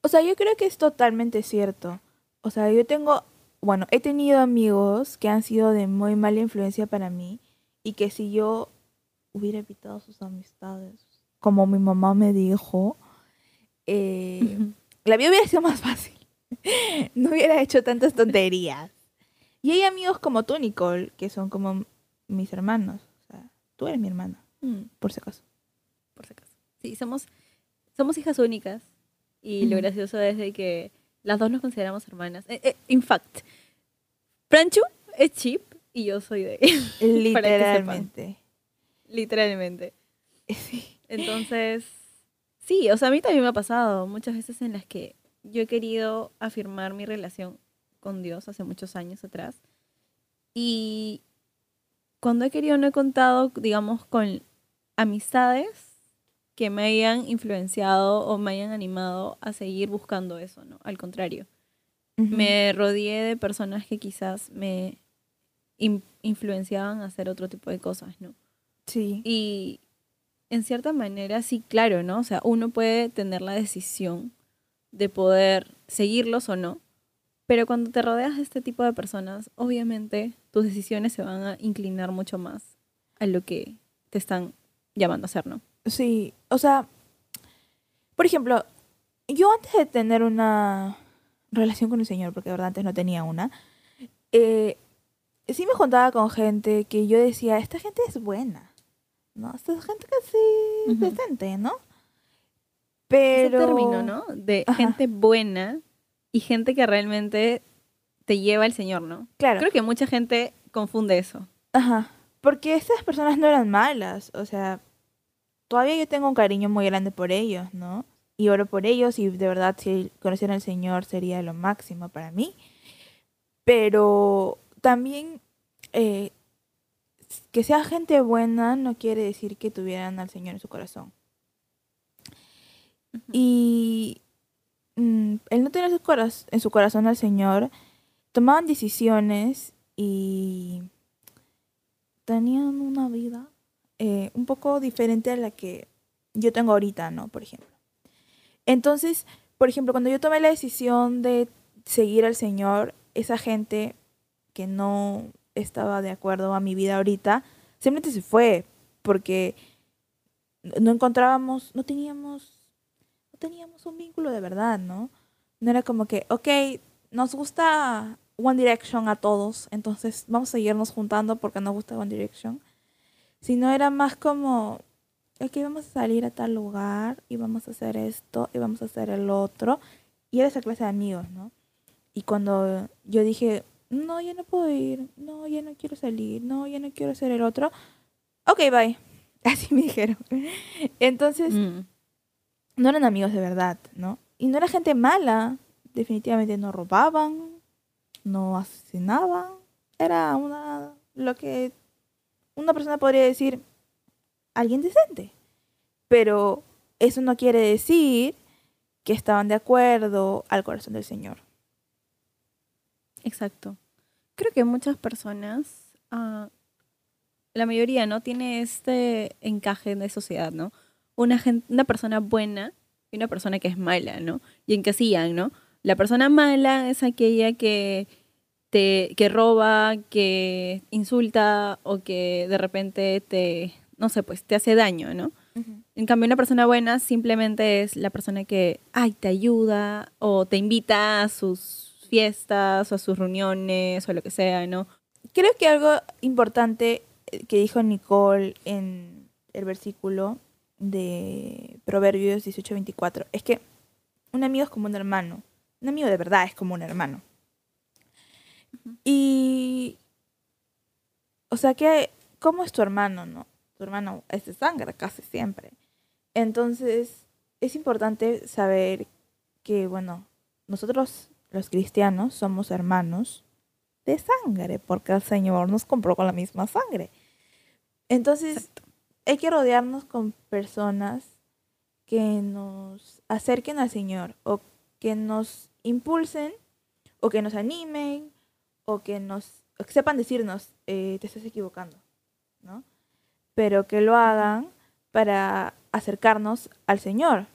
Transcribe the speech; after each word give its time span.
O 0.00 0.08
sea, 0.08 0.22
yo 0.22 0.34
creo 0.34 0.56
que 0.56 0.66
es 0.66 0.78
totalmente 0.78 1.42
cierto. 1.42 2.00
O 2.40 2.50
sea, 2.50 2.70
yo 2.72 2.84
tengo, 2.86 3.24
bueno, 3.60 3.86
he 3.90 4.00
tenido 4.00 4.38
amigos 4.40 5.18
que 5.18 5.28
han 5.28 5.42
sido 5.42 5.72
de 5.72 5.86
muy 5.86 6.16
mala 6.16 6.40
influencia 6.40 6.86
para 6.86 7.10
mí 7.10 7.40
y 7.82 7.92
que 7.92 8.10
si 8.10 8.32
yo 8.32 8.70
hubiera 9.32 9.58
evitado 9.58 10.00
sus 10.00 10.22
amistades, 10.22 11.06
como 11.38 11.66
mi 11.66 11.78
mamá 11.78 12.14
me 12.14 12.32
dijo, 12.32 12.96
eh, 13.90 14.58
la 15.04 15.16
vida 15.16 15.30
hubiera 15.30 15.46
sido 15.48 15.62
más 15.62 15.80
fácil. 15.80 16.14
no 17.14 17.30
hubiera 17.30 17.60
hecho 17.62 17.82
tantas 17.82 18.14
tonterías. 18.14 18.90
Y 19.62 19.72
hay 19.72 19.82
amigos 19.82 20.18
como 20.18 20.44
tú, 20.44 20.58
Nicole, 20.58 21.10
que 21.16 21.30
son 21.30 21.48
como 21.50 21.84
mis 22.28 22.52
hermanos. 22.52 23.00
O 23.24 23.32
sea, 23.32 23.50
tú 23.76 23.88
eres 23.88 23.98
mi 24.00 24.08
hermana, 24.08 24.44
Mm, 24.60 24.82
por 24.98 25.12
si 25.12 25.20
acaso. 25.20 25.42
por 26.14 26.26
si 26.26 26.32
acaso. 26.32 26.52
Sí, 26.82 26.96
somos, 26.96 27.26
somos 27.96 28.18
hijas 28.18 28.38
únicas 28.40 28.82
y 29.40 29.66
lo 29.66 29.76
gracioso 29.76 30.20
es 30.20 30.36
de 30.36 30.52
que 30.52 30.90
las 31.22 31.38
dos 31.38 31.50
nos 31.50 31.60
consideramos 31.60 32.06
hermanas. 32.08 32.44
Eh, 32.48 32.60
eh, 32.62 32.76
in 32.88 33.02
fact, 33.02 33.40
Franchu 34.48 34.80
es 35.16 35.30
chip 35.32 35.62
y 35.92 36.04
yo 36.04 36.20
soy 36.20 36.42
de 36.42 36.58
sepan. 36.98 37.22
Literalmente. 37.22 38.36
literalmente. 39.06 39.94
Sí. 40.48 40.98
Entonces, 41.08 41.84
sí, 42.68 42.90
o 42.90 42.96
sea, 42.98 43.08
a 43.08 43.10
mí 43.10 43.20
también 43.22 43.42
me 43.42 43.48
ha 43.48 43.52
pasado 43.54 44.06
muchas 44.06 44.34
veces 44.34 44.60
en 44.60 44.74
las 44.74 44.84
que 44.84 45.16
yo 45.42 45.62
he 45.62 45.66
querido 45.66 46.32
afirmar 46.38 46.92
mi 46.92 47.06
relación 47.06 47.58
con 48.00 48.22
Dios 48.22 48.46
hace 48.48 48.62
muchos 48.62 48.94
años 48.94 49.24
atrás. 49.24 49.62
Y 50.54 51.22
cuando 52.20 52.44
he 52.44 52.50
querido 52.50 52.76
no 52.76 52.86
he 52.86 52.92
contado, 52.92 53.50
digamos, 53.54 54.04
con 54.04 54.42
amistades 54.96 55.94
que 56.54 56.68
me 56.70 56.82
hayan 56.82 57.26
influenciado 57.26 58.20
o 58.26 58.36
me 58.36 58.50
hayan 58.52 58.72
animado 58.72 59.38
a 59.40 59.52
seguir 59.52 59.88
buscando 59.88 60.38
eso, 60.38 60.64
¿no? 60.64 60.78
Al 60.82 60.98
contrario, 60.98 61.46
Ujú. 62.18 62.34
me 62.34 62.72
rodeé 62.72 63.22
de 63.22 63.36
personas 63.36 63.86
que 63.86 63.98
quizás 63.98 64.50
me 64.50 64.98
in- 65.78 66.02
influenciaban 66.22 67.00
a 67.00 67.06
hacer 67.06 67.28
otro 67.28 67.48
tipo 67.48 67.70
de 67.70 67.78
cosas, 67.78 68.20
¿no? 68.20 68.34
Sí. 68.86 69.22
Y 69.24 69.80
en 70.50 70.62
cierta 70.62 70.92
manera, 70.92 71.42
sí, 71.42 71.62
claro, 71.68 72.02
¿no? 72.02 72.20
O 72.20 72.24
sea, 72.24 72.40
uno 72.44 72.70
puede 72.70 73.08
tener 73.08 73.42
la 73.42 73.52
decisión 73.52 74.32
de 74.92 75.08
poder 75.08 75.74
seguirlos 75.86 76.48
o 76.48 76.56
no, 76.56 76.80
pero 77.46 77.66
cuando 77.66 77.90
te 77.90 78.02
rodeas 78.02 78.36
de 78.36 78.42
este 78.42 78.60
tipo 78.60 78.82
de 78.82 78.92
personas, 78.92 79.50
obviamente 79.54 80.34
tus 80.50 80.64
decisiones 80.64 81.12
se 81.12 81.22
van 81.22 81.42
a 81.42 81.56
inclinar 81.60 82.12
mucho 82.12 82.38
más 82.38 82.76
a 83.18 83.26
lo 83.26 83.44
que 83.44 83.76
te 84.10 84.18
están 84.18 84.54
llamando 84.94 85.24
a 85.24 85.28
hacer, 85.28 85.46
¿no? 85.46 85.60
Sí, 85.86 86.34
o 86.48 86.58
sea, 86.58 86.86
por 88.16 88.26
ejemplo, 88.26 88.64
yo 89.28 89.52
antes 89.52 89.72
de 89.72 89.86
tener 89.86 90.22
una 90.22 90.96
relación 91.50 91.90
con 91.90 92.00
el 92.00 92.06
Señor, 92.06 92.32
porque 92.32 92.50
de 92.50 92.54
verdad 92.54 92.68
antes 92.68 92.84
no 92.84 92.94
tenía 92.94 93.24
una, 93.24 93.50
eh, 94.32 94.76
sí 95.48 95.66
me 95.66 95.72
juntaba 95.72 96.12
con 96.12 96.30
gente 96.30 96.84
que 96.84 97.06
yo 97.06 97.18
decía, 97.18 97.58
esta 97.58 97.78
gente 97.78 98.02
es 98.08 98.20
buena, 98.22 98.67
¿no? 99.38 99.52
Esta 99.54 99.72
gente 99.80 100.06
que 100.06 100.26
sí 100.30 100.36
es 100.90 100.96
Ujú. 100.96 101.04
decente, 101.04 101.56
¿no? 101.58 101.72
Ese 103.08 103.50
Pero... 103.50 103.58
término, 103.58 104.02
¿no? 104.02 104.24
De 104.34 104.64
Ajá. 104.66 104.76
gente 104.76 105.06
buena 105.06 105.80
y 106.32 106.40
gente 106.40 106.74
que 106.74 106.86
realmente 106.86 107.62
te 108.26 108.38
lleva 108.38 108.64
al 108.64 108.72
Señor, 108.74 109.02
¿no? 109.02 109.28
Claro. 109.38 109.60
Creo 109.60 109.72
que 109.72 109.80
mucha 109.82 110.06
gente 110.06 110.52
confunde 110.72 111.16
eso. 111.18 111.48
Ajá. 111.72 112.10
Porque 112.40 112.74
estas 112.74 113.02
personas 113.02 113.38
no 113.38 113.46
eran 113.46 113.70
malas. 113.70 114.30
O 114.34 114.44
sea, 114.44 114.80
todavía 115.68 115.96
yo 115.96 116.06
tengo 116.06 116.28
un 116.28 116.34
cariño 116.34 116.68
muy 116.68 116.84
grande 116.84 117.10
por 117.10 117.32
ellos, 117.32 117.72
¿no? 117.72 118.04
Y 118.36 118.50
oro 118.50 118.66
por 118.66 118.84
ellos 118.86 119.18
y 119.18 119.28
de 119.30 119.48
verdad 119.48 119.74
si 119.78 120.12
conocieran 120.20 120.56
al 120.56 120.60
Señor 120.60 121.04
sería 121.04 121.42
lo 121.42 121.54
máximo 121.54 122.08
para 122.10 122.30
mí. 122.30 122.54
Pero 123.64 124.58
también 124.80 125.40
eh, 125.92 126.30
que 127.50 127.62
sea 127.62 127.84
gente 127.84 128.20
buena 128.20 128.76
no 128.76 128.96
quiere 128.96 129.22
decir 129.22 129.56
que 129.56 129.70
tuvieran 129.70 130.18
al 130.18 130.30
Señor 130.30 130.54
en 130.54 130.60
su 130.60 130.68
corazón. 130.68 131.12
Y 133.32 134.22
mm, 134.96 135.36
el 135.50 135.62
no 135.62 135.70
tener 135.70 135.90
su 135.90 136.44
en 136.50 136.60
su 136.60 136.70
corazón 136.70 137.06
al 137.06 137.16
Señor, 137.16 137.70
tomaban 138.32 138.66
decisiones 138.66 139.72
y 139.96 140.82
tenían 142.24 142.80
una 142.80 143.08
vida 143.08 143.48
eh, 143.98 144.30
un 144.34 144.46
poco 144.46 144.80
diferente 144.80 145.30
a 145.30 145.36
la 145.36 145.50
que 145.50 145.88
yo 146.34 146.52
tengo 146.52 146.72
ahorita, 146.72 147.10
¿no? 147.10 147.28
Por 147.28 147.42
ejemplo. 147.42 147.68
Entonces, 148.66 149.26
por 149.56 149.68
ejemplo, 149.68 149.92
cuando 149.92 150.10
yo 150.10 150.20
tomé 150.20 150.40
la 150.40 150.50
decisión 150.50 151.22
de 151.22 151.48
seguir 151.84 152.24
al 152.24 152.34
Señor, 152.36 152.94
esa 153.14 153.38
gente 153.38 153.96
que 154.52 154.66
no 154.66 155.24
estaba 155.60 156.02
de 156.02 156.10
acuerdo 156.10 156.54
a 156.54 156.60
mi 156.60 156.74
vida 156.74 156.96
ahorita, 156.96 157.44
simplemente 157.78 158.10
se 158.10 158.22
fue, 158.22 158.64
porque 159.02 159.54
no 160.80 160.90
encontrábamos, 160.90 161.74
no 161.74 161.84
teníamos, 161.84 162.60
no 163.32 163.38
teníamos 163.38 163.86
un 163.86 163.98
vínculo 163.98 164.30
de 164.30 164.40
verdad, 164.40 164.78
¿no? 164.78 165.10
No 165.60 165.70
era 165.70 165.82
como 165.82 166.06
que, 166.06 166.26
ok, 166.28 166.48
nos 167.10 167.34
gusta 167.34 168.18
One 168.36 168.60
Direction 168.60 169.08
a 169.08 169.16
todos, 169.16 169.68
entonces 169.70 170.24
vamos 170.28 170.50
a 170.50 170.52
seguirnos 170.52 170.90
juntando 170.90 171.36
porque 171.36 171.60
nos 171.60 171.74
gusta 171.74 171.98
One 171.98 172.14
Direction. 172.14 172.60
Sino 173.40 173.70
era 173.70 173.90
más 173.90 174.16
como, 174.16 174.80
ok, 175.40 175.56
vamos 175.62 175.86
a 175.86 175.90
salir 175.90 176.24
a 176.24 176.30
tal 176.30 176.54
lugar 176.54 177.22
y 177.28 177.36
vamos 177.36 177.68
a 177.68 177.70
hacer 177.70 177.96
esto 177.96 178.50
y 178.52 178.58
vamos 178.58 178.82
a 178.82 178.86
hacer 178.86 179.10
el 179.10 179.30
otro. 179.30 179.80
Y 180.30 180.40
era 180.40 180.48
esa 180.48 180.60
clase 180.60 180.84
de 180.84 180.90
amigos, 180.90 181.30
¿no? 181.30 181.50
Y 182.14 182.22
cuando 182.22 182.88
yo 183.04 183.22
dije, 183.22 183.64
no, 183.90 184.20
ya 184.20 184.34
no 184.34 184.44
puedo 184.44 184.68
ir, 184.70 185.08
no, 185.16 185.46
ya 185.46 185.62
no 185.62 185.74
quiero 185.74 185.96
salir, 185.96 186.42
no, 186.42 186.66
ya 186.66 186.78
no 186.78 186.90
quiero 186.92 187.12
hacer 187.12 187.30
el 187.32 187.42
otro, 187.42 187.70
ok, 188.46 188.58
bye. 188.70 188.98
Así 189.44 189.74
me 189.74 189.82
dijeron. 189.82 190.18
Entonces, 191.00 191.54
Mm. 191.54 191.86
no 192.76 192.88
eran 192.88 193.04
amigos 193.04 193.32
de 193.32 193.40
verdad, 193.40 193.78
¿no? 193.94 194.18
Y 194.36 194.48
no 194.48 194.58
era 194.58 194.68
gente 194.68 194.94
mala, 194.94 195.56
definitivamente 195.94 196.56
no 196.58 196.70
robaban, 196.72 197.60
no 198.24 198.56
asesinaban, 198.58 199.52
era 199.98 200.36
una, 200.36 200.94
lo 201.14 201.34
que 201.34 201.72
una 202.54 202.74
persona 202.74 202.98
podría 202.98 203.22
decir, 203.22 203.62
alguien 204.54 204.82
decente. 204.82 205.32
Pero 206.08 206.62
eso 206.98 207.20
no 207.20 207.36
quiere 207.36 207.60
decir 207.60 208.34
que 209.04 209.12
estaban 209.12 209.48
de 209.48 209.54
acuerdo 209.54 210.44
al 210.48 210.64
corazón 210.64 210.92
del 210.94 211.04
Señor. 211.04 211.38
Exacto. 213.28 213.76
Creo 214.36 214.52
que 214.52 214.64
muchas 214.64 214.96
personas, 214.96 215.92
ah, 216.10 216.48
la 217.54 217.66
mayoría, 217.66 218.06
¿no? 218.06 218.20
Tiene 218.22 218.60
este 218.62 219.36
encaje 219.40 219.96
de 219.96 220.08
sociedad, 220.08 220.50
¿no? 220.52 220.72
Una, 221.14 221.38
gen- 221.38 221.64
una 221.68 221.84
persona 221.84 222.20
buena 222.20 222.72
y 223.10 223.16
una 223.16 223.28
persona 223.28 223.58
que 223.58 223.68
es 223.68 223.76
mala, 223.76 224.20
¿no? 224.20 224.40
Y 224.66 224.74
encasillan, 224.74 225.34
¿no? 225.34 225.52
La 225.82 225.94
persona 225.96 226.28
mala 226.28 226.88
es 226.90 227.02
aquella 227.02 227.52
que 227.52 228.06
te 228.70 229.14
que 229.16 229.28
roba, 229.28 229.96
que 230.10 230.82
insulta 230.90 231.78
o 231.82 232.02
que 232.02 232.46
de 232.48 232.58
repente 232.58 233.20
te, 233.26 233.72
no 233.96 234.08
sé, 234.08 234.22
pues 234.22 234.44
te 234.44 234.54
hace 234.54 234.74
daño, 234.74 235.12
¿no? 235.14 235.32
En 235.96 236.06
cambio, 236.06 236.26
una 236.26 236.36
persona 236.36 236.66
buena 236.66 236.98
simplemente 237.00 237.82
es 237.82 237.96
la 237.96 238.10
persona 238.10 238.44
que, 238.44 238.78
ay, 238.92 239.12
te 239.12 239.26
ayuda 239.28 240.12
o 240.20 240.46
te 240.46 240.56
invita 240.56 241.22
a 241.22 241.28
sus 241.28 241.87
fiestas 242.08 242.90
o 242.90 242.94
a 242.94 242.98
sus 242.98 243.18
reuniones 243.18 244.08
o 244.08 244.12
lo 244.12 244.22
que 244.22 244.30
sea, 244.30 244.66
¿no? 244.66 244.86
Creo 245.32 245.52
que 245.58 245.68
algo 245.68 246.00
importante 246.20 247.02
eh, 247.26 247.44
que 247.46 247.58
dijo 247.58 247.82
Nicole 247.82 248.54
en 248.64 249.28
el 249.52 249.64
versículo 249.64 250.38
de 250.78 251.80
Proverbios 251.84 252.44
18:24 252.44 253.26
es 253.32 253.42
que 253.42 253.60
un 254.32 254.44
amigo 254.44 254.64
es 254.64 254.70
como 254.70 254.86
un 254.86 254.94
hermano. 254.94 255.42
Un 255.80 255.88
amigo 255.88 256.08
de 256.08 256.16
verdad 256.16 256.44
es 256.44 256.54
como 256.54 256.74
un 256.74 256.82
hermano. 256.82 257.22
Y, 259.04 259.96
o 261.48 261.56
sea 261.56 261.74
que, 261.74 262.10
¿cómo 262.38 262.64
es 262.64 262.72
tu 262.72 262.82
hermano, 262.82 263.26
no? 263.26 263.46
Tu 263.76 263.84
hermano 263.84 264.24
es 264.28 264.44
de 264.44 264.54
sangre 264.54 264.94
casi 264.94 265.22
siempre. 265.22 265.72
Entonces, 266.34 267.26
es 267.60 267.74
importante 267.74 268.46
saber 268.46 269.06
que, 269.62 269.86
bueno, 269.86 270.26
nosotros 270.66 271.30
los 271.50 271.70
cristianos 271.70 272.34
somos 272.34 272.70
hermanos 272.70 273.44
de 274.04 274.18
sangre, 274.18 274.78
porque 274.78 275.12
el 275.12 275.22
Señor 275.22 275.70
nos 275.70 275.84
compró 275.84 276.16
con 276.16 276.26
la 276.26 276.32
misma 276.32 276.66
sangre. 276.66 277.10
Entonces, 278.08 278.70
hay 279.26 279.36
que 279.36 279.50
rodearnos 279.50 280.04
con 280.04 280.32
personas 280.48 281.38
que 282.06 282.40
nos 282.40 283.22
acerquen 283.28 283.78
al 283.78 283.90
Señor 283.90 284.34
o 284.42 284.62
que 284.98 285.14
nos 285.14 285.68
impulsen 285.82 286.52
o 287.20 287.28
que 287.28 287.42
nos 287.42 287.54
animen 287.54 288.32
o 288.86 289.02
que 289.02 289.20
nos 289.20 289.62
o 289.78 289.84
que 289.84 289.92
sepan 289.92 290.16
decirnos 290.16 290.74
eh, 290.86 291.18
te 291.20 291.26
estás 291.26 291.44
equivocando, 291.44 291.96
¿no? 292.62 292.82
Pero 293.54 293.86
que 293.86 294.00
lo 294.00 294.16
hagan 294.16 294.70
para 295.12 295.74
acercarnos 295.92 296.70
al 296.86 296.98
Señor, 296.98 297.46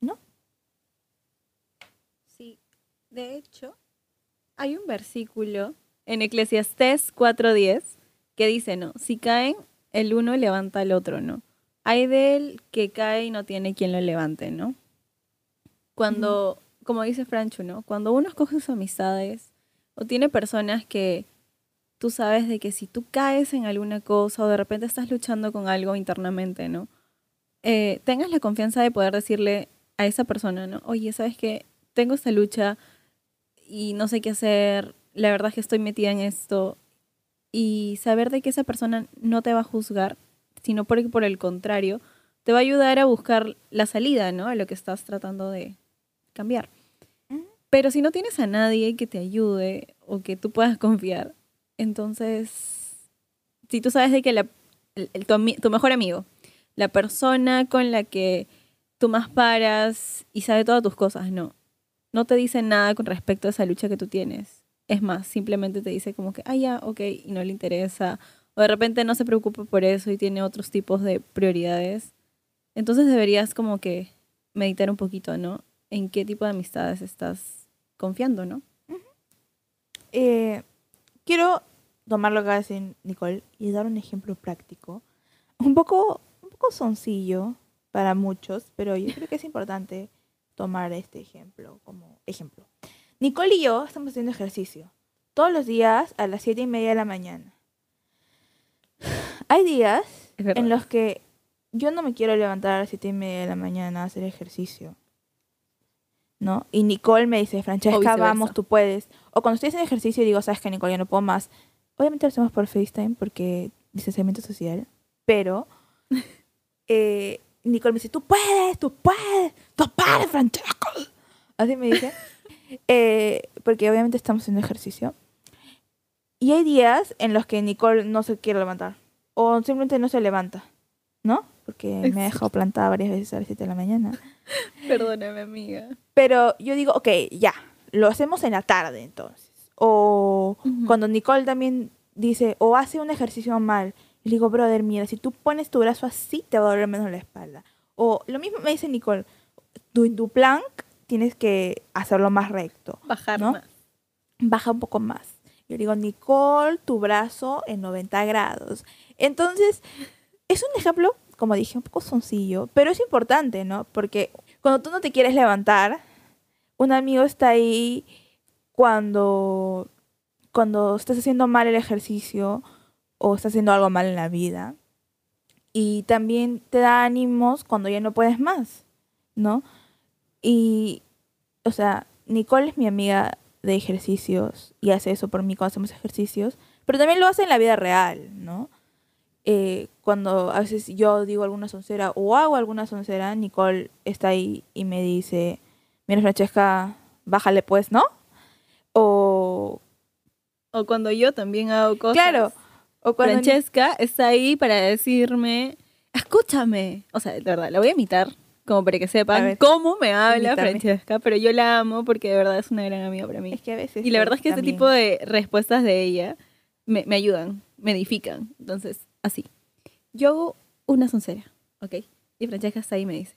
¿no? 0.00 0.18
Sí, 2.26 2.58
de 3.16 3.34
hecho, 3.34 3.74
hay 4.58 4.76
un 4.76 4.86
versículo 4.86 5.74
en 6.04 6.20
Eclesiastés 6.20 7.14
4.10 7.14 7.82
que 8.36 8.46
dice, 8.46 8.76
¿no? 8.76 8.92
Si 8.96 9.16
caen, 9.16 9.56
el 9.92 10.12
uno 10.12 10.36
levanta 10.36 10.80
al 10.80 10.92
otro, 10.92 11.22
¿no? 11.22 11.40
Hay 11.82 12.06
de 12.06 12.36
él 12.36 12.62
que 12.70 12.90
cae 12.90 13.24
y 13.24 13.30
no 13.30 13.44
tiene 13.44 13.74
quien 13.74 13.92
lo 13.92 14.00
levante, 14.02 14.50
¿no? 14.50 14.74
Cuando, 15.94 16.62
como 16.84 17.02
dice 17.04 17.24
Franchu, 17.24 17.62
¿no? 17.62 17.82
Cuando 17.82 18.12
uno 18.12 18.28
escoge 18.28 18.56
sus 18.56 18.68
amistades 18.68 19.54
o 19.94 20.04
tiene 20.04 20.28
personas 20.28 20.84
que 20.84 21.24
tú 21.96 22.10
sabes 22.10 22.48
de 22.48 22.58
que 22.58 22.70
si 22.70 22.86
tú 22.86 23.06
caes 23.10 23.54
en 23.54 23.64
alguna 23.64 24.02
cosa 24.02 24.44
o 24.44 24.48
de 24.48 24.58
repente 24.58 24.84
estás 24.84 25.10
luchando 25.10 25.52
con 25.52 25.68
algo 25.68 25.96
internamente, 25.96 26.68
¿no? 26.68 26.86
Eh, 27.62 28.02
tengas 28.04 28.28
la 28.28 28.40
confianza 28.40 28.82
de 28.82 28.90
poder 28.90 29.14
decirle 29.14 29.70
a 29.96 30.04
esa 30.04 30.24
persona, 30.24 30.66
¿no? 30.66 30.82
Oye, 30.84 31.10
¿sabes 31.14 31.38
qué? 31.38 31.64
Tengo 31.94 32.14
esta 32.14 32.30
lucha 32.30 32.76
y 33.68 33.92
no 33.94 34.08
sé 34.08 34.20
qué 34.20 34.30
hacer, 34.30 34.94
la 35.14 35.30
verdad 35.30 35.48
es 35.48 35.54
que 35.54 35.60
estoy 35.60 35.78
metida 35.78 36.10
en 36.10 36.20
esto 36.20 36.78
y 37.52 37.98
saber 38.02 38.30
de 38.30 38.42
que 38.42 38.50
esa 38.50 38.64
persona 38.64 39.06
no 39.20 39.42
te 39.42 39.52
va 39.54 39.60
a 39.60 39.64
juzgar, 39.64 40.16
sino 40.62 40.84
porque 40.84 41.08
por 41.08 41.24
el 41.24 41.38
contrario, 41.38 42.00
te 42.44 42.52
va 42.52 42.58
a 42.58 42.62
ayudar 42.62 42.98
a 42.98 43.04
buscar 43.06 43.56
la 43.70 43.86
salida, 43.86 44.30
¿no? 44.32 44.46
A 44.46 44.54
lo 44.54 44.66
que 44.66 44.74
estás 44.74 45.04
tratando 45.04 45.50
de 45.50 45.76
cambiar. 46.32 46.68
Pero 47.70 47.90
si 47.90 48.00
no 48.02 48.12
tienes 48.12 48.38
a 48.38 48.46
nadie 48.46 48.94
que 48.96 49.06
te 49.06 49.18
ayude 49.18 49.94
o 50.06 50.20
que 50.22 50.36
tú 50.36 50.50
puedas 50.52 50.78
confiar, 50.78 51.34
entonces, 51.78 53.10
si 53.68 53.80
tú 53.80 53.90
sabes 53.90 54.12
de 54.12 54.22
que 54.22 54.32
la- 54.32 54.46
el- 54.94 55.10
el- 55.12 55.26
tu, 55.26 55.34
tu 55.60 55.70
mejor 55.70 55.92
amigo, 55.92 56.24
la 56.76 56.88
persona 56.88 57.68
con 57.68 57.90
la 57.90 58.04
que 58.04 58.46
tú 58.98 59.08
más 59.08 59.28
paras 59.28 60.26
y 60.32 60.42
sabe 60.42 60.64
todas 60.64 60.82
tus 60.82 60.94
cosas, 60.94 61.30
no, 61.32 61.54
no 62.16 62.24
te 62.24 62.34
dice 62.34 62.62
nada 62.62 62.94
con 62.94 63.04
respecto 63.04 63.46
a 63.46 63.50
esa 63.50 63.66
lucha 63.66 63.90
que 63.90 63.98
tú 63.98 64.06
tienes. 64.06 64.64
Es 64.88 65.02
más, 65.02 65.26
simplemente 65.26 65.82
te 65.82 65.90
dice 65.90 66.14
como 66.14 66.32
que, 66.32 66.40
ah, 66.46 66.56
ya, 66.56 66.78
ok, 66.82 67.00
y 67.00 67.26
no 67.28 67.44
le 67.44 67.52
interesa. 67.52 68.18
O 68.54 68.62
de 68.62 68.68
repente 68.68 69.04
no 69.04 69.14
se 69.14 69.26
preocupa 69.26 69.66
por 69.66 69.84
eso 69.84 70.10
y 70.10 70.16
tiene 70.16 70.42
otros 70.42 70.70
tipos 70.70 71.02
de 71.02 71.20
prioridades. 71.20 72.14
Entonces 72.74 73.04
deberías 73.04 73.52
como 73.52 73.76
que 73.80 74.14
meditar 74.54 74.88
un 74.88 74.96
poquito, 74.96 75.36
¿no? 75.36 75.62
En 75.90 76.08
qué 76.08 76.24
tipo 76.24 76.46
de 76.46 76.52
amistades 76.52 77.02
estás 77.02 77.68
confiando, 77.98 78.46
¿no? 78.46 78.62
Eh, 80.10 80.62
quiero 81.26 81.62
tomar 82.08 82.32
lo 82.32 82.42
que 82.44 82.48
decir 82.48 82.94
Nicole 83.02 83.42
y 83.58 83.72
dar 83.72 83.84
un 83.84 83.98
ejemplo 83.98 84.36
práctico. 84.36 85.02
Un 85.58 85.74
poco, 85.74 86.22
un 86.40 86.48
poco 86.48 86.70
soncillo 86.70 87.56
para 87.90 88.14
muchos, 88.14 88.72
pero 88.74 88.96
yo 88.96 89.12
creo 89.14 89.28
que 89.28 89.34
es 89.34 89.44
importante 89.44 90.08
tomar 90.56 90.92
este 90.92 91.20
ejemplo 91.20 91.80
como 91.84 92.18
ejemplo. 92.26 92.66
Nicole 93.20 93.54
y 93.54 93.62
yo 93.62 93.84
estamos 93.84 94.10
haciendo 94.10 94.32
ejercicio 94.32 94.90
todos 95.32 95.52
los 95.52 95.66
días 95.66 96.14
a 96.16 96.26
las 96.26 96.42
siete 96.42 96.62
y 96.62 96.66
media 96.66 96.88
de 96.88 96.94
la 96.96 97.04
mañana. 97.04 97.54
Hay 99.48 99.64
días 99.64 100.32
en 100.38 100.68
los 100.68 100.86
que 100.86 101.22
yo 101.72 101.90
no 101.90 102.02
me 102.02 102.14
quiero 102.14 102.34
levantar 102.36 102.72
a 102.72 102.80
las 102.80 102.88
siete 102.88 103.08
y 103.08 103.12
media 103.12 103.42
de 103.42 103.46
la 103.46 103.56
mañana 103.56 104.02
a 104.02 104.04
hacer 104.06 104.24
ejercicio. 104.24 104.96
¿No? 106.38 106.66
Y 106.70 106.82
Nicole 106.82 107.26
me 107.26 107.38
dice, 107.38 107.62
Francesca, 107.62 108.16
vamos, 108.16 108.52
tú 108.52 108.64
puedes. 108.64 109.08
O 109.30 109.40
cuando 109.42 109.54
estoy 109.54 109.68
haciendo 109.68 109.86
ejercicio 109.86 110.22
y 110.22 110.26
digo, 110.26 110.42
sabes 110.42 110.60
que 110.60 110.70
Nicole, 110.70 110.92
ya 110.92 110.98
no 110.98 111.06
puedo 111.06 111.22
más. 111.22 111.50
Obviamente 111.96 112.26
lo 112.26 112.28
hacemos 112.28 112.52
por 112.52 112.66
FaceTime 112.66 113.14
porque 113.18 113.70
distanciamiento 113.92 114.42
social. 114.42 114.86
Pero 115.24 115.66
eh, 116.88 117.40
Nicole 117.66 117.92
me 117.92 117.96
dice, 117.96 118.08
tú 118.08 118.22
puedes, 118.22 118.78
tú 118.78 118.94
puedes, 118.94 119.52
tú 119.74 119.84
puedes, 119.94 120.26
Francesca. 120.30 120.90
Así 121.58 121.76
me 121.76 121.86
dice. 121.86 122.12
Eh, 122.88 123.42
porque 123.62 123.88
obviamente 123.88 124.16
estamos 124.16 124.42
haciendo 124.42 124.58
ejercicio. 124.60 125.14
Y 126.40 126.50
hay 126.50 126.64
días 126.64 127.14
en 127.20 127.32
los 127.32 127.46
que 127.46 127.62
Nicole 127.62 128.04
no 128.04 128.24
se 128.24 128.38
quiere 128.38 128.58
levantar. 128.58 128.96
O 129.34 129.54
simplemente 129.58 130.00
no 130.00 130.08
se 130.08 130.20
levanta. 130.20 130.64
¿No? 131.22 131.44
Porque 131.64 131.86
me 131.86 131.94
ha 131.94 132.06
Exacto. 132.06 132.20
dejado 132.24 132.50
plantada 132.50 132.88
varias 132.88 133.10
veces 133.10 133.32
a 133.34 133.38
las 133.38 133.46
7 133.46 133.62
de 133.62 133.68
la 133.68 133.76
mañana. 133.76 134.18
Perdóname, 134.88 135.42
amiga. 135.42 135.88
Pero 136.12 136.56
yo 136.58 136.74
digo, 136.74 136.90
ok, 136.92 137.08
ya, 137.30 137.54
lo 137.92 138.08
hacemos 138.08 138.42
en 138.42 138.50
la 138.52 138.62
tarde 138.62 139.04
entonces. 139.04 139.52
O 139.76 140.56
Ujú. 140.64 140.86
cuando 140.86 141.06
Nicole 141.06 141.44
también 141.44 141.92
dice, 142.16 142.56
o 142.58 142.76
hace 142.76 143.00
un 143.00 143.10
ejercicio 143.10 143.58
mal, 143.60 143.94
y 144.26 144.28
le 144.28 144.34
digo, 144.34 144.50
brother, 144.50 144.82
mira, 144.82 145.06
si 145.06 145.16
tú 145.16 145.30
pones 145.30 145.70
tu 145.70 145.78
brazo 145.78 146.04
así, 146.04 146.44
te 146.48 146.58
va 146.58 146.66
a 146.66 146.70
doler 146.70 146.88
menos 146.88 147.08
la 147.12 147.16
espalda. 147.16 147.64
O 147.94 148.24
lo 148.26 148.40
mismo 148.40 148.58
me 148.58 148.72
dice 148.72 148.88
Nicole, 148.88 149.24
en 149.94 150.16
tu 150.16 150.28
plank 150.28 150.64
tienes 151.06 151.36
que 151.36 151.84
hacerlo 151.94 152.28
más 152.28 152.50
recto. 152.50 152.98
Bajar 153.04 153.40
¿no? 153.40 153.52
más. 153.52 153.62
Baja 154.40 154.72
un 154.72 154.80
poco 154.80 154.98
más. 154.98 155.36
Yo 155.68 155.78
digo, 155.78 155.94
Nicole, 155.94 156.78
tu 156.78 156.98
brazo 156.98 157.62
en 157.68 157.80
90 157.82 158.24
grados. 158.24 158.84
Entonces, 159.16 159.80
es 160.48 160.64
un 160.64 160.80
ejemplo, 160.80 161.14
como 161.36 161.54
dije, 161.54 161.78
un 161.78 161.82
poco 161.82 162.00
soncillo, 162.00 162.68
pero 162.74 162.90
es 162.90 162.98
importante, 162.98 163.64
¿no? 163.64 163.84
Porque 163.92 164.32
cuando 164.60 164.82
tú 164.82 164.90
no 164.90 165.00
te 165.00 165.12
quieres 165.12 165.36
levantar, 165.36 166.00
un 166.78 166.90
amigo 166.90 167.22
está 167.22 167.50
ahí 167.50 168.04
cuando, 168.72 169.86
cuando 170.50 170.96
estás 170.96 171.16
haciendo 171.16 171.46
mal 171.46 171.68
el 171.68 171.76
ejercicio 171.76 172.64
o 173.18 173.34
estás 173.34 173.52
haciendo 173.52 173.72
algo 173.72 173.90
mal 173.90 174.06
en 174.06 174.16
la 174.16 174.28
vida. 174.28 174.74
Y 175.72 176.04
también 176.04 176.60
te 176.70 176.78
da 176.78 177.04
ánimos 177.04 177.64
cuando 177.64 177.88
ya 177.88 178.00
no 178.00 178.12
puedes 178.12 178.38
más, 178.40 178.84
¿no? 179.34 179.62
Y, 180.40 181.02
o 181.64 181.70
sea, 181.70 182.06
Nicole 182.26 182.68
es 182.70 182.78
mi 182.78 182.86
amiga 182.86 183.38
de 183.62 183.74
ejercicios 183.74 184.74
y 184.80 184.90
hace 184.92 185.10
eso 185.10 185.28
por 185.28 185.42
mí 185.42 185.56
cuando 185.56 185.72
hacemos 185.72 185.90
ejercicios, 185.90 186.56
pero 186.84 186.98
también 186.98 187.20
lo 187.20 187.26
hace 187.26 187.42
en 187.42 187.48
la 187.48 187.58
vida 187.58 187.76
real, 187.76 188.28
¿no? 188.44 188.70
Eh, 189.44 189.88
cuando 190.02 190.50
a 190.50 190.60
veces 190.60 190.86
yo 190.88 191.24
digo 191.26 191.44
alguna 191.44 191.68
soncera 191.68 192.10
o 192.14 192.36
hago 192.36 192.56
alguna 192.56 192.86
soncera, 192.86 193.34
Nicole 193.34 193.90
está 194.04 194.28
ahí 194.28 194.64
y 194.74 194.84
me 194.84 195.02
dice, 195.02 195.60
mira 196.06 196.20
Francesca, 196.22 196.96
bájale 197.24 197.62
pues, 197.62 197.92
¿no? 197.92 198.02
O, 198.92 199.80
O 200.72 200.84
cuando 200.86 201.10
yo 201.10 201.32
también 201.32 201.70
hago 201.70 201.98
cosas. 201.98 202.14
claro, 202.14 202.52
o 203.08 203.14
cuando 203.14 203.36
Ni- 203.36 203.42
Francesca 203.44 203.92
está 203.98 204.28
ahí 204.28 204.56
para 204.56 204.74
decirme, 204.80 205.76
escúchame. 206.12 207.04
O 207.12 207.20
sea, 207.20 207.32
de 207.32 207.40
verdad, 207.40 207.70
la 207.70 207.78
voy 207.78 207.88
a 207.88 207.92
imitar, 207.92 208.28
como 208.66 208.84
para 208.84 208.98
que 208.98 209.06
sepan 209.06 209.44
ver, 209.44 209.58
cómo 209.58 209.96
me 210.00 210.12
habla 210.12 210.48
imítame. 210.54 210.70
Francesca, 210.70 211.18
pero 211.20 211.36
yo 211.36 211.52
la 211.52 211.78
amo 211.78 212.04
porque 212.04 212.30
de 212.30 212.36
verdad 212.36 212.58
es 212.58 212.70
una 212.70 212.84
gran 212.84 213.02
amiga 213.02 213.26
para 213.26 213.40
mí. 213.40 213.52
es 213.52 213.62
que 213.62 213.72
a 213.72 213.76
veces 213.76 214.04
Y 214.04 214.10
la 214.10 214.18
verdad 214.18 214.34
es 214.34 214.40
que 214.42 214.48
este 214.48 214.58
también- 214.60 214.74
tipo 214.76 214.88
de 214.88 215.20
respuestas 215.24 215.82
de 215.84 216.02
ella 216.02 216.36
me, 216.84 217.04
me 217.06 217.16
ayudan, 217.16 217.62
me 217.76 217.92
edifican. 217.92 218.54
Entonces, 218.58 218.98
así. 219.22 219.44
Yo 220.12 220.28
hago 220.30 220.56
una 220.86 221.08
soncera, 221.08 221.44
¿ok? 221.80 221.94
Y 222.38 222.46
Francesca 222.48 222.80
está 222.80 222.96
ahí 222.96 223.02
y 223.02 223.06
me 223.06 223.14
dice, 223.14 223.36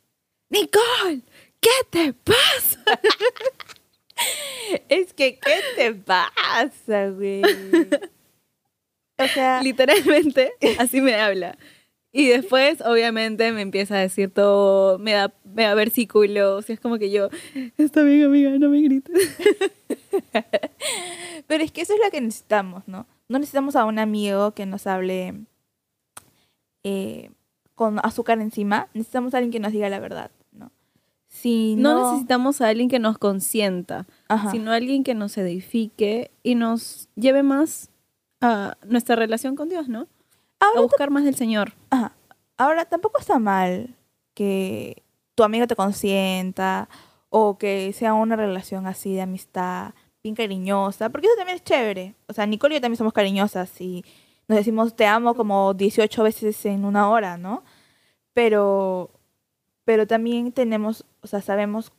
Nicole, 0.50 1.22
¿qué 1.60 1.70
te 1.90 2.14
pasa? 2.14 2.84
Es 4.90 5.14
que, 5.14 5.40
¿qué 5.40 5.60
te 5.78 5.94
pasa, 5.94 7.10
güey? 7.12 7.41
O 9.20 9.28
sea, 9.28 9.62
Literalmente, 9.64 10.54
así 10.80 11.02
me 11.02 11.16
habla. 11.16 11.58
Y 12.12 12.28
después, 12.28 12.82
obviamente, 12.82 13.52
me 13.52 13.62
empieza 13.62 13.96
a 13.96 14.00
decir 14.00 14.32
todo, 14.32 14.98
me 14.98 15.12
da, 15.12 15.32
me 15.44 15.64
da 15.64 15.76
versículos, 15.76 16.68
y 16.70 16.74
es 16.74 16.80
como 16.80 16.98
que 16.98 17.12
yo, 17.12 17.30
está 17.78 18.02
bien, 18.02 18.24
amiga, 18.24 18.50
no 18.58 18.70
me 18.70 18.82
grites. 18.82 19.38
Pero 21.48 21.64
es 21.64 21.72
que 21.72 21.82
eso 21.82 21.94
es 21.94 22.00
lo 22.04 22.10
que 22.10 22.22
necesitamos, 22.22 22.88
¿no? 22.88 23.06
No 23.28 23.38
necesitamos 23.38 23.76
a 23.76 23.86
un 23.86 24.00
amigo 24.00 24.52
que 24.52 24.66
nos 24.66 24.88
hable 24.88 25.36
eh, 26.84 27.30
con 27.76 28.00
azúcar 28.04 28.41
encima. 28.41 28.88
Necesitamos 28.96 29.34
a 29.34 29.38
alguien 29.38 29.52
que 29.52 29.60
nos 29.60 29.72
diga 29.72 29.88
la 29.90 30.00
verdad, 30.00 30.32
¿no? 30.52 30.72
Si 31.28 31.76
No, 31.76 31.94
no, 31.94 32.12
necesitamos 32.12 32.60
a 32.62 32.70
alguien 32.70 32.90
que 32.90 32.98
nos 32.98 33.20
consienta, 33.20 34.08
Ajá. 34.30 34.50
sino 34.50 34.72
alguien 34.72 35.04
que 35.04 35.14
nos 35.14 35.38
edifique 35.38 36.32
y 36.41 36.56
nos 36.56 37.08
lleve 37.16 37.44
más 37.44 37.91
a 38.41 38.78
nuestra 38.86 39.16
relación 39.16 39.56
con 39.56 39.70
Dios, 39.70 39.90
¿no? 39.90 40.07
A 40.60 40.66
Ahora, 40.66 40.82
buscar 40.82 41.10
más 41.10 41.24
del 41.24 41.36
Señor. 41.36 41.74
ajá. 41.90 42.14
Ahora, 42.57 42.84
tampoco 42.86 43.20
está 43.20 43.40
mal 43.40 43.95
que 44.34 45.03
tu 45.36 45.44
amigo 45.44 45.66
te 45.66 45.76
consienta 45.78 46.90
o 47.30 47.57
que 47.57 47.94
sea 47.94 48.14
una 48.14 48.36
relación 48.36 48.86
así 48.86 49.14
de 49.14 49.22
amistad, 49.22 49.94
bien 50.24 50.36
cariñosa, 50.36 51.10
porque 51.10 51.28
eso 51.28 51.38
también 51.38 51.56
es 51.56 51.64
chévere. 51.64 52.16
O 52.28 52.34
sea, 52.34 52.45
Nicole 52.45 52.76
y 52.76 52.78
yo 52.78 52.82
también 52.82 52.98
somos 52.98 53.14
cariñosas 53.14 53.80
y 53.80 54.03
nos 54.49 54.57
decimos 54.57 54.95
te 54.95 55.06
amo 55.06 55.36
como 55.36 55.74
18 55.74 56.24
veces 56.24 56.66
en 56.66 56.84
una 56.84 57.10
hora, 57.10 57.38
¿no? 57.38 57.64
pero, 58.34 59.10
pero 59.84 60.07
también 60.07 60.52
tenemos, 60.52 61.06
o 61.22 61.28
sea, 61.28 61.41
sabemos 61.41 61.91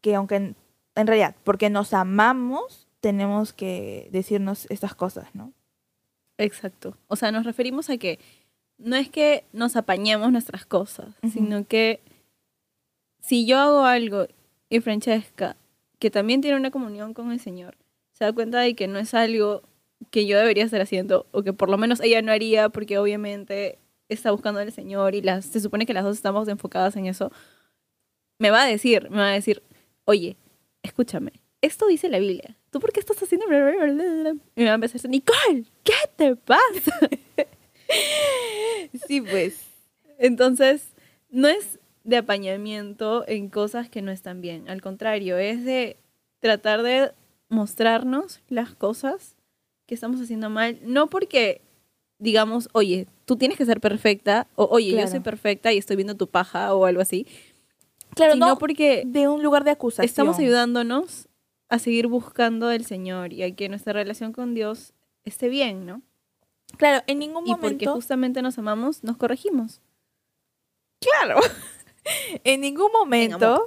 que 0.00 0.14
aunque 0.14 0.36
en, 0.36 0.56
en 0.94 1.06
realidad, 1.06 1.34
porque 1.44 1.68
nos 1.70 1.92
amamos, 1.92 2.86
tenemos 3.00 3.52
que 3.52 4.08
decirnos 4.12 4.66
estas 4.70 4.94
cosas, 4.94 5.34
¿no? 5.34 5.52
Exacto. 6.38 6.96
O 7.08 7.16
sea, 7.16 7.32
nos 7.32 7.44
referimos 7.44 7.90
a 7.90 7.96
que 7.96 8.18
no 8.78 8.96
es 8.96 9.08
que 9.08 9.44
nos 9.52 9.76
apañemos 9.76 10.30
nuestras 10.32 10.66
cosas, 10.66 11.14
sino 11.32 11.66
que 11.66 12.00
si 13.20 13.46
yo 13.46 13.58
hago 13.58 13.84
algo 13.84 14.26
y 14.68 14.80
Francesca, 14.80 15.56
que 15.98 16.10
también 16.10 16.40
tiene 16.40 16.56
una 16.56 16.70
comunión 16.70 17.14
con 17.14 17.32
el 17.32 17.40
Señor, 17.40 17.76
se 18.12 18.24
da 18.24 18.32
cuenta 18.32 18.60
de 18.60 18.74
que 18.74 18.86
no 18.86 18.98
es 18.98 19.14
algo 19.14 19.62
que 20.10 20.26
yo 20.26 20.38
debería 20.38 20.64
estar 20.64 20.80
haciendo, 20.80 21.26
o 21.32 21.42
que 21.42 21.52
por 21.52 21.70
lo 21.70 21.78
menos 21.78 22.00
ella 22.00 22.20
no 22.22 22.32
haría, 22.32 22.68
porque 22.68 22.98
obviamente 22.98 23.78
está 24.08 24.30
buscando 24.30 24.60
al 24.60 24.72
Señor 24.72 25.14
y 25.14 25.22
las, 25.22 25.46
se 25.46 25.60
supone 25.60 25.86
que 25.86 25.94
las 25.94 26.04
dos 26.04 26.16
estamos 26.16 26.46
enfocadas 26.48 26.96
en 26.96 27.06
eso, 27.06 27.32
me 28.38 28.50
va 28.50 28.62
a 28.62 28.66
decir, 28.66 29.08
me 29.10 29.18
va 29.18 29.30
a 29.30 29.32
decir, 29.32 29.62
oye, 30.04 30.36
escúchame, 30.82 31.32
esto 31.66 31.86
dice 31.86 32.08
la 32.08 32.18
Biblia, 32.18 32.56
¿tú 32.70 32.80
por 32.80 32.92
qué 32.92 33.00
estás 33.00 33.22
haciendo? 33.22 33.46
bla, 33.46 33.58
bla, 33.58 33.72
bla, 33.72 33.92
bla, 33.92 34.04
bla?" 34.32 34.34
Y 34.56 34.60
me 34.60 34.66
va 34.66 34.72
a 34.72 34.74
empezar 34.76 34.94
a 34.94 34.98
decir, 34.98 35.10
Nicole, 35.10 35.64
¿qué 35.84 35.94
te 36.16 36.36
pasa? 36.36 36.98
Sí, 39.06 39.20
pues. 39.20 39.60
Entonces, 40.18 40.88
no 41.30 41.48
es 41.48 41.78
de 42.04 42.16
apañamiento 42.16 43.24
en 43.28 43.48
cosas 43.48 43.88
que 43.90 44.02
no 44.02 44.10
están 44.10 44.40
bien. 44.40 44.68
Al 44.68 44.80
contrario, 44.80 45.38
es 45.38 45.64
de 45.64 45.96
tratar 46.40 46.82
de 46.82 47.12
mostrarnos 47.48 48.40
las 48.48 48.74
cosas 48.74 49.36
que 49.86 49.94
estamos 49.94 50.20
haciendo 50.20 50.50
mal. 50.50 50.78
No 50.82 51.06
porque 51.08 51.60
digamos, 52.18 52.68
oye, 52.72 53.06
tú 53.26 53.36
tienes 53.36 53.58
que 53.58 53.66
ser 53.66 53.80
perfecta, 53.80 54.46
o 54.56 54.64
oye, 54.64 54.88
yo 54.90 54.96
Claro. 54.96 55.10
soy 55.10 55.20
perfecta 55.20 55.72
y 55.72 55.78
estoy 55.78 55.96
viendo 55.96 56.14
tu 56.16 56.26
paja, 56.28 56.74
o 56.74 56.86
algo 56.86 57.02
así. 57.02 57.26
Claro, 58.14 58.32
sino 58.32 58.46
no 58.48 58.58
porque 58.58 59.02
de 59.06 59.28
un 59.28 59.42
lugar 59.42 59.64
de 59.64 59.72
acusación. 59.72 60.06
estamos 60.06 60.38
ayudándonos 60.38 61.28
a 61.68 61.78
seguir 61.78 62.06
buscando 62.06 62.68
al 62.68 62.84
Señor 62.84 63.32
y 63.32 63.42
a 63.42 63.54
que 63.54 63.68
nuestra 63.68 63.92
relación 63.92 64.32
con 64.32 64.54
Dios 64.54 64.92
esté 65.24 65.48
bien, 65.48 65.86
¿no? 65.86 66.02
Claro, 66.76 67.02
en 67.06 67.18
ningún 67.18 67.46
Y 67.46 67.50
porque 67.52 67.64
momento. 67.64 67.94
justamente 67.94 68.42
nos 68.42 68.58
amamos, 68.58 69.02
nos 69.04 69.16
corregimos. 69.16 69.80
Claro. 71.00 71.40
en 72.44 72.60
ningún 72.60 72.90
momento 72.92 73.64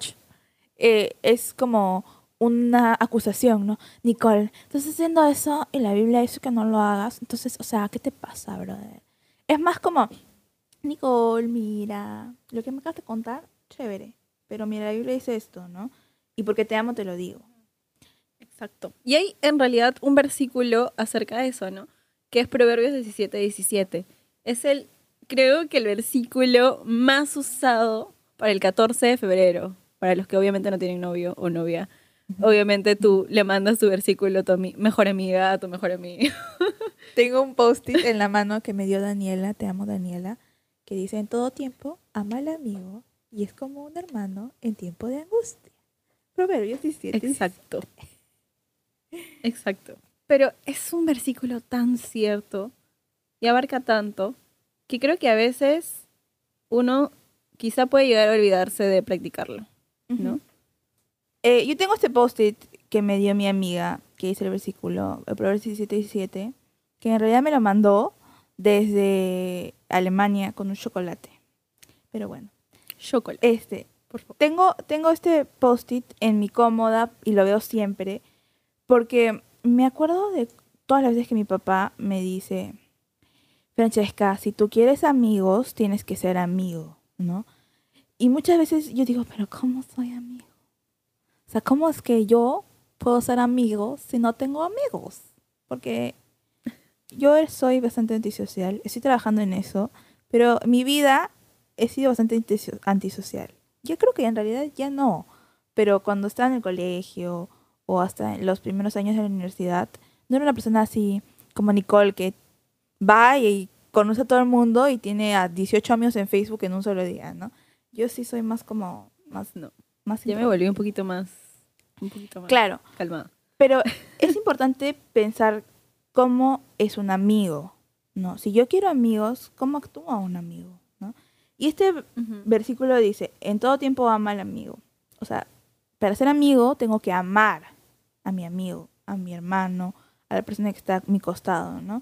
eh, 0.78 1.16
es 1.22 1.54
como 1.54 2.06
una 2.38 2.96
acusación, 2.98 3.68
¿no? 3.68 3.80
Nicole, 4.04 4.52
estás 4.64 4.88
haciendo 4.88 5.26
eso 5.26 5.68
y 5.72 5.80
la 5.80 5.94
Biblia 5.94 6.22
dice 6.22 6.40
que 6.40 6.52
no 6.52 6.66
lo 6.66 6.80
hagas. 6.80 7.22
Entonces, 7.22 7.58
o 7.60 7.64
sea, 7.64 7.90
¿qué 7.90 8.00
te 8.00 8.12
pasa, 8.12 8.58
brother? 8.58 9.02
Es 9.48 9.60
más 9.60 9.80
como, 9.80 10.10
Nicole, 10.82 11.48
mira, 11.48 12.34
lo 12.52 12.64
que 12.64 12.72
me 12.72 12.80
acabas 12.80 12.96
de 12.96 13.02
contar, 13.02 13.48
chévere. 13.70 14.16
Pero 14.48 14.66
mira, 14.66 14.86
la 14.86 14.92
Biblia 14.92 15.14
dice 15.14 15.36
esto, 15.36 15.68
¿no? 15.68 15.92
Y 16.36 16.44
porque 16.44 16.66
te 16.66 16.76
amo, 16.76 16.94
te 16.94 17.04
lo 17.04 17.16
digo. 17.16 17.42
Exacto. 18.60 18.92
Y 19.06 19.16
hay 19.16 19.38
en 19.42 19.58
realidad 19.58 19.96
un 20.02 20.16
versículo 20.16 20.92
acerca 20.98 21.38
de 21.38 21.48
eso, 21.48 21.72
¿no? 21.72 21.88
Que 22.30 22.42
es 22.42 22.48
Proverbios 22.50 22.92
17, 22.92 23.38
17. 23.38 24.06
Es 24.44 24.66
el, 24.66 24.90
creo 25.28 25.70
que 25.70 25.78
el 25.78 25.86
versículo 25.86 26.82
más 26.84 27.38
usado 27.38 28.14
para 28.36 28.52
el 28.52 28.60
14 28.60 29.06
de 29.06 29.18
febrero, 29.18 29.78
para 29.98 30.14
los 30.16 30.28
que 30.28 30.36
obviamente 30.36 30.70
no 30.72 30.78
tienen 30.78 31.00
novio 31.00 31.36
o 31.38 31.50
novia. 31.50 31.88
Obviamente 32.42 32.98
tú 32.98 33.26
le 33.30 33.46
mandas 33.46 33.80
tu 33.80 33.88
versículo 33.88 34.40
a 34.40 34.44
tu 34.44 34.58
mejor 34.58 35.08
amiga, 35.08 35.54
a 35.54 35.58
tu 35.58 35.70
mejor 35.70 35.94
amiga. 35.94 36.36
Tengo 37.16 37.42
un 37.42 37.56
post-it 37.56 38.04
en 38.04 38.18
la 38.18 38.28
mano 38.28 38.62
que 38.62 38.74
me 38.74 38.86
dio 38.86 39.00
Daniela, 39.00 39.54
te 39.54 39.68
amo 39.68 39.86
Daniela, 39.86 40.38
que 40.84 40.96
dice, 40.96 41.18
en 41.18 41.28
todo 41.28 41.50
tiempo, 41.50 41.98
ama 42.12 42.40
al 42.40 42.50
amigo 42.50 43.04
y 43.32 43.44
es 43.44 43.54
como 43.54 43.86
un 43.86 43.98
hermano 43.98 44.52
en 44.62 44.76
tiempo 44.76 45.08
de 45.08 45.22
angustia. 45.22 45.72
Proverbios 46.36 46.82
17. 46.82 47.26
Exacto. 47.26 47.80
Exacto. 49.44 49.96
Pero 50.28 50.54
es 50.66 50.94
un 50.94 51.06
versículo 51.06 51.62
tan 51.62 51.98
cierto 51.98 52.72
y 53.40 53.48
abarca 53.48 53.80
tanto 53.80 54.36
que 54.88 55.00
creo 55.00 55.18
que 55.18 55.30
a 55.30 55.36
veces 55.36 56.08
uno 56.70 57.12
quizá 57.58 57.88
puede 57.88 58.08
llegar 58.08 58.30
a 58.30 58.34
olvidarse 58.34 58.84
de 58.84 59.04
practicarlo, 59.04 59.66
¿no? 60.08 60.40
Eh, 61.44 61.66
yo 61.66 61.78
tengo 61.78 61.94
este 61.94 62.10
post-it 62.10 62.58
que 62.90 63.02
me 63.02 63.18
dio 63.18 63.34
mi 63.34 63.48
amiga, 63.48 64.02
que 64.18 64.28
dice 64.28 64.44
el 64.44 64.52
versículo, 64.52 65.24
el 65.26 65.36
Proverbios 65.36 65.64
17, 65.64 65.96
17, 65.96 66.54
que 67.00 67.10
en 67.12 67.20
realidad 67.20 67.42
me 67.42 67.52
lo 67.52 67.62
mandó 67.62 68.14
desde 68.58 69.74
Alemania 69.88 70.52
con 70.52 70.70
un 70.70 70.76
chocolate. 70.76 71.30
Pero 72.12 72.28
bueno, 72.28 72.50
Chocolate, 72.98 73.50
este, 73.50 73.88
por 74.08 74.22
favor. 74.22 74.36
tengo, 74.38 74.74
tengo 74.88 75.12
este 75.12 75.46
post-it 75.46 76.06
en 76.20 76.40
mi 76.40 76.50
cómoda 76.50 77.12
y 77.24 77.32
lo 77.32 77.46
veo 77.46 77.62
siempre 77.62 78.22
porque 78.90 79.44
me 79.62 79.86
acuerdo 79.86 80.32
de 80.32 80.48
todas 80.88 81.04
las 81.04 81.14
veces 81.14 81.28
que 81.28 81.36
mi 81.36 81.44
papá 81.44 81.94
me 82.00 82.22
dice, 82.22 82.74
Francesca, 83.76 84.36
si 84.38 84.52
tú 84.52 84.68
quieres 84.68 85.04
amigos, 85.04 85.76
tienes 85.76 86.04
que 86.04 86.16
ser 86.16 86.40
amigo, 86.40 86.98
¿no? 87.20 87.46
Y 88.18 88.30
muchas 88.30 88.58
veces 88.58 88.92
yo 88.92 89.06
digo, 89.06 89.26
pero 89.30 89.48
¿cómo 89.48 89.84
soy 89.84 90.12
amigo? 90.12 90.48
O 91.48 91.52
sea, 91.52 91.62
¿cómo 91.62 91.88
es 91.88 92.02
que 92.02 92.26
yo 92.26 92.66
puedo 92.98 93.22
ser 93.22 93.38
amigo 93.38 93.98
si 94.04 94.18
no 94.18 94.34
tengo 94.34 94.64
amigos? 94.64 95.22
Porque 95.68 96.16
yo 97.12 97.36
soy 97.46 97.82
bastante 97.82 98.16
antisocial, 98.16 98.82
estoy 98.84 99.04
trabajando 99.04 99.42
en 99.42 99.54
eso, 99.54 99.92
pero 100.30 100.58
mi 100.66 100.84
vida 100.84 101.30
he 101.78 101.90
sido 101.90 102.10
bastante 102.10 102.36
antiso- 102.36 102.80
antisocial. 102.86 103.54
Yo 103.84 104.00
creo 104.00 104.14
que 104.14 104.26
en 104.26 104.36
realidad 104.36 104.66
ya 104.76 104.90
no, 104.90 105.28
pero 105.76 106.02
cuando 106.02 106.26
estaba 106.28 106.50
en 106.50 106.56
el 106.56 106.64
colegio 106.64 107.50
o 107.92 108.02
hasta 108.02 108.36
en 108.36 108.46
los 108.46 108.60
primeros 108.60 108.96
años 108.98 109.16
de 109.16 109.24
la 109.24 109.28
universidad, 109.28 109.90
no 110.28 110.36
era 110.36 110.46
una 110.46 110.54
persona 110.54 110.82
así 110.82 111.24
como 111.56 111.74
Nicole 111.74 112.14
que 112.14 112.36
va 113.02 113.40
y 113.40 113.68
conoce 113.90 114.22
a 114.22 114.26
todo 114.26 114.38
el 114.38 114.46
mundo 114.46 114.88
y 114.90 115.00
tiene 115.00 115.36
a 115.36 115.48
18 115.50 115.92
amigos 115.96 116.16
en 116.16 116.28
Facebook 116.28 116.64
en 116.64 116.74
un 116.74 116.84
solo 116.84 117.04
día, 117.04 117.34
¿no? 117.34 117.52
Yo 117.92 118.08
sí 118.08 118.26
soy 118.26 118.44
más 118.44 118.64
como 118.64 119.10
más 119.26 119.56
No, 119.56 119.72
más 120.06 120.24
ya 120.24 120.36
me 120.36 120.46
volví 120.46 120.68
un 120.68 120.76
poquito 120.76 121.04
más, 121.04 121.32
un 122.00 122.10
poquito 122.12 122.42
más 122.42 122.48
Claro, 122.50 122.80
calmada. 122.96 123.32
pero 123.58 123.82
es 124.20 124.36
importante 124.36 124.96
pensar 125.12 125.64
cómo 126.12 126.62
es 126.78 127.00
un 127.00 127.10
amigo, 127.10 127.74
¿no? 128.14 128.38
Si 128.38 128.52
yo 128.52 128.68
quiero 128.68 128.88
amigos, 128.88 129.52
¿cómo 129.56 129.80
actúa 129.80 130.18
un 130.18 130.36
amigo, 130.36 130.80
¿no? 131.00 131.16
Y 131.58 131.70
este 131.70 131.92
versículo 132.46 132.96
dice, 132.98 133.32
en 133.42 133.58
todo 133.58 133.80
tiempo 133.80 134.08
ama 134.10 134.30
al 134.30 134.42
amigo. 134.42 134.78
O 135.20 135.26
sea, 135.26 135.48
para 135.98 136.14
ser 136.14 136.28
amigo 136.28 136.76
tengo 136.76 137.00
que 137.00 137.12
amar 137.12 137.79
a 138.24 138.32
mi 138.32 138.46
amigo, 138.46 138.90
a 139.06 139.18
mi 139.18 139.34
hermano, 139.34 139.96
a 140.30 140.36
la 140.36 140.42
persona 140.44 140.72
que 140.72 140.78
está 140.78 140.98
a 140.98 141.04
mi 141.08 141.20
costado, 141.20 141.82
¿no? 141.82 142.02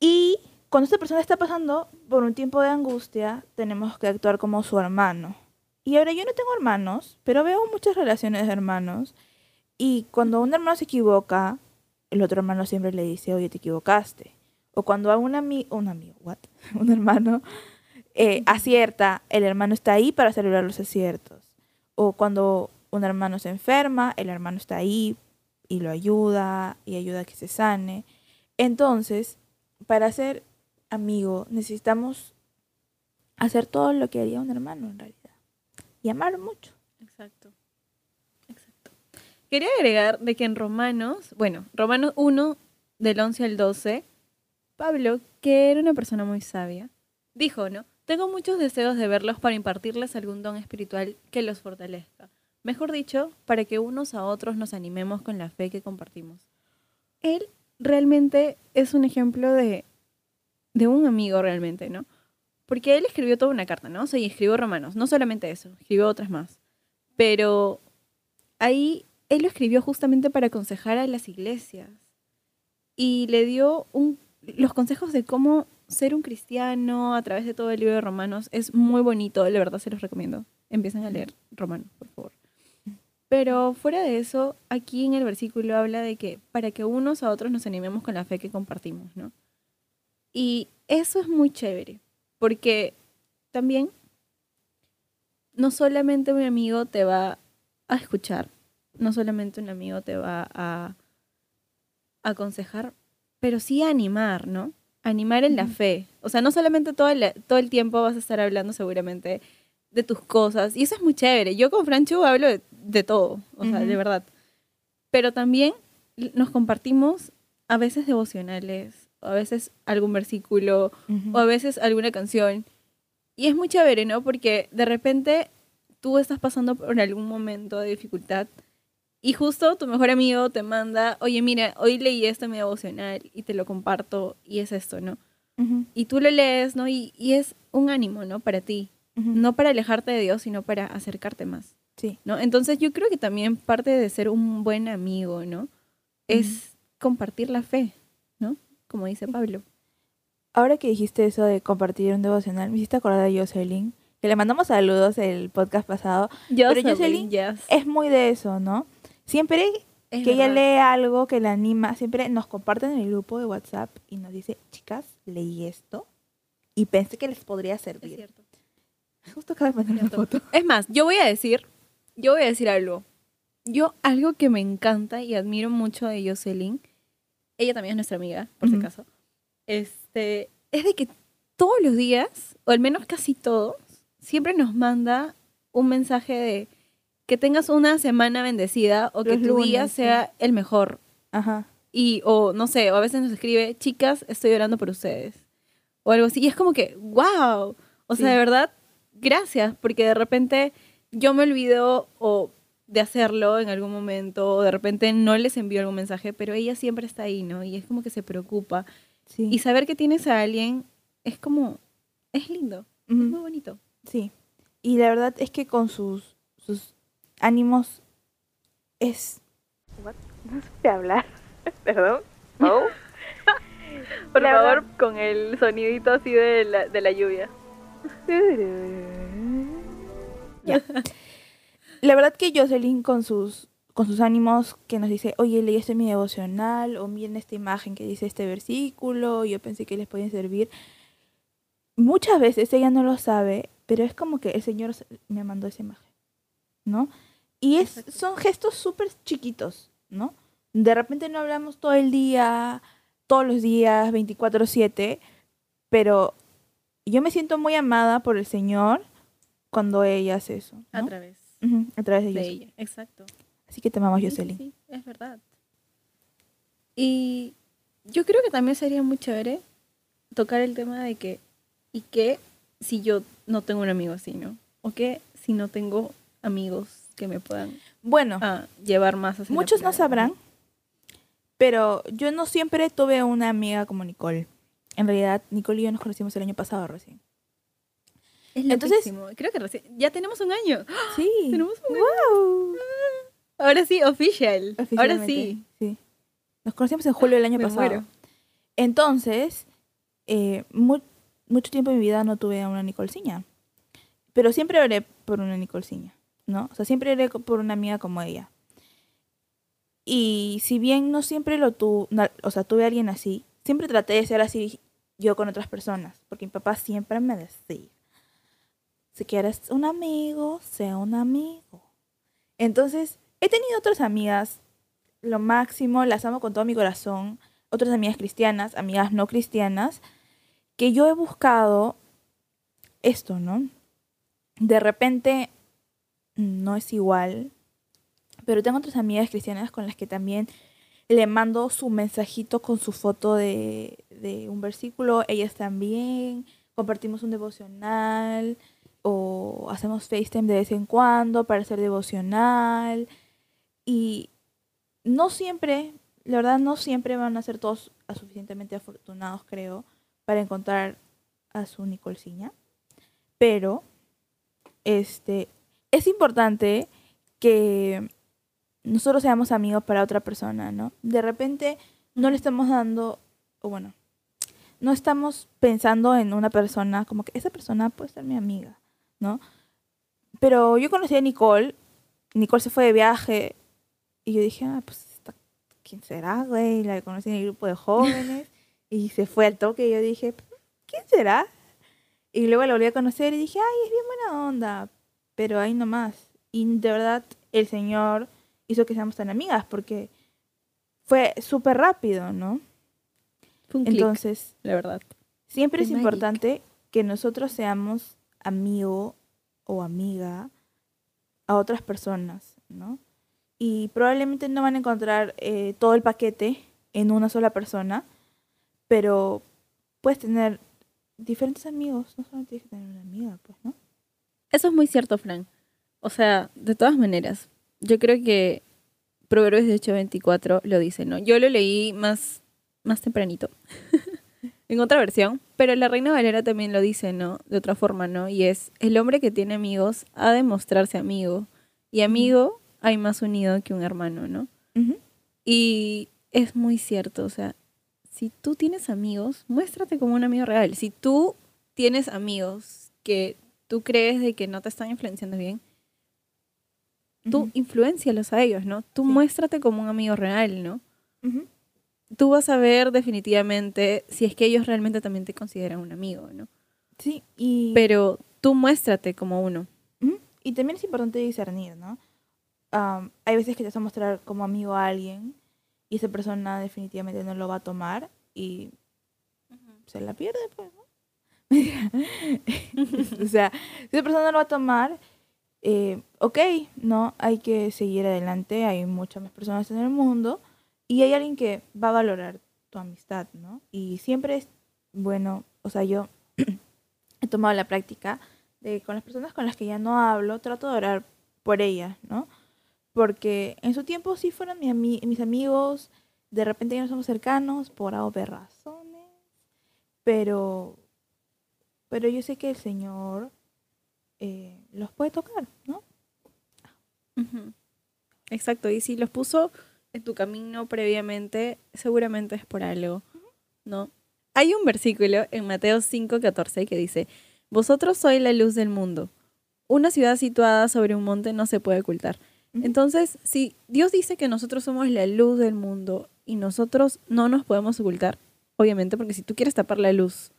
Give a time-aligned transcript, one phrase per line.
[0.00, 0.38] Y
[0.68, 4.78] cuando esta persona está pasando por un tiempo de angustia, tenemos que actuar como su
[4.78, 5.36] hermano.
[5.84, 9.14] Y ahora yo no tengo hermanos, pero veo muchas relaciones de hermanos.
[9.78, 11.58] Y cuando un hermano se equivoca,
[12.10, 14.34] el otro hermano siempre le dice, oye, te equivocaste.
[14.74, 16.38] O cuando a un amigo, un amigo, what?
[16.74, 17.42] Un hermano
[18.14, 21.54] eh, acierta, el hermano está ahí para celebrar los aciertos.
[21.94, 25.16] O cuando un hermano se enferma, el hermano está ahí
[25.68, 28.04] y lo ayuda y ayuda a que se sane.
[28.56, 29.38] Entonces,
[29.86, 30.42] para ser
[30.90, 32.34] amigo necesitamos
[33.36, 35.18] hacer todo lo que haría un hermano en realidad.
[36.02, 36.72] Y amarlo mucho.
[37.00, 37.50] Exacto.
[38.48, 38.92] Exacto.
[39.50, 42.56] Quería agregar de que en Romanos, bueno, Romanos 1,
[42.98, 44.04] del 11 al 12,
[44.76, 46.90] Pablo, que era una persona muy sabia,
[47.34, 47.84] dijo, ¿no?
[48.04, 52.30] Tengo muchos deseos de verlos para impartirles algún don espiritual que los fortalezca.
[52.64, 56.48] Mejor dicho, para que unos a otros nos animemos con la fe que compartimos.
[57.20, 59.84] Él realmente es un ejemplo de,
[60.72, 62.06] de un amigo realmente, ¿no?
[62.64, 64.04] Porque él escribió toda una carta, ¿no?
[64.04, 66.58] O sea, y escribió Romanos, no solamente eso, escribió otras más.
[67.16, 67.82] Pero
[68.58, 71.90] ahí él lo escribió justamente para aconsejar a las iglesias.
[72.96, 77.70] Y le dio un, los consejos de cómo ser un cristiano a través de todo
[77.70, 80.46] el libro de Romanos es muy bonito, la verdad se los recomiendo.
[80.70, 82.32] Empiecen a leer Romanos, por favor.
[83.28, 87.30] Pero fuera de eso, aquí en el versículo habla de que para que unos a
[87.30, 89.32] otros nos animemos con la fe que compartimos, ¿no?
[90.32, 92.00] Y eso es muy chévere,
[92.38, 92.94] porque
[93.50, 93.90] también
[95.52, 97.38] no solamente un amigo te va
[97.88, 98.50] a escuchar,
[98.98, 100.96] no solamente un amigo te va a
[102.22, 102.92] aconsejar,
[103.40, 104.72] pero sí a animar, ¿no?
[105.02, 106.08] Animar en la fe.
[106.22, 109.40] O sea, no solamente todo el, todo el tiempo vas a estar hablando seguramente
[109.90, 111.54] de tus cosas, y eso es muy chévere.
[111.54, 114.24] Yo con Franchu hablo de, de todo, o sea, de verdad.
[115.10, 115.72] Pero también
[116.34, 117.32] nos compartimos
[117.68, 120.92] a veces devocionales, o a veces algún versículo,
[121.32, 122.64] o a veces alguna canción.
[123.36, 124.22] Y es muy chévere, ¿no?
[124.22, 125.50] Porque de repente
[126.00, 128.46] tú estás pasando por algún momento de dificultad
[129.22, 133.22] y justo tu mejor amigo te manda, oye, mira, hoy leí esto en mi devocional
[133.32, 135.16] y te lo comparto y es esto, ¿no?
[135.94, 136.88] Y tú lo lees, ¿no?
[136.88, 138.40] Y, y es un ánimo, ¿no?
[138.40, 138.90] Para ti.
[139.14, 142.18] No para alejarte de Dios, sino para acercarte más, Sí.
[142.24, 142.38] ¿no?
[142.38, 145.68] Entonces yo creo que también parte de ser un buen amigo, ¿no?
[146.28, 147.92] Es compartir la fe,
[148.38, 148.56] ¿no?
[148.88, 149.62] Como dice Pablo.
[150.52, 154.36] Ahora que dijiste eso de compartir un devocional, me hiciste acordar de Jocelyn, que le
[154.36, 156.30] mandamos saludos el podcast pasado.
[156.48, 157.60] Pero Jocelyn yes.
[157.68, 158.86] Es muy de eso, ¿no?
[159.24, 159.66] Siempre
[160.10, 163.46] Es que ella lee algo que la anima, siempre nos comparten en el grupo de
[163.46, 166.06] WhatsApp y nos dice, chicas, leí esto
[166.74, 168.14] y pensé que les podría Es servir.
[168.16, 168.42] cierto.
[169.34, 170.40] Justo acaba de mandar una foto.
[170.52, 171.66] Es más, yo voy a decir,
[172.16, 173.04] yo voy a decir algo.
[173.64, 176.80] Yo, algo que me encanta y admiro mucho de Jocelyn,
[177.56, 178.82] ella también es nuestra amiga, por si Ujú.
[178.84, 179.06] acaso,
[179.66, 181.08] este, es de que
[181.56, 183.76] todos los días, o al menos casi todos,
[184.20, 185.34] siempre nos manda
[185.72, 186.68] un mensaje de
[187.26, 189.94] que tengas una semana bendecida o que tu día sí.
[189.96, 191.00] sea el mejor.
[191.32, 191.66] Ajá.
[191.90, 195.34] Y, o no sé, o a veces nos escribe, chicas, estoy orando por ustedes.
[196.02, 196.40] O algo así.
[196.40, 197.76] Y es como que, wow.
[198.08, 198.32] O sea, Sí.
[198.32, 198.72] de verdad,
[199.14, 200.72] gracias, porque de repente
[201.16, 202.50] yo me olvido o
[202.86, 206.74] de hacerlo en algún momento, o de repente no les envío algún mensaje, pero ella
[206.74, 207.64] siempre está ahí, ¿no?
[207.64, 208.84] Y es como que se preocupa.
[209.26, 209.48] Sí.
[209.50, 210.84] Y saber que tienes a alguien
[211.24, 211.80] es como,
[212.32, 213.78] es lindo, es muy bonito.
[214.04, 214.30] Sí.
[214.82, 216.94] Y la verdad es que con sus, sus
[217.40, 218.02] ánimos
[219.00, 219.40] es...
[220.44, 221.24] No supe hablar.
[221.84, 222.20] Perdón.
[224.32, 227.48] Por La verdad- favor, con el sonidito así de la, de la lluvia.
[230.64, 230.82] Ya.
[232.00, 235.92] La verdad que Jocelyn con sus con sus ánimos que nos dice, oye, leí este
[235.92, 240.08] en mi devocional, o miren esta imagen que dice este versículo, yo pensé que les
[240.08, 240.68] podía servir.
[241.96, 245.68] Muchas veces ella no lo sabe, pero es como que el Señor se- me mandó
[245.68, 246.10] esa imagen,
[246.84, 247.08] ¿no?
[247.60, 248.12] Y es, Exacto.
[248.12, 250.34] son gestos súper chiquitos, ¿no?
[250.72, 252.82] De repente no hablamos todo el día,
[253.28, 255.20] todos los días, 24/7,
[255.88, 256.34] pero
[257.06, 259.06] yo me siento muy amada por el Señor
[259.74, 261.36] cuando ella hace eso, A través
[261.96, 262.66] a través de, de ella.
[262.76, 263.24] Exacto.
[263.68, 264.56] Así que te amamos, Sí, sí, Jocelyn.
[264.58, 265.38] sí, es verdad.
[266.96, 267.54] Y
[268.04, 269.60] yo creo que también sería muy chévere
[270.34, 271.40] tocar el tema de que,
[271.92, 272.38] ¿y qué
[272.80, 274.56] si yo no tengo un amigo así, no?
[274.82, 279.60] ¿O qué si no tengo amigos que me puedan Bueno, ah, llevar más hacia la
[279.60, 280.34] muchos no sabrán,
[281.56, 284.46] pero yo no siempre tuve una amiga como Nicole.
[284.96, 287.18] En realidad, Nicole y yo nos conocimos el año pasado recién.
[288.54, 290.84] Es Entonces- creo que recién, ya tenemos un año.
[291.16, 291.28] Sí.
[291.50, 292.76] Tenemos un Wow.
[293.58, 294.76] Ahora sí, official.
[294.96, 295.64] Ahora sí.
[295.78, 295.96] sí.
[296.64, 297.80] Nos conocimos en julio del año Me pasado.
[297.80, 298.04] muero.
[298.76, 299.66] Entonces,
[300.26, 301.00] eh, mu-
[301.48, 303.44] mucho tiempo en mi vida no tuve a una Nicolciña.
[304.32, 306.14] Pero siempre oré por una Nicolciña,
[306.46, 306.68] ¿no?
[306.72, 308.50] O sea, siempre oré por una amiga como ella.
[310.04, 312.08] Y si bien no siempre lo tuve,
[312.42, 314.80] o sea, tuve a alguien así, siempre traté de ser así
[315.18, 316.20] yo con otras personas.
[316.28, 317.88] Porque mi papá siempre me decía,
[319.14, 321.80] si quieres un amigo, sea un amigo.
[322.58, 324.60] Entonces, he tenido otras amigas,
[325.22, 327.38] lo máximo, las amo con todo mi corazón,
[327.70, 330.02] otras amigas cristianas, amigas no cristianas,
[330.76, 331.96] que yo he buscado
[333.02, 333.68] esto, ¿no?
[334.58, 335.48] De repente
[336.34, 337.52] no es igual,
[338.44, 340.48] pero tengo otras amigas cristianas con las que también
[341.08, 347.30] le mando su mensajito con su foto de, de un versículo, ellas también, compartimos un
[347.30, 348.58] devocional
[349.06, 353.06] o hacemos FaceTime de vez en cuando para hacer devocional.
[353.84, 354.30] Y
[355.04, 355.92] no siempre,
[356.24, 359.84] la verdad no siempre van a ser todos suficientemente afortunados, creo,
[360.24, 360.96] para encontrar
[361.52, 362.52] a su Nicolciña,
[363.38, 363.84] pero
[364.84, 365.48] este
[365.90, 366.88] es importante
[367.38, 368.08] que
[368.84, 370.92] nosotros seamos amigos para otra persona, ¿no?
[371.02, 371.78] De repente
[372.14, 373.18] no le estamos dando,
[373.60, 373.92] o bueno,
[374.80, 378.78] no estamos pensando en una persona como que esa persona puede ser mi amiga,
[379.20, 379.40] ¿no?
[380.40, 381.74] Pero yo conocí a Nicole,
[382.34, 383.56] Nicole se fue de viaje
[384.24, 385.06] y yo dije, ah, pues,
[385.82, 386.82] ¿quién será, güey?
[386.82, 388.48] La conocí en el grupo de jóvenes
[388.90, 390.34] y se fue al toque y yo dije,
[390.86, 391.46] ¿quién será?
[392.32, 394.90] Y luego la volví a conocer y dije, ay, es bien buena onda,
[395.34, 396.30] pero ahí nomás.
[396.50, 398.28] Y de verdad, el Señor
[398.66, 400.10] hizo que seamos tan amigas porque
[401.04, 402.60] fue súper rápido, ¿no?
[403.68, 405.00] Fue un clic, Entonces, la verdad.
[405.46, 409.16] siempre es importante que nosotros seamos amigo
[409.64, 410.50] o amiga
[411.46, 412.98] a otras personas, ¿no?
[413.58, 418.04] Y probablemente no van a encontrar eh, todo el paquete en una sola persona,
[418.88, 419.42] pero
[420.00, 420.60] puedes tener
[421.16, 423.74] diferentes amigos, no solo tienes que tener una amiga, pues, ¿no?
[424.50, 425.46] Eso es muy cierto, Fran.
[426.00, 427.48] O sea, de todas maneras,
[427.80, 428.62] yo creo que
[429.28, 431.18] Proverbios de 824 lo dice, ¿no?
[431.18, 432.42] Yo lo leí más,
[432.82, 433.50] más tempranito,
[434.68, 437.38] en otra versión, pero la Reina Valera también lo dice, ¿no?
[437.46, 438.28] De otra forma, ¿no?
[438.28, 441.46] Y es, el hombre que tiene amigos ha de mostrarse amigo,
[441.90, 444.48] y amigo hay más unido que un hermano, ¿no?
[444.74, 444.98] Ujú.
[445.44, 447.54] Y es muy cierto, o sea,
[448.10, 450.74] si tú tienes amigos, muéstrate como un amigo real.
[450.74, 451.36] Si tú
[451.74, 453.36] tienes amigos que
[453.68, 455.60] tú crees de que no te están influenciando bien,
[457.30, 457.50] tú Ujú.
[457.54, 458.82] influencialos a ellos, ¿no?
[458.92, 459.08] Tú Sí.
[459.08, 460.80] muéstrate como un amigo real, ¿no?
[461.22, 461.46] Ujú.
[462.16, 466.28] Tú vas a ver definitivamente si es que ellos realmente también te consideran un amigo,
[466.32, 466.48] ¿no?
[466.98, 467.72] Sí, y...
[467.74, 469.66] Pero tú muéstrate como uno.
[470.46, 471.98] Y también es importante discernir, ¿no?
[472.70, 475.34] Am, hay veces que te vas a mostrar como amigo a alguien
[475.88, 478.70] y esa persona definitivamente no lo va a tomar y
[479.86, 480.84] se la pierde, pues, ¿no?
[483.24, 483.50] o sea,
[483.90, 484.98] si esa persona no lo va a tomar,
[485.62, 486.38] eh, ok,
[486.76, 490.42] no, hay que seguir adelante, hay muchas más personas en el mundo
[490.88, 492.40] y hay alguien que va a valorar
[492.70, 493.62] tu amistad, ¿no?
[493.70, 494.48] Y siempre es
[494.92, 496.08] bueno, o sea, yo
[497.20, 498.20] he tomado la práctica
[498.60, 501.04] de con las personas con las que ya no hablo, trato de orar
[501.42, 502.28] por ellas, ¿no?
[502.92, 505.90] Porque en su tiempo sí fueron mi mis amigos,
[506.30, 509.08] de repente ya no somos cercanos por A razones,
[510.02, 510.78] pero,
[511.88, 513.30] pero yo sé que el Señor
[514.20, 515.82] eh, los puede tocar, ¿no?
[518.30, 519.52] Exacto, y si los puso
[519.94, 523.02] en tu camino previamente, seguramente es por algo,
[523.64, 523.90] ¿no?
[524.34, 527.08] Hay un versículo en Mateo 5:14 que dice,
[527.54, 529.10] Vosotros sois la luz del mundo.
[529.68, 532.18] Una ciudad situada sobre un monte no se puede ocultar.
[532.52, 537.44] Entonces, si Dios dice que nosotros somos la luz del mundo y nosotros no nos
[537.44, 538.18] podemos ocultar,
[538.56, 540.32] obviamente, porque si tú quieres tapar la luz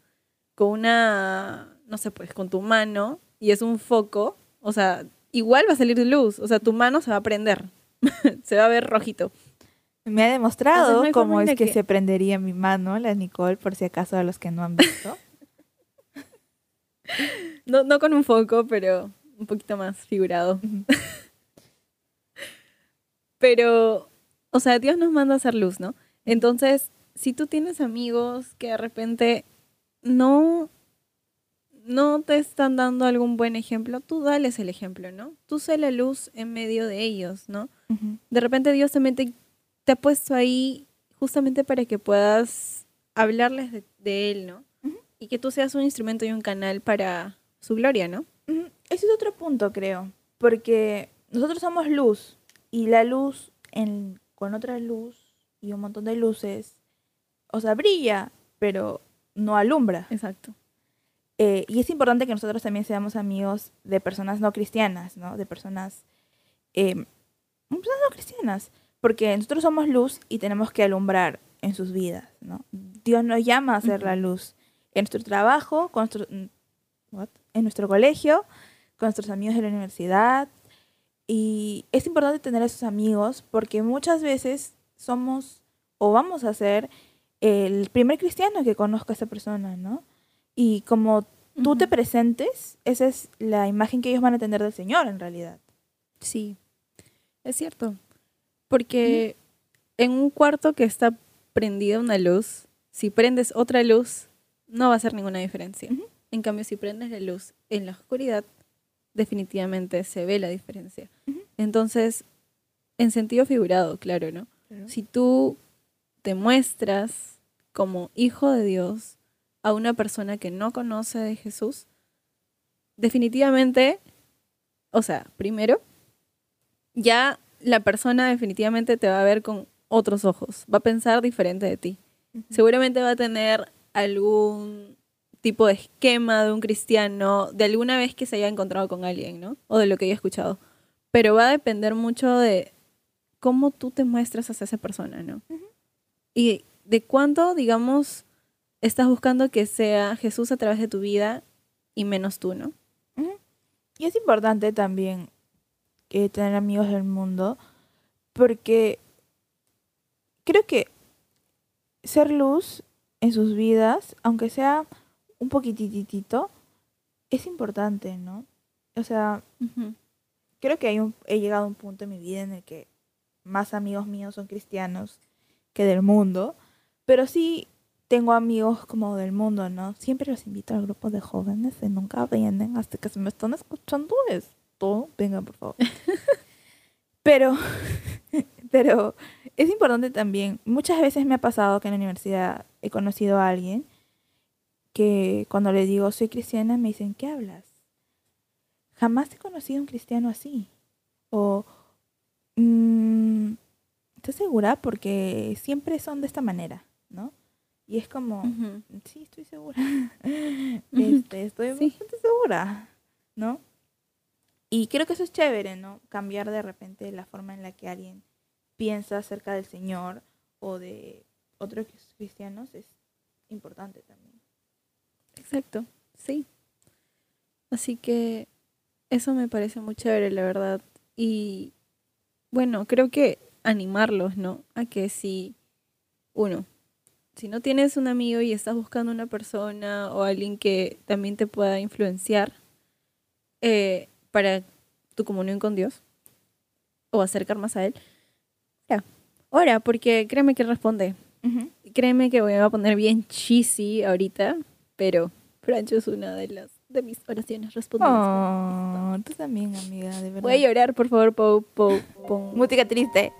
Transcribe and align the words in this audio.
con 0.56 0.70
una, 0.70 1.78
no 1.88 1.98
sé, 1.98 2.12
pues 2.12 2.34
con 2.34 2.50
tu 2.50 2.62
mano 2.62 3.20
y 3.40 3.52
es 3.52 3.62
un 3.62 3.80
foco, 3.80 4.38
o 4.60 4.74
sea, 4.74 5.06
igual 5.32 5.66
va 5.70 5.74
a 5.74 5.78
salir 5.78 5.98
luz, 6.06 6.40
o 6.40 6.48
sea, 6.48 6.60
tu 6.60 6.74
mano 6.74 7.00
se 7.00 7.12
va 7.12 7.18
a 7.18 7.24
prender, 7.24 7.66
se 8.44 8.58
va 8.58 8.66
a 8.66 8.70
ver 8.70 8.86
rojito. 8.86 9.32
Me 10.06 10.24
ha 10.24 10.32
demostrado 10.32 10.88
Entonces, 10.90 11.02
no 11.02 11.06
hay 11.08 11.12
cómo 11.12 11.42
es 11.42 11.50
que, 11.50 11.56
que- 11.66 11.74
se 11.74 11.84
prendería 11.84 12.40
mi 12.40 12.54
mano, 12.54 12.98
la 13.00 13.14
Nicole, 13.16 13.58
por 13.58 13.76
si 13.76 13.86
acaso 13.86 14.18
a 14.18 14.24
los 14.24 14.38
que 14.40 14.52
no 14.52 14.64
han 14.64 14.76
visto. 14.76 15.18
No, 17.68 17.84
no 17.84 18.00
con 18.00 18.14
un 18.14 18.24
foco, 18.24 18.66
pero 18.68 19.12
un 19.38 19.46
poquito 19.48 19.76
más 19.78 19.98
figurado. 19.98 20.60
Pero, 23.38 24.10
o 24.52 24.60
sea, 24.60 24.80
Dios 24.80 24.98
nos 24.98 25.12
manda 25.12 25.34
a 25.34 25.38
hacer 25.38 25.56
luz, 25.56 25.80
¿no? 25.80 25.96
Entonces, 26.26 26.92
si 27.16 27.34
tú 27.34 27.48
tienes 27.48 27.82
amigos 27.82 28.56
que 28.58 28.68
de 28.70 28.78
repente 28.78 29.46
no, 30.02 30.70
no 31.84 32.22
te 32.22 32.38
están 32.38 32.76
dando 32.76 33.06
algún 33.06 33.38
buen 33.38 33.56
ejemplo, 33.56 34.00
tú 34.00 34.22
dales 34.24 34.58
el 34.60 34.70
ejemplo, 34.70 35.12
¿no? 35.12 35.34
Tú 35.48 35.60
sé 35.60 35.78
la 35.78 35.92
luz 35.92 36.32
en 36.34 36.54
medio 36.54 36.88
de 36.88 37.02
ellos, 37.02 37.50
¿no? 37.50 37.70
De 38.30 38.40
repente 38.40 38.72
Dios 38.72 38.92
también 38.92 39.16
te, 39.16 39.34
te 39.86 39.94
ha 39.94 39.96
puesto 39.96 40.34
ahí 40.36 40.88
justamente 41.20 41.64
para 41.64 41.86
que 41.86 41.98
puedas 42.00 42.86
hablarles 43.16 43.72
de, 43.72 43.84
de 44.00 44.32
Él, 44.32 44.48
¿no? 44.48 44.64
Y 45.18 45.28
que 45.28 45.40
tú 45.40 45.50
seas 45.50 45.74
un 45.76 45.82
instrumento 45.82 46.26
y 46.26 46.32
un 46.32 46.42
canal 46.42 46.82
para 46.82 47.38
su 47.62 47.76
gloria, 47.76 48.08
¿no? 48.10 48.26
Ujú. 48.48 48.70
Ese 48.90 49.06
es 49.08 49.12
otro 49.14 49.34
punto, 49.34 49.72
creo. 49.72 50.12
Porque 50.38 51.10
nosotros 51.32 51.60
somos 51.60 51.88
luz. 51.88 52.38
Y 52.70 52.88
la 52.88 53.04
luz 53.06 53.52
en- 53.72 54.20
con 54.36 54.54
otra 54.54 54.78
luz 54.80 55.34
y 55.62 55.72
un 55.72 55.80
montón 55.80 56.04
de 56.04 56.16
luces, 56.18 56.76
o 57.52 57.62
sea, 57.62 57.74
brilla, 57.74 58.32
pero 58.60 59.02
no 59.34 59.56
alumbra. 59.56 60.08
Exacto. 60.10 60.54
Eh, 61.38 61.66
y 61.70 61.80
es 61.80 61.90
importante 61.90 62.26
que 62.28 62.34
nosotros 62.34 62.62
también 62.62 62.86
seamos 62.86 63.16
amigos 63.16 63.72
de 63.84 64.00
personas 64.02 64.42
no 64.42 64.52
cristianas, 64.52 65.16
¿no? 65.18 65.38
De 65.38 65.46
personas, 65.46 66.04
eh, 66.74 66.96
personas 67.70 68.00
no 68.04 68.10
cristianas. 68.12 68.72
Porque 69.06 69.38
nosotros 69.38 69.62
somos 69.62 69.88
luz 69.88 70.20
y 70.30 70.40
tenemos 70.40 70.72
que 70.72 70.82
alumbrar 70.82 71.40
en 71.62 71.76
sus 71.76 71.92
vidas, 71.92 72.28
¿no? 72.42 72.66
Dios 72.72 73.24
nos 73.24 73.46
llama 73.46 73.76
a 73.76 73.82
ser 73.82 74.02
la 74.02 74.16
luz 74.16 74.56
en 74.96 75.04
nuestro 75.04 75.22
trabajo, 75.22 75.90
con 75.90 76.02
nuestro, 76.02 76.26
mm, 76.28 76.46
what? 77.12 77.30
en 77.54 77.62
nuestro 77.62 77.88
colegio, 77.88 78.46
con 78.98 79.06
nuestros 79.06 79.30
amigos 79.30 79.56
de 79.58 79.62
la 79.62 79.68
universidad. 79.68 80.48
Y 81.28 81.86
es 81.92 82.08
importante 82.08 82.40
tener 82.40 82.64
esos 82.64 82.82
amigos 82.82 83.44
porque 83.52 83.84
muchas 83.84 84.24
veces 84.24 84.74
somos 84.96 85.62
o 86.00 86.12
vamos 86.12 86.44
a 86.44 86.56
ser 86.56 86.90
el 87.42 87.92
primer 87.92 88.18
cristiano 88.18 88.64
que 88.64 88.74
conozca 88.74 89.14
a 89.14 89.18
esa 89.18 89.28
persona, 89.28 89.78
¿no? 89.78 90.02
Y 90.56 90.82
como 90.82 91.28
tú 91.62 91.76
te 91.76 91.88
presentes, 91.88 92.80
esa 92.86 93.06
es 93.06 93.30
la 93.38 93.68
imagen 93.68 94.02
que 94.02 94.10
ellos 94.10 94.24
van 94.24 94.34
a 94.34 94.40
tener 94.40 94.64
del 94.64 94.74
Señor 94.74 95.06
en 95.06 95.20
realidad. 95.20 95.60
Sí, 96.22 96.58
es 97.44 97.56
cierto. 97.56 97.94
Porque 98.76 99.38
en 99.96 100.12
un 100.12 100.30
cuarto 100.30 100.74
que 100.74 100.84
está 100.84 101.18
prendida 101.54 101.98
una 101.98 102.18
luz, 102.18 102.68
si 102.92 103.10
prendes 103.10 103.54
otra 103.56 103.82
luz, 103.84 104.28
no 104.68 104.90
va 104.90 104.96
a 104.96 104.98
hacer 104.98 105.14
ninguna 105.14 105.40
diferencia. 105.40 105.90
En 106.30 106.42
cambio, 106.42 106.66
si 106.66 106.76
prendes 106.76 107.10
la 107.10 107.22
luz 107.22 107.54
en 107.70 107.86
la 107.86 107.94
oscuridad, 107.94 108.44
definitivamente 109.14 110.04
se 110.04 110.26
ve 110.26 110.40
la 110.40 110.50
diferencia. 110.50 111.10
Entonces, 111.56 112.26
en 112.98 113.12
sentido 113.12 113.46
figurado, 113.46 113.98
claro, 113.98 114.34
¿no? 114.34 114.46
Si 114.88 115.04
tú 115.04 115.56
te 116.22 116.36
muestras 116.36 117.40
como 117.72 118.12
hijo 118.14 118.52
de 118.52 118.66
Dios 118.66 119.18
a 119.64 119.72
una 119.72 119.94
persona 119.94 120.36
que 120.36 120.52
no 120.52 120.74
conoce 120.74 121.20
de 121.20 121.38
Jesús, 121.38 121.88
definitivamente, 122.98 124.02
o 124.92 125.02
sea, 125.02 125.32
primero, 125.38 125.82
ya 126.94 127.40
la 127.60 127.80
persona 127.82 128.30
definitivamente 128.30 128.98
te 128.98 129.08
va 129.08 129.22
a 129.22 129.24
ver 129.24 129.42
con 129.42 129.68
otros 129.88 130.26
ojos, 130.26 130.66
va 130.72 130.78
a 130.78 130.82
pensar 130.82 131.22
diferente 131.22 131.66
de 131.66 131.78
ti. 131.78 131.98
Seguramente 132.50 133.02
va 133.02 133.12
a 133.12 133.16
tener 133.16 133.72
algún 133.94 134.98
tipo 135.42 135.68
de 135.68 135.74
esquema 135.74 136.44
de 136.44 136.52
un 136.52 136.60
cristiano, 136.60 137.52
de 137.54 137.66
alguna 137.66 137.98
vez 137.98 138.14
que 138.14 138.26
se 138.26 138.36
haya 138.36 138.48
encontrado 138.48 138.88
con 138.88 139.06
alguien, 139.06 139.40
¿no? 139.40 139.58
O 139.68 139.78
de 139.78 139.86
lo 139.86 139.96
que 139.98 140.06
haya 140.06 140.14
escuchado. 140.14 140.60
Pero 141.12 141.36
va 141.36 141.48
a 141.48 141.52
depender 141.52 141.96
mucho 141.96 142.38
de 142.38 142.74
cómo 143.40 143.72
tú 143.72 143.92
te 143.92 144.04
muestras 144.04 144.50
hacia 144.50 144.66
esa 144.66 144.78
persona, 144.78 145.24
¿no? 145.24 145.42
Y 146.34 146.66
de 146.84 147.04
cuánto, 147.04 147.56
digamos, 147.56 148.26
estás 148.82 149.08
buscando 149.08 149.50
que 149.50 149.66
sea 149.66 150.16
Jesús 150.16 150.52
a 150.52 150.58
través 150.58 150.80
de 150.80 150.88
tu 150.88 151.00
vida 151.00 151.44
y 151.94 152.06
menos 152.06 152.40
tú, 152.40 152.54
¿no? 152.54 152.74
Y 153.98 154.06
es 154.06 154.16
importante 154.16 154.74
también 154.74 155.30
eh, 156.16 156.30
tener 156.30 156.56
amigos 156.56 156.88
del 156.88 157.04
mundo 157.04 157.58
porque 158.32 159.00
creo 160.46 160.66
que 160.66 160.88
ser 162.04 162.32
luz 162.32 162.84
en 163.22 163.32
sus 163.34 163.54
vidas, 163.56 164.16
aunque 164.24 164.50
sea 164.50 164.86
un 165.40 165.50
poquititito, 165.50 166.50
es 167.30 167.46
importante, 167.48 168.18
¿no? 168.18 168.46
O 168.96 169.04
sea, 169.04 169.44
creo 170.62 170.80
que 170.80 170.88
hay 170.88 171.00
un- 171.00 171.14
he 171.26 171.40
llegado 171.42 171.66
a 171.66 171.68
un 171.68 171.76
punto 171.76 172.06
en 172.06 172.12
mi 172.12 172.20
vida 172.20 172.42
en 172.42 172.54
el 172.54 172.64
que 172.64 172.88
más 173.44 173.74
amigos 173.74 174.08
míos 174.08 174.36
son 174.36 174.48
cristianos 174.48 175.20
que 175.74 175.84
del 175.84 176.02
mundo, 176.02 176.56
pero 177.06 177.28
sí 177.28 177.68
tengo 178.08 178.32
amigos 178.34 178.86
como 178.86 179.16
del 179.18 179.32
mundo, 179.34 179.70
¿no? 179.70 179.96
Siempre 180.00 180.32
los 180.32 180.48
invito 180.48 180.74
al 180.76 180.84
grupo 180.84 181.10
de 181.10 181.20
jóvenes 181.20 181.76
y 181.82 181.90
nunca 181.90 182.26
vienen 182.26 182.78
hasta 182.78 182.98
que 182.98 183.10
se 183.10 183.20
me 183.20 183.30
están 183.30 183.54
escuchando 183.54 184.16
esto. 184.30 184.56
Vengan, 185.18 185.46
por 185.46 185.56
favor. 185.56 185.76
pero, 187.24 187.56
pero 188.72 189.16
es 189.58 189.70
importante 189.70 190.10
también, 190.12 190.60
muchas 190.66 191.00
veces 191.02 191.26
me 191.26 191.36
ha 191.36 191.40
pasado 191.40 191.80
que 191.80 191.88
en 191.88 191.94
la 191.94 191.98
universidad 191.98 192.66
he 192.82 192.90
conocido 192.90 193.38
a 193.40 193.48
alguien 193.50 193.86
que 194.94 195.46
cuando 195.50 195.72
le 195.72 195.86
digo 195.86 196.12
soy 196.12 196.30
cristiana 196.30 196.78
me 196.78 196.90
dicen, 196.90 197.14
¿qué 197.14 197.28
hablas? 197.28 197.64
Jamás 198.96 199.34
he 199.34 199.38
conocido 199.38 199.80
a 199.80 199.82
un 199.82 199.88
cristiano 199.88 200.30
así. 200.30 200.68
O, 201.30 201.66
mm, 202.56 203.54
¿estás 204.18 204.36
segura? 204.36 204.78
Porque 204.82 205.58
siempre 205.62 206.00
son 206.00 206.22
de 206.22 206.28
esta 206.28 206.42
manera, 206.42 206.86
¿no? 207.10 207.34
Y 207.88 207.98
es 207.98 208.08
como, 208.08 208.42
Ujú. 208.44 208.82
sí, 209.04 209.24
estoy 209.24 209.44
segura. 209.44 209.78
este, 210.94 211.44
estoy 211.46 211.74
Sí. 211.78 211.90
bastante 211.90 212.18
segura, 212.20 212.88
¿no? 213.36 213.60
Y 214.78 214.88
creo 214.88 215.06
que 215.06 215.14
eso 215.14 215.24
es 215.24 215.32
chévere, 215.32 215.78
¿no? 215.78 216.02
Cambiar 216.10 216.52
de 216.52 216.62
repente 216.62 217.10
la 217.14 217.26
forma 217.26 217.54
en 217.54 217.64
la 217.64 217.72
que 217.72 217.88
alguien 217.88 218.24
piensa 218.76 219.18
acerca 219.18 219.54
del 219.54 219.64
Señor 219.64 220.22
o 220.60 220.80
de 220.80 221.26
otros 221.60 221.88
cristianos 222.18 222.76
es 222.76 222.86
importante 223.48 224.02
también. 224.02 224.42
Exacto, 225.38 225.86
sí. 226.18 226.46
Así 227.70 227.96
que 227.96 228.50
eso 229.10 229.34
me 229.34 229.48
parece 229.48 229.80
muy 229.80 229.96
chévere, 229.96 230.30
la 230.30 230.42
verdad. 230.42 230.82
Y 231.16 231.72
bueno, 232.52 232.86
creo 232.86 233.10
que 233.10 233.40
animarlos, 233.64 234.36
¿no? 234.36 234.66
A 234.74 234.86
que 234.86 235.08
si, 235.08 235.56
uno, 236.34 236.66
si 237.38 237.48
no 237.48 237.62
tienes 237.62 237.96
un 237.96 238.10
amigo 238.10 238.42
y 238.42 238.52
estás 238.52 238.76
buscando 238.76 239.14
una 239.14 239.28
persona 239.28 240.12
o 240.14 240.24
alguien 240.24 240.58
que 240.58 241.00
también 241.06 241.38
te 241.38 241.48
pueda 241.48 241.80
influenciar 241.80 242.52
eh, 243.62 244.10
para 244.36 244.64
tu 245.16 245.24
comunión 245.24 245.60
con 245.60 245.76
Dios 245.76 246.02
o 247.10 247.22
acercar 247.22 247.58
más 247.58 247.78
a 247.78 247.86
Él, 247.86 247.96
ora, 248.90 249.02
ora, 249.50 249.80
porque 249.80 250.28
créeme 250.28 250.54
que 250.56 250.64
responde. 250.66 251.16
Créeme 251.94 252.30
que 252.30 252.42
voy 252.42 252.52
a 252.52 252.70
poner 252.70 252.98
bien 252.98 253.26
cheesy 253.28 254.04
ahorita, 254.04 254.58
pero 254.98 255.32
Francho 255.62 255.96
es 255.96 256.10
una 256.10 256.36
de 256.36 256.50
las 256.50 256.70
de 256.90 257.02
mis 257.02 257.18
oraciones 257.30 257.74
respondidas. 257.76 258.14
Oh, 258.14 259.16
tú 259.24 259.32
también, 259.36 259.74
amiga, 259.74 260.10
de 260.20 260.28
verdad. 260.30 260.42
Voy 260.42 260.54
a 260.56 260.68
llorar, 260.68 260.94
por 260.94 261.08
favor, 261.08 261.34
Pau, 261.34 261.62
Pau, 261.62 262.02
pon- 262.28 262.58
Música 262.58 262.86
triste. 262.86 263.32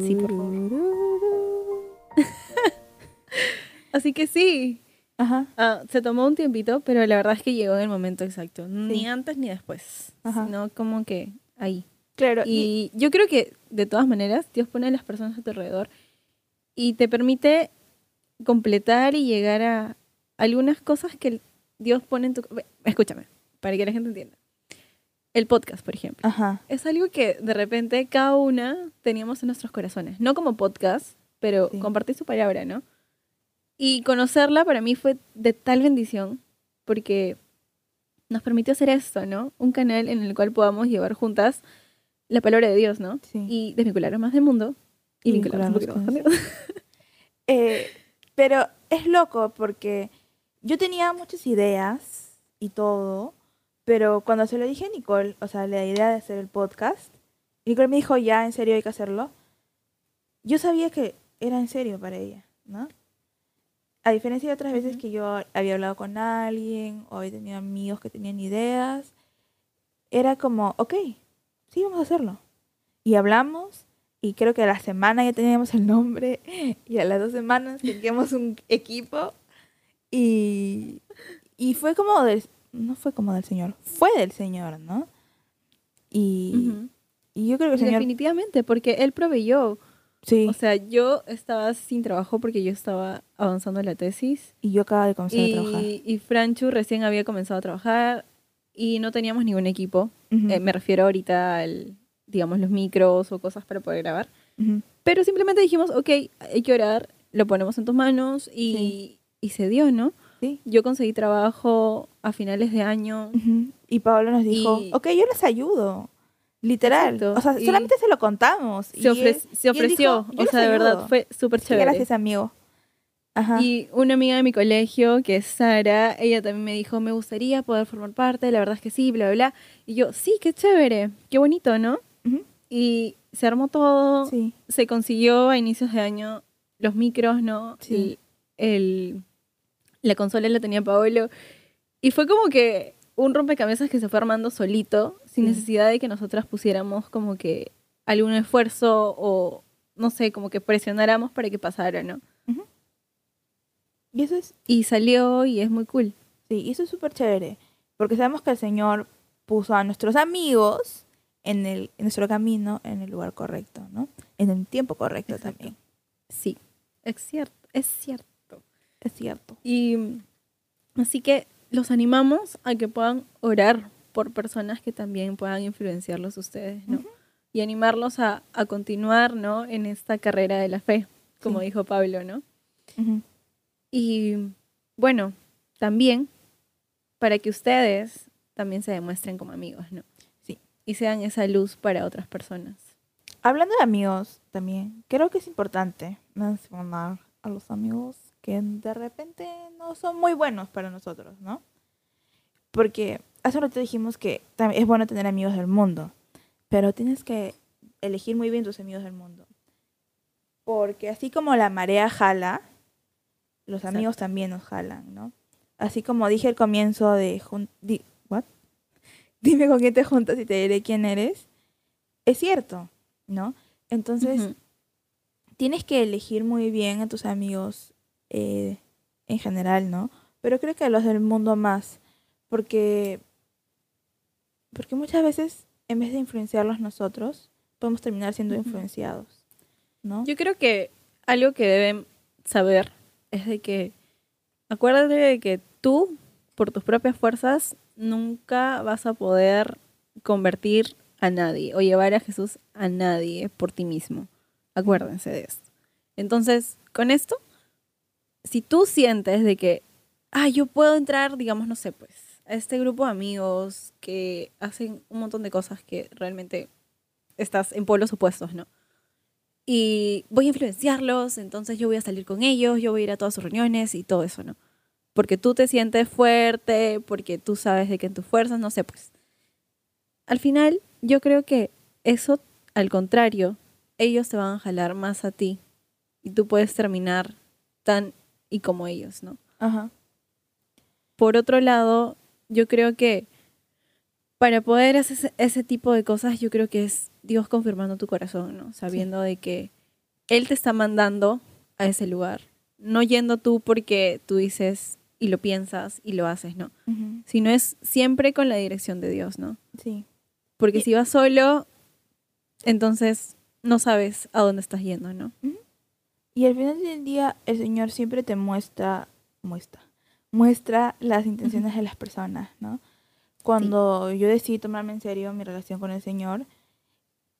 Sí, 0.00 0.14
por 0.16 0.30
Así 3.92 4.14
que 4.14 4.26
sí, 4.26 4.80
Ajá. 5.18 5.46
ah, 5.56 5.82
se 5.88 6.02
tomó 6.02 6.26
un 6.26 6.34
tiempito, 6.34 6.80
pero 6.80 7.04
la 7.06 7.16
verdad 7.16 7.32
es 7.34 7.42
que 7.42 7.54
llegó 7.54 7.74
en 7.76 7.82
el 7.82 7.88
momento 7.88 8.24
exacto. 8.24 8.68
Ni 8.68 9.06
antes 9.06 9.36
ni 9.38 9.48
después, 9.48 10.12
Ajá. 10.24 10.44
sino 10.44 10.68
como 10.70 11.04
que 11.04 11.32
ahí. 11.56 11.84
Claro. 12.16 12.42
Y, 12.44 12.90
Y 12.94 12.98
yo 12.98 13.10
creo 13.10 13.26
que 13.26 13.54
de 13.70 13.86
todas 13.86 14.06
maneras 14.06 14.46
Dios 14.52 14.68
pone 14.68 14.86
a 14.88 14.90
las 14.90 15.02
personas 15.04 15.38
a 15.38 15.42
tu 15.42 15.50
alrededor 15.50 15.88
y 16.74 16.94
te 16.94 17.08
permite 17.08 17.70
completar 18.44 19.14
y 19.14 19.24
llegar 19.26 19.62
a 19.62 19.96
algunas 20.36 20.80
cosas 20.82 21.16
que 21.16 21.40
Dios 21.78 22.02
pone 22.02 22.26
en 22.28 22.34
tu... 22.34 22.42
Escúchame, 22.84 23.26
para 23.60 23.76
que 23.76 23.86
la 23.86 23.92
gente 23.92 24.08
entienda. 24.10 24.36
El 25.32 25.46
podcast, 25.46 25.84
por 25.84 25.94
ejemplo. 25.94 26.26
ajá. 26.28 26.62
Es 26.68 26.86
algo 26.86 27.08
que 27.10 27.34
de 27.42 27.52
repente 27.54 28.06
cada 28.06 28.36
una 28.36 28.90
teníamos 29.02 29.42
en 29.42 29.48
nuestros 29.48 29.70
corazones. 29.70 30.18
No 30.20 30.34
como 30.34 30.56
podcast, 30.56 31.18
pero 31.40 31.68
Sí. 31.70 31.78
compartir 31.78 32.14
su 32.16 32.24
palabra, 32.24 32.64
¿no? 32.64 32.82
Y 33.78 34.02
conocerla 34.02 34.64
para 34.64 34.80
mí 34.80 34.94
fue 34.94 35.18
de 35.34 35.52
tal 35.52 35.82
bendición 35.82 36.40
porque 36.84 37.36
nos 38.28 38.42
permitió 38.42 38.72
hacer 38.72 38.88
esto, 38.88 39.26
¿no? 39.26 39.52
Un 39.58 39.72
canal 39.72 40.08
en 40.08 40.22
el 40.22 40.34
cual 40.34 40.52
podamos 40.52 40.88
llevar 40.88 41.12
juntas 41.12 41.62
la 42.28 42.40
palabra 42.40 42.68
de 42.68 42.76
Dios, 42.76 43.00
¿no? 43.00 43.20
Sí. 43.22 43.46
Y 43.48 43.74
desvincular 43.74 44.16
más 44.18 44.32
del 44.32 44.42
mundo 44.42 44.74
y 45.22 45.30
Y 45.30 45.32
vincularnos 45.32 45.86
con 45.86 46.06
Dios. 46.06 46.26
Eh, 47.48 47.86
pero 48.34 48.66
es 48.90 49.06
loco 49.06 49.54
porque 49.54 50.10
yo 50.62 50.78
tenía 50.78 51.12
muchas 51.12 51.46
ideas 51.46 52.40
y 52.58 52.70
todo, 52.70 53.34
pero 53.84 54.22
cuando 54.22 54.48
se 54.48 54.58
lo 54.58 54.66
dije 54.66 54.86
a 54.86 54.88
Nicole, 54.88 55.36
o 55.40 55.46
sea, 55.46 55.68
la 55.68 55.86
idea 55.86 56.08
de 56.08 56.16
hacer 56.16 56.38
el 56.38 56.48
podcast, 56.48 57.14
y 57.64 57.70
Nicole 57.70 57.86
me 57.86 57.94
dijo, 57.94 58.16
ya, 58.16 58.44
en 58.44 58.52
serio 58.52 58.74
hay 58.74 58.82
que 58.82 58.88
hacerlo, 58.88 59.30
yo 60.42 60.58
sabía 60.58 60.90
que 60.90 61.14
era 61.38 61.60
en 61.60 61.68
serio 61.68 62.00
para 62.00 62.16
ella, 62.16 62.44
¿no? 62.64 62.88
A 64.06 64.12
diferencia 64.12 64.48
de 64.48 64.54
otras 64.54 64.72
veces 64.72 64.96
que 64.96 65.10
yo 65.10 65.40
había 65.52 65.74
hablado 65.74 65.96
con 65.96 66.16
alguien 66.16 67.04
o 67.10 67.16
había 67.16 67.32
tenido 67.32 67.58
amigos 67.58 67.98
que 67.98 68.08
tenían 68.08 68.38
ideas, 68.38 69.12
era 70.12 70.36
como, 70.36 70.76
ok, 70.78 70.94
sí, 71.72 71.82
vamos 71.82 71.98
a 71.98 72.02
hacerlo. 72.02 72.38
Y 73.02 73.16
hablamos 73.16 73.84
y 74.22 74.34
creo 74.34 74.54
que 74.54 74.62
a 74.62 74.66
la 74.66 74.78
semana 74.78 75.24
ya 75.24 75.32
teníamos 75.32 75.74
el 75.74 75.88
nombre 75.88 76.38
y 76.86 76.98
a 76.98 77.04
las 77.04 77.18
dos 77.18 77.32
semanas 77.32 77.82
teníamos 77.82 78.32
un 78.32 78.54
equipo 78.68 79.34
y, 80.08 81.02
y 81.56 81.74
fue 81.74 81.96
como 81.96 82.22
del, 82.22 82.44
no 82.70 82.94
fue 82.94 83.12
como 83.12 83.32
del 83.32 83.42
Señor, 83.42 83.74
fue 83.82 84.10
del 84.16 84.30
Señor, 84.30 84.78
¿no? 84.78 85.08
Y, 86.10 86.68
Ujú. 86.68 86.88
y 87.34 87.48
yo 87.48 87.58
creo 87.58 87.70
que 87.70 87.74
el 87.74 87.80
Señor, 87.80 87.94
Definitivamente, 87.94 88.62
porque 88.62 88.98
Él 89.00 89.10
proveyó. 89.10 89.80
Sí, 90.26 90.46
O 90.48 90.52
sea, 90.52 90.74
yo 90.76 91.22
estaba 91.26 91.72
sin 91.74 92.02
trabajo 92.02 92.38
porque 92.40 92.62
yo 92.64 92.72
estaba 92.72 93.22
avanzando 93.38 93.80
en 93.80 93.86
la 93.86 93.94
tesis. 93.94 94.54
y 94.60 94.72
yo 94.72 94.82
acabo 94.82 95.04
de 95.06 95.14
comenzar 95.14 95.40
a 95.40 95.48
trabajar. 95.52 95.82
Y, 95.84 96.02
y 96.04 96.18
Franchu 96.18 96.70
recién 96.70 97.04
había 97.04 97.24
comenzado 97.24 97.58
a 97.58 97.62
trabajar 97.62 98.24
y 98.74 98.98
no 98.98 99.10
teníamos 99.12 99.44
ningún 99.44 99.66
equipo. 99.66 100.10
Ujú, 100.32 100.50
Eh, 100.50 100.60
me 100.60 100.72
refiero 100.72 101.04
ahorita 101.04 101.58
al, 101.58 101.96
digamos, 102.26 102.58
los 102.58 102.70
micros 102.70 103.30
o 103.32 103.38
cosas 103.38 103.64
para 103.64 103.80
poder 103.80 104.02
grabar. 104.02 104.28
ujú. 104.58 104.82
Pero 105.04 105.22
simplemente 105.24 105.60
dijimos, 105.62 105.90
ok, 105.90 106.10
hay 106.40 106.62
que 106.62 106.72
orar, 106.74 107.08
lo 107.32 107.46
ponemos 107.46 107.78
en 107.78 107.84
tus 107.84 107.94
manos 107.94 108.50
y, 108.52 109.20
y 109.40 109.48
se 109.50 109.68
dio, 109.68 109.92
¿no? 109.92 110.12
Sí. 110.40 110.60
Yo 110.64 110.82
conseguí 110.82 111.12
trabajo 111.12 112.08
a 112.22 112.32
finales 112.32 112.72
de 112.72 112.82
año. 112.82 113.30
Ujú. 113.32 113.66
Y 113.88 114.00
Pablo 114.00 114.32
nos 114.32 114.42
dijo, 114.44 114.80
Y- 114.82 114.90
ok, 114.92 115.06
yo 115.16 115.24
les 115.30 115.44
ayudo. 115.44 116.10
Literal. 116.66 117.14
Exacto. 117.14 117.38
O 117.38 117.40
sea, 117.42 117.60
Y 117.60 117.66
solamente 117.66 117.94
se 117.98 118.08
lo 118.08 118.18
contamos. 118.18 118.88
y 118.94 119.02
Se, 119.02 119.10
ofre- 119.10 119.28
él- 119.28 119.56
se 119.56 119.68
y 119.68 119.70
ofreció, 119.70 120.26
dijo, 120.30 120.32
"Yo 120.32 120.42
o 120.44 120.46
sea, 120.46 120.60
de 120.60 120.68
verdad, 120.68 120.92
ayudo". 120.92 121.08
fue 121.08 121.26
súper 121.30 121.60
chévere. 121.60 121.84
Gracias, 121.84 122.10
amigo. 122.10 122.52
Ajá. 123.34 123.60
Y 123.62 123.88
una 123.92 124.14
amiga 124.14 124.34
de 124.36 124.42
mi 124.42 124.50
colegio, 124.50 125.22
que 125.22 125.36
es 125.36 125.46
Sara, 125.46 126.16
ella 126.18 126.40
también 126.42 126.64
me 126.64 126.72
dijo, 126.72 127.00
me 127.00 127.12
gustaría 127.12 127.62
poder 127.62 127.86
formar 127.86 128.12
parte, 128.12 128.50
la 128.50 128.58
verdad 128.58 128.74
es 128.76 128.80
que 128.80 128.90
sí, 128.90 129.12
bla, 129.12 129.26
bla, 129.26 129.34
bla. 129.34 129.54
Y 129.84 129.94
yo, 129.94 130.12
sí, 130.12 130.38
qué 130.40 130.52
chévere, 130.54 131.10
qué 131.30 131.38
bonito, 131.38 131.78
¿no? 131.78 132.00
Y 132.68 133.14
se 133.32 133.46
armó 133.46 133.68
todo, 133.68 134.26
Sí. 134.26 134.52
se 134.68 134.88
consiguió 134.88 135.50
a 135.50 135.56
inicios 135.58 135.92
de 135.92 136.00
año 136.00 136.42
los 136.80 136.96
micros, 136.96 137.42
¿no? 137.42 137.76
Sí. 137.80 138.18
El, 138.56 138.68
el- 138.68 139.22
la 140.02 140.14
consola 140.16 140.48
la 140.48 140.58
tenía 140.58 140.82
Paolo. 140.82 141.28
Y 142.00 142.10
fue 142.10 142.26
como 142.26 142.48
que 142.48 142.95
un 143.16 143.34
rompecabezas 143.34 143.90
que 143.90 143.98
se 143.98 144.08
fue 144.08 144.18
armando 144.18 144.50
solito, 144.50 145.20
sin 145.24 145.44
Sí. 145.44 145.50
necesidad 145.50 145.88
de 145.88 145.98
que 145.98 146.06
nosotras 146.08 146.46
pusiéramos 146.46 147.08
como 147.10 147.36
que 147.36 147.72
algún 148.04 148.32
esfuerzo 148.32 149.14
o, 149.18 149.64
no 149.96 150.10
sé, 150.10 150.30
como 150.32 150.50
que 150.50 150.60
presionáramos 150.60 151.30
para 151.32 151.50
que 151.50 151.58
pasara, 151.58 152.02
¿no? 152.02 152.20
Y 154.12 154.22
eso 154.22 154.36
es, 154.36 154.54
Y 154.66 154.84
salió 154.84 155.44
y 155.44 155.60
es 155.60 155.70
muy 155.70 155.84
cool. 155.84 156.14
sí, 156.48 156.60
y 156.60 156.70
eso 156.70 156.82
es 156.84 156.88
súper 156.90 157.12
chévere. 157.12 157.58
Porque 157.98 158.16
sabemos 158.16 158.40
que 158.42 158.50
el 158.50 158.56
Señor 158.56 159.06
puso 159.44 159.74
a 159.74 159.84
nuestros 159.84 160.16
amigos 160.16 161.04
en, 161.42 161.66
el, 161.66 161.90
en 161.98 162.04
nuestro 162.04 162.26
camino, 162.28 162.80
en 162.84 163.02
el 163.02 163.10
lugar 163.10 163.34
correcto, 163.34 163.86
¿no? 163.92 164.08
En 164.38 164.50
el 164.50 164.66
tiempo 164.66 164.94
correcto 164.94 165.34
Exacto. 165.34 165.58
también. 165.58 165.76
Sí, 166.28 166.56
es 167.02 167.16
cierto, 167.22 167.68
es 167.72 167.86
cierto. 167.86 168.62
Es 169.00 169.12
cierto. 169.12 169.56
Y 169.62 170.18
así 170.96 171.20
que 171.20 171.46
los 171.70 171.90
animamos 171.90 172.58
a 172.64 172.74
que 172.74 172.88
puedan 172.88 173.24
orar 173.40 173.90
por 174.12 174.32
personas 174.32 174.80
que 174.80 174.92
también 174.92 175.36
puedan 175.36 175.62
influenciarlos 175.62 176.36
ustedes, 176.38 176.86
¿no? 176.88 176.98
Ujú. 176.98 177.08
Y 177.52 177.60
animarlos 177.60 178.18
a, 178.18 178.42
a 178.52 178.66
continuar, 178.66 179.34
¿no? 179.34 179.64
En 179.64 179.86
esta 179.86 180.18
carrera 180.18 180.58
de 180.58 180.68
la 180.68 180.80
fe, 180.80 181.06
como 181.42 181.60
Sí. 181.60 181.66
dijo 181.66 181.84
Pablo, 181.84 182.22
¿no? 182.24 182.42
Ujú. 182.98 183.22
Y 183.90 184.36
bueno, 184.96 185.32
también 185.78 186.28
para 187.18 187.38
que 187.38 187.50
ustedes 187.50 188.30
también 188.54 188.82
se 188.82 188.92
demuestren 188.92 189.38
como 189.38 189.52
amigos, 189.52 189.90
¿no? 189.92 190.02
Sí. 190.42 190.58
Y 190.84 190.94
sean 190.94 191.22
esa 191.22 191.46
luz 191.46 191.76
para 191.76 192.04
otras 192.04 192.26
personas. 192.26 192.74
Hablando 193.42 193.74
de 193.76 193.82
amigos 193.82 194.40
también, 194.50 195.04
creo 195.08 195.30
que 195.30 195.38
es 195.38 195.46
importante 195.46 196.18
mencionar 196.34 197.20
a 197.42 197.48
los 197.48 197.70
amigos 197.70 198.16
que 198.46 198.60
de 198.62 198.94
repente 198.94 199.46
no 199.76 199.94
son 199.94 200.18
muy 200.18 200.32
buenos 200.32 200.68
para 200.70 200.88
nosotros, 200.88 201.38
¿no? 201.40 201.62
Porque 202.70 203.20
hace 203.42 203.58
un 203.58 203.62
rato 203.62 203.80
dijimos 203.80 204.16
que 204.18 204.40
es 204.72 204.86
bueno 204.86 205.06
tener 205.06 205.26
amigos 205.26 205.54
del 205.56 205.66
mundo, 205.66 206.12
pero 206.68 206.92
tienes 206.94 207.24
que 207.24 207.54
elegir 208.00 208.36
muy 208.36 208.48
bien 208.50 208.64
tus 208.64 208.80
amigos 208.80 209.02
del 209.04 209.12
mundo. 209.12 209.46
Porque 210.64 211.08
así 211.08 211.30
como 211.30 211.54
la 211.56 211.70
marea 211.70 212.08
jala, 212.08 212.62
los 213.66 213.80
Exacto. 213.80 213.98
amigos 213.98 214.16
también 214.16 214.50
nos 214.50 214.62
jalan, 214.62 215.14
¿no? 215.14 215.32
Así 215.78 216.02
como 216.02 216.28
dije 216.28 216.48
al 216.48 216.54
comienzo 216.54 217.12
de... 217.12 217.42
di- 217.80 218.02
¿what? 218.28 218.44
Dime 219.40 219.68
con 219.68 219.78
quién 219.78 219.92
te 219.94 220.04
juntas 220.04 220.38
y 220.38 220.46
te 220.46 220.54
diré 220.54 220.82
quién 220.82 221.04
eres. 221.04 221.48
Es 222.24 222.38
cierto, 222.38 222.90
¿no? 223.26 223.54
Entonces, 223.90 224.54
tienes 225.56 225.84
que 225.84 226.02
elegir 226.02 226.44
muy 226.44 226.70
bien 226.70 227.00
a 227.00 227.06
tus 227.08 227.24
amigos 227.26 227.92
eh, 228.30 228.78
en 229.26 229.38
general, 229.38 229.90
¿no? 229.90 230.10
Pero 230.40 230.60
creo 230.60 230.74
que 230.74 230.84
a 230.84 230.90
los 230.90 231.04
del 231.04 231.20
mundo 231.20 231.56
más, 231.56 232.00
porque, 232.48 233.20
porque 234.72 234.94
muchas 234.94 235.22
veces, 235.22 235.66
en 235.88 235.98
vez 235.98 236.12
de 236.12 236.18
influenciarlos 236.18 236.80
nosotros, 236.80 237.50
podemos 237.78 238.00
terminar 238.00 238.34
siendo 238.34 238.54
influenciados, 238.54 239.44
¿no? 240.02 240.24
Yo 240.24 240.36
creo 240.36 240.56
que 240.56 240.90
algo 241.26 241.52
que 241.52 241.66
deben 241.66 242.06
saber 242.44 242.92
es 243.30 243.46
de 243.46 243.60
que 243.60 243.92
acuérdate 244.68 245.14
de 245.14 245.40
que 245.40 245.60
tú, 245.80 246.16
por 246.54 246.70
tus 246.70 246.84
propias 246.84 247.16
fuerzas, 247.16 247.76
nunca 247.96 248.82
vas 248.82 249.06
a 249.06 249.14
poder 249.14 249.78
convertir 250.22 250.96
a 251.20 251.30
nadie 251.30 251.74
o 251.74 251.80
llevar 251.80 252.14
a 252.14 252.20
Jesús 252.20 252.58
a 252.74 252.88
nadie 252.88 253.48
por 253.48 253.72
ti 253.72 253.84
mismo. 253.84 254.28
Acuérdense 254.74 255.30
de 255.30 255.40
esto. 255.40 255.70
Entonces, 256.16 256.78
con 256.92 257.10
esto, 257.10 257.36
si 258.46 258.62
tú 258.62 258.86
sientes 258.86 259.44
de 259.44 259.56
que, 259.56 259.82
ah, 260.32 260.48
yo 260.48 260.66
puedo 260.66 260.96
entrar, 260.96 261.36
digamos, 261.36 261.68
no 261.68 261.76
sé, 261.76 261.92
pues, 261.92 262.12
a 262.46 262.54
este 262.54 262.78
grupo 262.78 263.04
de 263.04 263.10
amigos 263.12 263.92
que 264.00 264.52
hacen 264.60 265.02
un 265.08 265.20
montón 265.20 265.42
de 265.42 265.50
cosas 265.50 265.82
que 265.84 266.08
realmente 266.12 266.68
estás 267.36 267.72
en 267.72 267.84
polos 267.86 268.12
opuestos, 268.12 268.54
¿no? 268.54 268.66
y 269.66 270.24
voy 270.30 270.46
a 270.46 270.48
influenciarlos, 270.48 271.38
entonces 271.38 271.78
yo 271.78 271.88
voy 271.88 271.96
a 271.96 272.00
salir 272.00 272.24
con 272.24 272.42
ellos, 272.44 272.80
yo 272.80 272.92
voy 272.92 273.02
a 273.02 273.04
ir 273.04 273.10
a 273.10 273.16
todas 273.16 273.34
sus 273.34 273.42
reuniones 273.42 273.96
y 273.96 274.04
todo 274.04 274.22
eso, 274.22 274.44
¿no? 274.44 274.56
Porque 275.12 275.36
tú 275.36 275.54
te 275.54 275.66
sientes 275.66 276.08
fuerte, 276.08 277.00
porque 277.00 277.38
tú 277.38 277.56
sabes 277.56 277.88
de 277.88 277.98
que 277.98 278.06
en 278.06 278.14
tus 278.14 278.24
fuerzas, 278.24 278.60
no 278.60 278.70
sé, 278.70 278.84
pues. 278.84 279.10
Al 280.26 280.38
final, 280.38 280.80
yo 281.02 281.20
creo 281.20 281.42
que 281.42 281.70
eso, 282.04 282.40
al 282.74 282.90
contrario, 282.90 283.56
ellos 283.98 284.28
te 284.28 284.36
van 284.36 284.54
a 284.54 284.58
jalar 284.60 284.94
más 284.94 285.24
a 285.24 285.32
ti 285.32 285.58
y 286.22 286.30
tú 286.30 286.46
puedes 286.46 286.74
terminar 286.74 287.34
tan 287.82 288.14
y 288.50 288.60
como 288.60 288.86
ellos, 288.86 289.22
¿no? 289.22 289.38
Ajá. 289.58 289.90
Por 291.16 291.36
otro 291.36 291.60
lado, 291.60 292.16
yo 292.48 292.68
creo 292.68 292.94
que 292.96 293.26
para 294.38 294.60
poder 294.60 294.96
hacer 294.96 295.32
ese, 295.38 295.64
tipo 295.64 295.92
de 295.92 296.04
cosas, 296.04 296.40
yo 296.40 296.50
creo 296.50 296.68
que 296.68 296.84
es 296.84 297.10
Dios 297.22 297.48
confirmando 297.48 297.96
tu 297.96 298.06
corazón, 298.06 298.56
¿no? 298.58 298.72
Sabiendo 298.72 299.20
de 299.20 299.36
que 299.36 299.70
Él 300.28 300.46
te 300.46 300.54
está 300.54 300.72
mandando 300.72 301.40
a 301.78 301.86
ese 301.86 302.06
lugar. 302.06 302.42
No 302.78 303.02
yendo 303.02 303.38
tú 303.38 303.60
porque 303.60 304.20
tú 304.26 304.36
dices 304.36 304.98
y 305.18 305.28
lo 305.28 305.38
piensas 305.38 306.00
y 306.04 306.12
lo 306.12 306.26
haces, 306.26 306.56
¿no? 306.56 306.70
Ujú. 306.86 307.22
Sino 307.24 307.48
es 307.48 307.76
siempre 307.80 308.34
con 308.34 308.50
la 308.50 308.56
dirección 308.56 309.00
de 309.00 309.08
Dios, 309.08 309.38
¿no? 309.38 309.56
Sí. 309.82 310.04
Porque 310.58 310.78
Y- 310.78 310.82
si 310.82 310.92
vas 310.92 311.08
solo, 311.08 311.66
entonces 312.64 313.36
no 313.62 313.78
sabes 313.78 314.28
a 314.32 314.40
dónde 314.42 314.60
estás 314.60 314.82
yendo, 314.82 315.14
¿no? 315.14 315.32
Y 316.36 316.44
al 316.44 316.54
final 316.54 316.78
del 316.82 317.02
día, 317.02 317.38
el 317.46 317.56
Señor 317.56 317.90
siempre 317.90 318.22
te 318.22 318.36
muestra, 318.36 319.08
muestra, 319.40 319.80
muestra 320.30 320.94
las 321.00 321.24
intenciones 321.24 321.74
de 321.74 321.80
las 321.80 321.96
personas, 321.96 322.50
¿no? 322.60 322.78
Cuando 323.42 324.12
yo 324.12 324.28
decidí 324.28 324.58
tomarme 324.58 324.92
en 324.92 325.00
serio 325.00 325.32
mi 325.32 325.44
relación 325.44 325.80
con 325.80 325.90
el 325.90 326.02
Señor, 326.02 326.46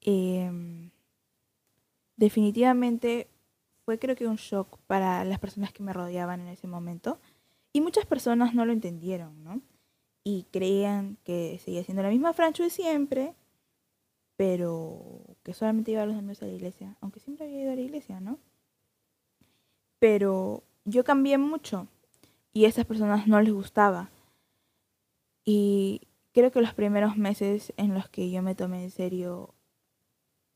em, 0.01 0.91
definitivamente 2.17 3.29
fue 3.85 3.99
creo 3.99 4.17
que 4.17 4.27
un 4.27 4.37
shock 4.37 4.79
para 4.87 5.27
las 5.27 5.41
personas 5.41 5.75
que 5.75 5.83
me 5.83 5.93
rodeaban 5.93 6.41
en 6.41 6.49
ese 6.49 6.67
momento. 6.67 7.21
Y 7.75 7.83
muchas 7.83 8.07
personas 8.07 8.55
no 8.55 8.65
lo 8.65 8.73
entendieron, 8.73 9.45
¿no? 9.45 9.61
Y 10.25 10.47
creían 10.51 11.19
que 11.23 11.61
seguía 11.63 11.85
siendo 11.85 12.03
la 12.03 12.09
misma 12.09 12.33
Francho 12.33 12.63
de 12.63 12.71
siempre, 12.71 13.35
pero 14.37 15.37
que 15.43 15.53
solamente 15.53 15.91
iba 15.91 16.03
a 16.03 16.07
los 16.07 16.15
domingos 16.17 16.43
a 16.43 16.47
la 16.47 16.55
iglesia, 16.55 16.97
aunque 17.03 17.21
siempre 17.21 17.45
había 17.45 17.61
ido 17.61 17.73
a 17.73 17.77
la 17.77 17.83
iglesia, 17.83 18.21
¿no? 18.21 18.39
Pero 19.99 20.63
yo 20.85 21.05
cambié 21.05 21.39
mucho 21.39 21.89
y 22.53 22.65
a 22.65 22.69
esas 22.69 22.85
personas 22.85 23.27
no 23.27 23.41
les 23.41 23.53
gustaba. 23.53 24.11
Y 25.45 26.03
creo 26.33 26.51
que 26.51 26.61
los 26.61 26.75
primeros 26.75 27.17
meses 27.17 27.73
en 27.77 27.95
los 27.95 28.09
que 28.09 28.31
yo 28.31 28.43
me 28.43 28.55
tomé 28.55 28.85
en 28.85 28.91
serio 28.91 29.55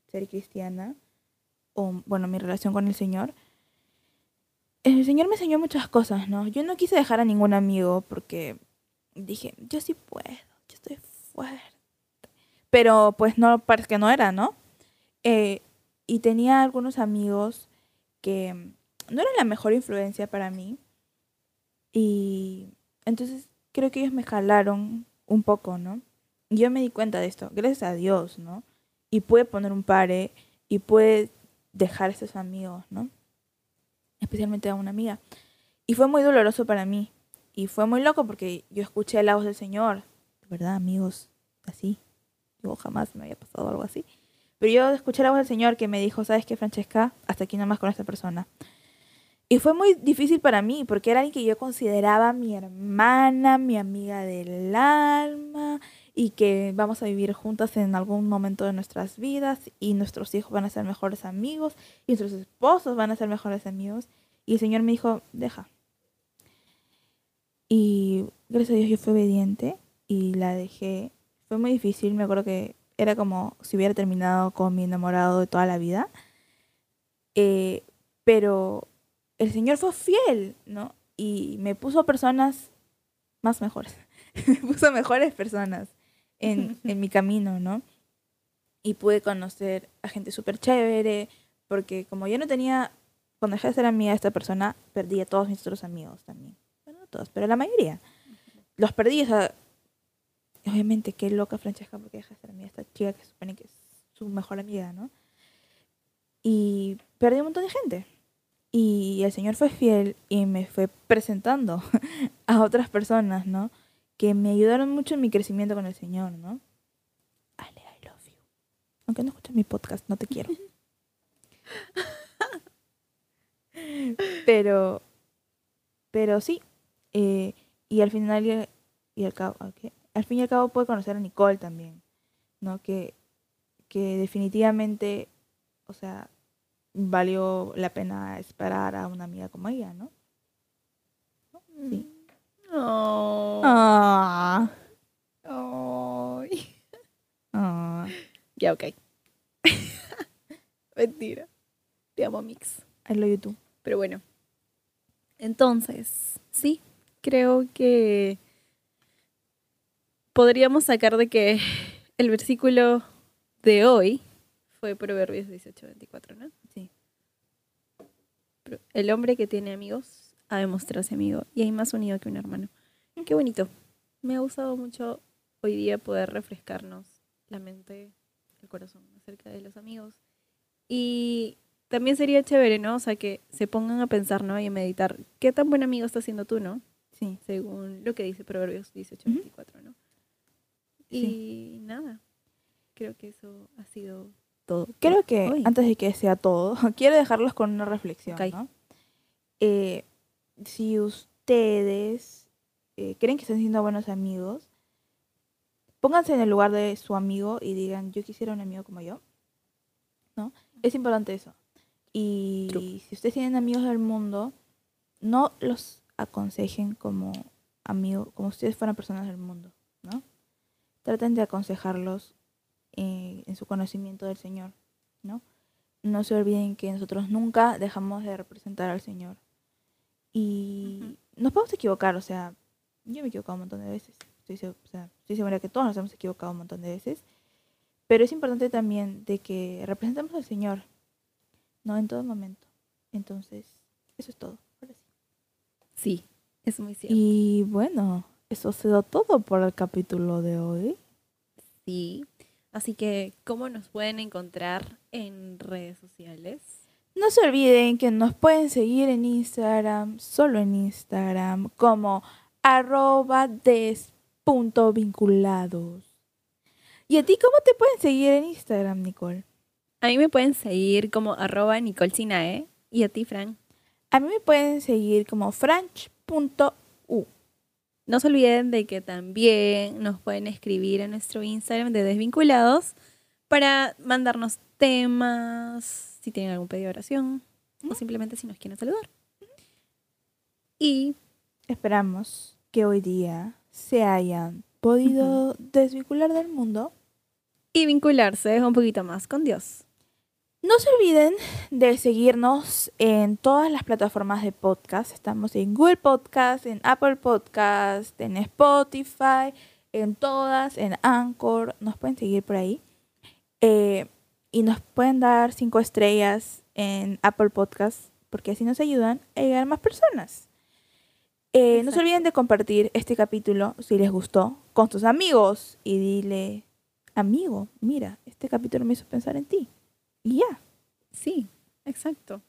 ser 0.07 0.27
cristiana, 0.27 0.95
o 1.73 2.01
bueno, 2.05 2.27
mi 2.27 2.37
relación 2.37 2.73
con 2.73 2.87
el 2.87 2.93
Señor, 2.93 3.33
el 4.83 5.05
Señor 5.05 5.27
me 5.27 5.35
enseñó 5.35 5.59
muchas 5.59 5.87
cosas, 5.87 6.27
¿no? 6.27 6.47
Yo 6.47 6.63
no 6.63 6.75
quise 6.75 6.95
dejar 6.95 7.19
a 7.19 7.25
ningún 7.25 7.53
amigo 7.53 8.01
porque 8.01 8.57
dije, 9.15 9.53
yo 9.57 9.79
sí 9.79 9.93
puedo, 9.93 10.29
yo 10.29 10.75
estoy 10.75 10.97
fuerte. 11.33 11.61
Pero 12.69 13.15
pues 13.17 13.37
no, 13.37 13.59
parece 13.59 13.87
que 13.87 13.97
no 13.97 14.09
era, 14.09 14.31
¿no? 14.31 14.55
Eh, 15.23 15.61
y 16.07 16.19
tenía 16.19 16.63
algunos 16.63 16.97
amigos 16.97 17.69
que 18.21 18.71
no 19.09 19.21
eran 19.21 19.33
la 19.37 19.43
mejor 19.43 19.73
influencia 19.73 20.27
para 20.27 20.51
mí. 20.51 20.77
Y 21.93 22.73
entonces 23.05 23.49
creo 23.71 23.91
que 23.91 24.01
ellos 24.01 24.13
me 24.13 24.23
jalaron 24.23 25.05
un 25.25 25.43
poco, 25.43 25.77
¿no? 25.77 26.01
Y 26.49 26.57
yo 26.57 26.69
me 26.69 26.81
di 26.81 26.89
cuenta 26.89 27.19
de 27.19 27.27
esto, 27.27 27.49
gracias 27.53 27.83
a 27.83 27.93
Dios, 27.93 28.37
¿no? 28.37 28.63
Y 29.09 29.21
pude 29.21 29.45
poner 29.45 29.71
un 29.71 29.83
pare 29.83 30.31
y 30.67 30.79
pude 30.79 31.29
dejar 31.73 32.09
a 32.09 32.13
esos 32.13 32.35
amigos, 32.35 32.85
¿no? 32.89 33.09
Especialmente 34.19 34.69
a 34.69 34.75
una 34.75 34.89
amiga. 34.89 35.19
Y 35.87 35.95
fue 35.95 36.07
muy 36.07 36.21
doloroso 36.21 36.65
para 36.65 36.85
mí. 36.85 37.11
Y 37.53 37.67
fue 37.67 37.85
muy 37.85 38.01
loco 38.01 38.25
porque 38.25 38.65
yo 38.69 38.81
escuché 38.81 39.21
la 39.23 39.35
voz 39.35 39.45
del 39.45 39.55
Señor. 39.55 40.03
Verdad, 40.49 40.75
amigos, 40.75 41.29
así. 41.63 41.99
Yo 42.61 42.75
jamás 42.75 43.15
me 43.15 43.23
había 43.23 43.35
pasado 43.35 43.69
algo 43.69 43.83
así. 43.83 44.05
Pero 44.59 44.71
yo 44.71 44.89
escuché 44.91 45.23
la 45.23 45.31
voz 45.31 45.39
del 45.39 45.47
Señor 45.47 45.75
que 45.75 45.87
me 45.87 45.99
dijo, 45.99 46.23
¿sabes 46.23 46.45
qué, 46.45 46.55
Francesca? 46.55 47.13
Hasta 47.27 47.45
aquí 47.45 47.57
nomás 47.57 47.79
con 47.79 47.89
esta 47.89 48.03
persona. 48.03 48.47
Y 49.51 49.59
fue 49.59 49.73
muy 49.73 49.95
difícil 49.95 50.39
para 50.39 50.61
mí, 50.61 50.85
porque 50.85 51.11
era 51.11 51.19
alguien 51.19 51.33
que 51.33 51.43
yo 51.43 51.57
consideraba 51.57 52.31
mi 52.31 52.55
hermana, 52.55 53.57
mi 53.57 53.77
amiga 53.77 54.21
del 54.21 54.73
alma, 54.73 55.81
y 56.15 56.29
que 56.29 56.71
vamos 56.73 57.03
a 57.03 57.07
vivir 57.07 57.33
juntas 57.33 57.75
en 57.75 57.93
algún 57.93 58.29
momento 58.29 58.63
de 58.63 58.71
nuestras 58.71 59.17
vidas, 59.19 59.69
y 59.77 59.93
nuestros 59.93 60.33
hijos 60.35 60.53
van 60.53 60.63
a 60.63 60.69
ser 60.69 60.85
mejores 60.85 61.25
amigos, 61.25 61.75
y 62.07 62.13
nuestros 62.13 62.31
esposos 62.31 62.95
van 62.95 63.11
a 63.11 63.17
ser 63.17 63.27
mejores 63.27 63.67
amigos. 63.67 64.07
Y 64.45 64.53
el 64.53 64.59
Señor 64.59 64.83
me 64.83 64.93
dijo, 64.93 65.21
deja. 65.33 65.69
Y 67.67 68.27
gracias 68.47 68.77
a 68.77 68.79
Dios 68.79 68.89
yo 68.89 68.97
fui 68.97 69.11
obediente 69.11 69.75
y 70.07 70.33
la 70.33 70.55
dejé. 70.55 71.11
Fue 71.49 71.57
muy 71.57 71.73
difícil, 71.73 72.13
me 72.13 72.23
acuerdo 72.23 72.45
que 72.45 72.77
era 72.95 73.17
como 73.17 73.57
si 73.59 73.75
hubiera 73.75 73.93
terminado 73.93 74.51
con 74.51 74.75
mi 74.75 74.85
enamorado 74.85 75.41
de 75.41 75.47
toda 75.47 75.65
la 75.65 75.77
vida. 75.77 76.07
Eh, 77.35 77.83
pero 78.23 78.87
el 79.41 79.51
Señor 79.51 79.77
fue 79.79 79.91
fiel, 79.91 80.55
¿no? 80.67 80.93
Y 81.17 81.55
me 81.59 81.73
puso 81.73 82.05
personas 82.05 82.69
más 83.41 83.59
mejores. 83.59 83.97
me 84.47 84.55
puso 84.57 84.91
mejores 84.91 85.33
personas 85.33 85.89
en, 86.37 86.79
en 86.83 86.99
mi 86.99 87.09
camino, 87.09 87.59
¿no? 87.59 87.81
Y 88.83 88.93
pude 88.93 89.19
conocer 89.21 89.89
a 90.03 90.09
gente 90.09 90.31
súper 90.31 90.59
chévere, 90.59 91.27
porque 91.67 92.05
como 92.05 92.27
yo 92.27 92.37
no 92.37 92.45
tenía, 92.45 92.91
cuando 93.39 93.55
dejé 93.55 93.69
de 93.69 93.73
ser 93.73 93.85
amiga 93.87 94.11
de 94.11 94.17
esta 94.17 94.29
persona, 94.29 94.75
perdí 94.93 95.19
a 95.21 95.25
todos 95.25 95.49
mis 95.49 95.59
otros 95.61 95.83
amigos 95.83 96.23
también. 96.23 96.55
Bueno, 96.85 96.99
no 96.99 97.07
todos, 97.07 97.29
pero 97.29 97.47
la 97.47 97.55
mayoría. 97.55 97.99
Los 98.77 98.93
perdí, 98.93 99.23
o 99.23 99.25
sea, 99.25 99.55
obviamente 100.67 101.13
qué 101.13 101.31
loca 101.31 101.57
Francesca 101.57 101.97
porque 101.97 102.17
deja 102.17 102.35
de 102.35 102.41
ser 102.41 102.51
amiga 102.51 102.65
de 102.65 102.81
esta 102.81 102.93
chica 102.93 103.13
que 103.13 103.25
supone 103.25 103.55
que 103.55 103.63
es 103.63 103.71
su 104.13 104.29
mejor 104.29 104.59
amiga, 104.59 104.93
¿no? 104.93 105.09
Y 106.43 106.99
perdí 107.17 107.39
un 107.39 107.45
montón 107.45 107.63
de 107.63 107.69
gente. 107.71 108.20
Y 108.71 109.23
el 109.23 109.31
Señor 109.31 109.55
fue 109.55 109.69
fiel 109.69 110.15
y 110.29 110.45
me 110.45 110.65
fue 110.65 110.87
presentando 110.87 111.83
a 112.47 112.61
otras 112.61 112.89
personas, 112.89 113.45
¿no? 113.45 113.71
Que 114.17 114.33
me 114.33 114.51
ayudaron 114.51 114.89
mucho 114.91 115.15
en 115.15 115.21
mi 115.21 115.29
crecimiento 115.29 115.75
con 115.75 115.85
el 115.85 115.93
Señor, 115.93 116.31
¿no? 116.33 116.59
Ale, 117.57 117.81
I 117.81 118.05
love 118.05 118.25
you. 118.27 118.37
Aunque 119.07 119.23
no 119.23 119.29
escuches 119.29 119.55
mi 119.55 119.63
podcast, 119.63 120.07
no 120.07 120.15
te 120.17 120.27
quiero. 120.27 120.51
pero, 124.45 125.01
pero 126.11 126.39
sí. 126.41 126.61
eh, 127.13 127.53
y 127.89 128.01
al 128.01 128.11
final 128.11 128.45
y, 128.45 128.67
y 129.15 129.25
al 129.25 129.33
cabo, 129.33 129.57
¿qué? 129.75 129.91
al 130.13 130.25
fin 130.25 130.39
y 130.39 130.41
al 130.41 130.49
cabo 130.49 130.69
pude 130.69 130.85
conocer 130.85 131.15
a 131.15 131.19
Nicole 131.19 131.57
también, 131.57 132.01
¿no? 132.59 132.81
Que, 132.81 133.15
que 133.87 134.17
definitivamente, 134.17 135.29
o 135.87 135.93
sea, 135.93 136.29
valió 136.93 137.73
la 137.75 137.93
pena 137.93 138.39
esperar 138.39 138.95
a 138.95 139.07
una 139.07 139.23
amiga 139.25 139.49
como 139.49 139.69
ella, 139.69 139.93
¿no? 139.93 140.11
Sí. 141.89 142.07
Oh. 142.73 143.61
Ay. 145.43 146.75
ah. 147.53 148.07
Ya, 148.55 148.73
ok. 148.73 148.83
Mentira. 150.95 151.47
Te 152.15 152.25
amo, 152.25 152.41
Mix. 152.41 152.83
I 153.09 153.13
love 153.15 153.29
you 153.29 153.37
too. 153.37 153.55
Pero 153.81 153.97
bueno. 153.97 154.21
Entonces, 155.37 156.39
sí, 156.51 156.81
creo 157.21 157.65
que 157.73 158.37
podríamos 160.33 160.83
sacar 160.85 161.17
de 161.17 161.27
que 161.27 161.59
el 162.17 162.29
versículo 162.29 163.03
de 163.63 163.85
hoy 163.85 164.21
fue 164.81 164.95
Proverbios 164.95 165.47
18:24, 165.47 166.35
¿no? 166.35 166.51
Sí. 166.73 166.89
El 168.93 169.11
hombre 169.11 169.37
que 169.37 169.45
tiene 169.47 169.73
amigos 169.73 170.35
ha 170.49 170.57
de 170.57 170.67
mostrarse 170.67 171.13
amigo 171.13 171.45
y 171.53 171.61
hay 171.61 171.71
más 171.71 171.93
unido 171.93 172.19
que 172.19 172.29
un 172.29 172.35
hermano. 172.35 172.67
Qué 173.25 173.35
bonito. 173.35 173.69
Me 174.23 174.35
ha 174.35 174.39
gustado 174.39 174.75
mucho 174.75 175.21
hoy 175.61 175.75
día 175.75 175.99
poder 175.99 176.31
refrescarnos 176.31 177.05
la 177.47 177.59
mente, 177.59 178.11
el 178.61 178.69
corazón 178.69 179.03
acerca 179.17 179.51
de 179.51 179.61
los 179.61 179.77
amigos. 179.77 180.15
Y 180.87 181.57
también 181.87 182.17
sería 182.17 182.41
chévere, 182.41 182.79
¿no? 182.79 182.95
O 182.95 182.99
sea, 182.99 183.15
que 183.15 183.41
se 183.51 183.67
pongan 183.67 184.01
a 184.01 184.07
pensar, 184.07 184.43
¿no? 184.43 184.59
Y 184.59 184.65
a 184.65 184.71
meditar, 184.71 185.19
¿qué 185.39 185.53
tan 185.53 185.69
buen 185.69 185.83
amigo 185.83 186.07
estás 186.07 186.25
siendo 186.25 186.45
tú, 186.45 186.59
¿no? 186.59 186.81
Sí. 187.11 187.37
Según 187.45 188.03
lo 188.03 188.15
que 188.15 188.23
dice 188.23 188.43
Proverbios 188.43 188.91
18:24, 188.93 189.81
¿no? 189.83 189.93
Y 191.09 191.21
Sí. 191.21 191.79
nada, 191.83 192.19
creo 192.95 193.15
que 193.15 193.27
eso 193.27 193.69
ha 193.77 193.85
sido 193.85 194.31
todo. 194.71 194.87
Creo 194.99 195.23
que 195.23 195.61
antes 195.65 195.85
de 195.85 195.97
que 195.97 196.13
sea 196.13 196.37
todo, 196.37 196.77
quiero 196.95 197.17
dejarlos 197.17 197.53
con 197.53 197.71
una 197.71 197.83
reflexión. 197.83 198.37
Eh, 199.59 200.05
si 200.63 200.97
ustedes 200.97 202.47
eh, 202.95 203.17
creen 203.19 203.37
que 203.37 203.41
están 203.41 203.57
siendo 203.57 203.81
buenos 203.81 204.07
amigos, 204.07 204.69
pónganse 205.99 206.33
en 206.33 206.39
el 206.39 206.49
lugar 206.49 206.71
de 206.71 206.95
su 206.95 207.15
amigo 207.15 207.59
y 207.61 207.73
digan, 207.73 208.13
yo 208.13 208.23
quisiera 208.23 208.53
un 208.53 208.61
amigo 208.61 208.85
como 208.85 209.01
yo, 209.01 209.19
¿no? 210.37 210.53
Es 210.81 210.95
importante 210.95 211.33
eso. 211.33 211.53
Y 212.13 212.69
True. 212.69 212.99
si 212.99 213.15
ustedes 213.15 213.33
tienen 213.33 213.57
amigos 213.57 213.83
del 213.83 213.99
mundo, 213.99 214.53
no 215.19 215.51
los 215.59 216.01
aconsejen 216.15 216.95
como 216.95 217.33
amigos, 217.83 218.29
como 218.33 218.51
si 218.51 218.55
ustedes 218.55 218.77
fueran 218.77 218.95
personas 218.95 219.27
del 219.27 219.37
mundo, 219.37 219.73
¿no? 220.01 220.23
Traten 221.03 221.35
de 221.35 221.41
aconsejarlos 221.41 222.35
eh, 222.93 223.43
en 223.45 223.55
su 223.55 223.65
conocimiento 223.65 224.25
del 224.25 224.37
Señor, 224.37 224.71
¿no? 225.23 225.41
No 226.03 226.23
se 226.23 226.35
olviden 226.35 226.75
que 226.75 226.91
nosotros 226.91 227.29
nunca 227.29 227.77
dejamos 227.77 228.23
de 228.23 228.35
representar 228.35 228.89
al 228.89 229.01
Señor. 229.01 229.37
Y 230.33 230.99
Ujú. 231.01 231.15
nos 231.35 231.51
podemos 231.51 231.73
equivocar, 231.73 232.15
o 232.15 232.21
sea, 232.21 232.55
yo 233.05 233.21
me 233.21 233.27
he 233.27 233.27
equivocado 233.27 233.55
un 233.55 233.61
montón 233.61 233.81
de 233.81 233.89
veces. 233.89 234.17
Estoy, 234.47 234.69
o 234.69 234.87
sea, 234.87 235.09
estoy 235.19 235.35
segura 235.35 235.59
que 235.59 235.69
todos 235.69 235.85
nos 235.87 235.97
hemos 235.97 236.13
equivocado 236.13 236.51
un 236.51 236.59
montón 236.59 236.81
de 236.81 236.89
veces. 236.89 237.23
Pero 238.07 238.23
es 238.23 238.31
importante 238.31 238.69
también 238.69 239.23
de 239.25 239.39
que 239.39 239.83
representemos 239.85 240.33
al 240.33 240.43
Señor, 240.43 240.83
¿no? 241.83 241.97
En 241.97 242.07
todo 242.07 242.23
momento. 242.23 242.67
Entonces, 243.11 243.77
eso 244.17 244.31
es 244.31 244.37
todo. 244.37 244.57
Ahora 244.81 244.93
sí. 244.93 244.99
Sí, 245.95 246.25
es 246.65 246.79
muy 246.79 246.95
cierto. 246.95 247.15
Y 247.17 247.63
bueno, 247.67 248.25
eso 248.49 248.69
ha 248.69 248.73
sido 248.73 249.03
todo 249.03 249.39
por 249.39 249.61
el 249.61 249.73
capítulo 249.73 250.41
de 250.41 250.57
hoy. 250.59 250.97
Sí. 251.85 252.25
Así 252.71 252.93
que, 252.93 253.33
¿cómo 253.43 253.67
nos 253.69 253.89
pueden 253.89 254.19
encontrar 254.19 254.99
en 255.11 255.57
redes 255.59 255.97
sociales? 255.99 256.61
No 257.15 257.29
se 257.29 257.41
olviden 257.41 257.97
que 257.97 258.11
nos 258.11 258.33
pueden 258.33 258.69
seguir 258.69 259.09
en 259.09 259.25
Instagram, 259.25 260.17
solo 260.19 260.59
en 260.59 260.75
Instagram, 260.75 261.67
como 261.75 262.23
arroba 262.61 263.49
des.vinculados. 263.49 266.03
¿Y 267.09 267.17
a 267.17 267.25
ti 267.25 267.37
cómo 267.41 267.57
te 267.65 267.73
pueden 267.73 267.99
seguir 267.99 268.31
en 268.31 268.45
Instagram, 268.45 269.01
Nicole? 269.01 269.43
A 269.99 270.07
mí 270.07 270.17
me 270.17 270.29
pueden 270.29 270.53
seguir 270.53 271.11
como 271.11 271.33
arroba 271.33 271.77
Nicole 271.79 272.11
Sinae. 272.11 272.67
Y 272.89 273.03
a 273.03 273.09
ti, 273.09 273.25
Fran. 273.25 273.57
A 274.09 274.21
mí 274.21 274.27
me 274.27 274.39
pueden 274.39 274.81
seguir 274.81 275.27
como 275.27 275.51
franch.u. 275.51 277.25
No 278.11 278.19
se 278.19 278.27
olviden 278.27 278.71
de 278.71 278.85
que 278.85 278.99
también 278.99 280.03
nos 280.03 280.19
pueden 280.19 280.45
escribir 280.45 280.99
en 280.99 281.11
nuestro 281.11 281.43
Instagram 281.43 281.93
de 281.93 282.03
Desvinculados 282.03 282.93
para 283.47 283.95
mandarnos 284.03 284.59
temas, 284.75 286.17
si 286.19 286.29
tienen 286.29 286.51
algún 286.51 286.67
pedido 286.67 286.87
de 286.87 286.89
oración 286.89 287.41
o 287.89 287.95
simplemente 287.95 288.35
si 288.35 288.47
nos 288.47 288.57
quieren 288.57 288.77
saludar. 288.77 289.09
Y 290.77 291.15
Esperamos 291.69 292.57
que 292.71 292.85
hoy 292.85 292.99
día 292.99 293.55
se 293.69 294.03
hayan 294.03 294.65
podido 294.81 295.55
desvincular 295.57 296.33
del 296.33 296.49
mundo. 296.49 296.91
y 297.71 297.85
vincularse 297.85 298.61
un 298.61 298.73
poquito 298.73 299.05
más 299.05 299.25
con 299.25 299.45
Dios. 299.45 299.85
No 300.63 300.77
se 300.77 300.89
olviden 300.91 301.33
de 301.71 301.97
seguirnos 301.97 302.91
en 302.99 303.37
todas 303.37 303.71
las 303.71 303.83
plataformas 303.83 304.43
de 304.43 304.51
podcast. 304.51 305.11
Estamos 305.11 305.55
en 305.55 305.73
Google 305.73 305.97
Podcast, 305.97 306.67
en 306.67 306.81
Apple 306.83 307.15
Podcast, 307.15 308.21
en 308.21 308.37
Spotify, 308.37 309.55
en 309.91 310.13
todas, 310.13 310.77
en 310.77 310.97
Anchor. 311.01 311.75
Nos 311.79 311.97
pueden 311.97 312.15
seguir 312.15 312.43
por 312.43 312.57
ahí. 312.57 312.79
Eh, 313.61 314.05
y 314.51 314.61
nos 314.61 314.81
pueden 314.81 315.19
dar 315.19 315.51
cinco 315.51 315.79
estrellas 315.79 316.61
en 316.75 317.17
Apple 317.23 317.49
Podcast 317.49 318.11
porque 318.29 318.51
así 318.51 318.63
nos 318.63 318.79
ayudan 318.79 319.19
a 319.35 319.41
llegar 319.41 319.63
a 319.63 319.65
más 319.65 319.79
personas. 319.79 320.47
Eh, 321.53 321.81
no 321.83 321.91
se 321.91 321.99
olviden 321.99 322.21
de 322.21 322.33
compartir 322.33 322.91
este 322.93 323.15
capítulo 323.15 323.73
si 323.79 323.97
les 323.97 324.11
gustó 324.11 324.59
con 324.73 324.89
tus 324.89 325.05
amigos 325.05 325.79
y 325.83 325.97
dile, 325.97 326.65
amigo, 327.15 327.67
mira, 327.79 328.19
este 328.27 328.47
capítulo 328.47 328.85
me 328.85 328.93
hizo 328.93 329.05
pensar 329.05 329.35
en 329.37 329.45
ti. 329.45 329.67
Y 330.23 330.37
ya. 330.37 330.61
Sí, 331.11 331.47
exacto. 331.85 332.41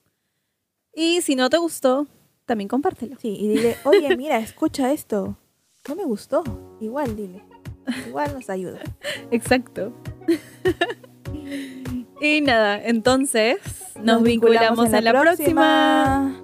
Y 0.95 1.23
si 1.23 1.37
no 1.37 1.49
te 1.49 1.59
gustó, 1.59 2.07
también 2.45 2.69
compártelo. 2.69 3.17
Sí, 3.21 3.37
y 3.39 3.49
dile, 3.49 3.77
oye, 3.85 4.17
mira, 4.17 4.39
escucha 4.39 4.93
esto. 4.93 5.37
No 5.89 5.97
me 5.97 6.05
gustó. 6.05 6.45
Igual, 6.81 7.17
dile. 7.17 7.43
Igual 8.07 8.35
nos 8.35 8.51
ayuda. 8.51 8.81
Exacto. 9.31 9.93
y 12.21 12.41
nada, 12.41 12.83
entonces 12.83 13.59
nos, 14.01 14.23
vinculamos, 14.23 14.93
en 14.93 15.05
la 15.05 15.21
próxima. 15.21 16.42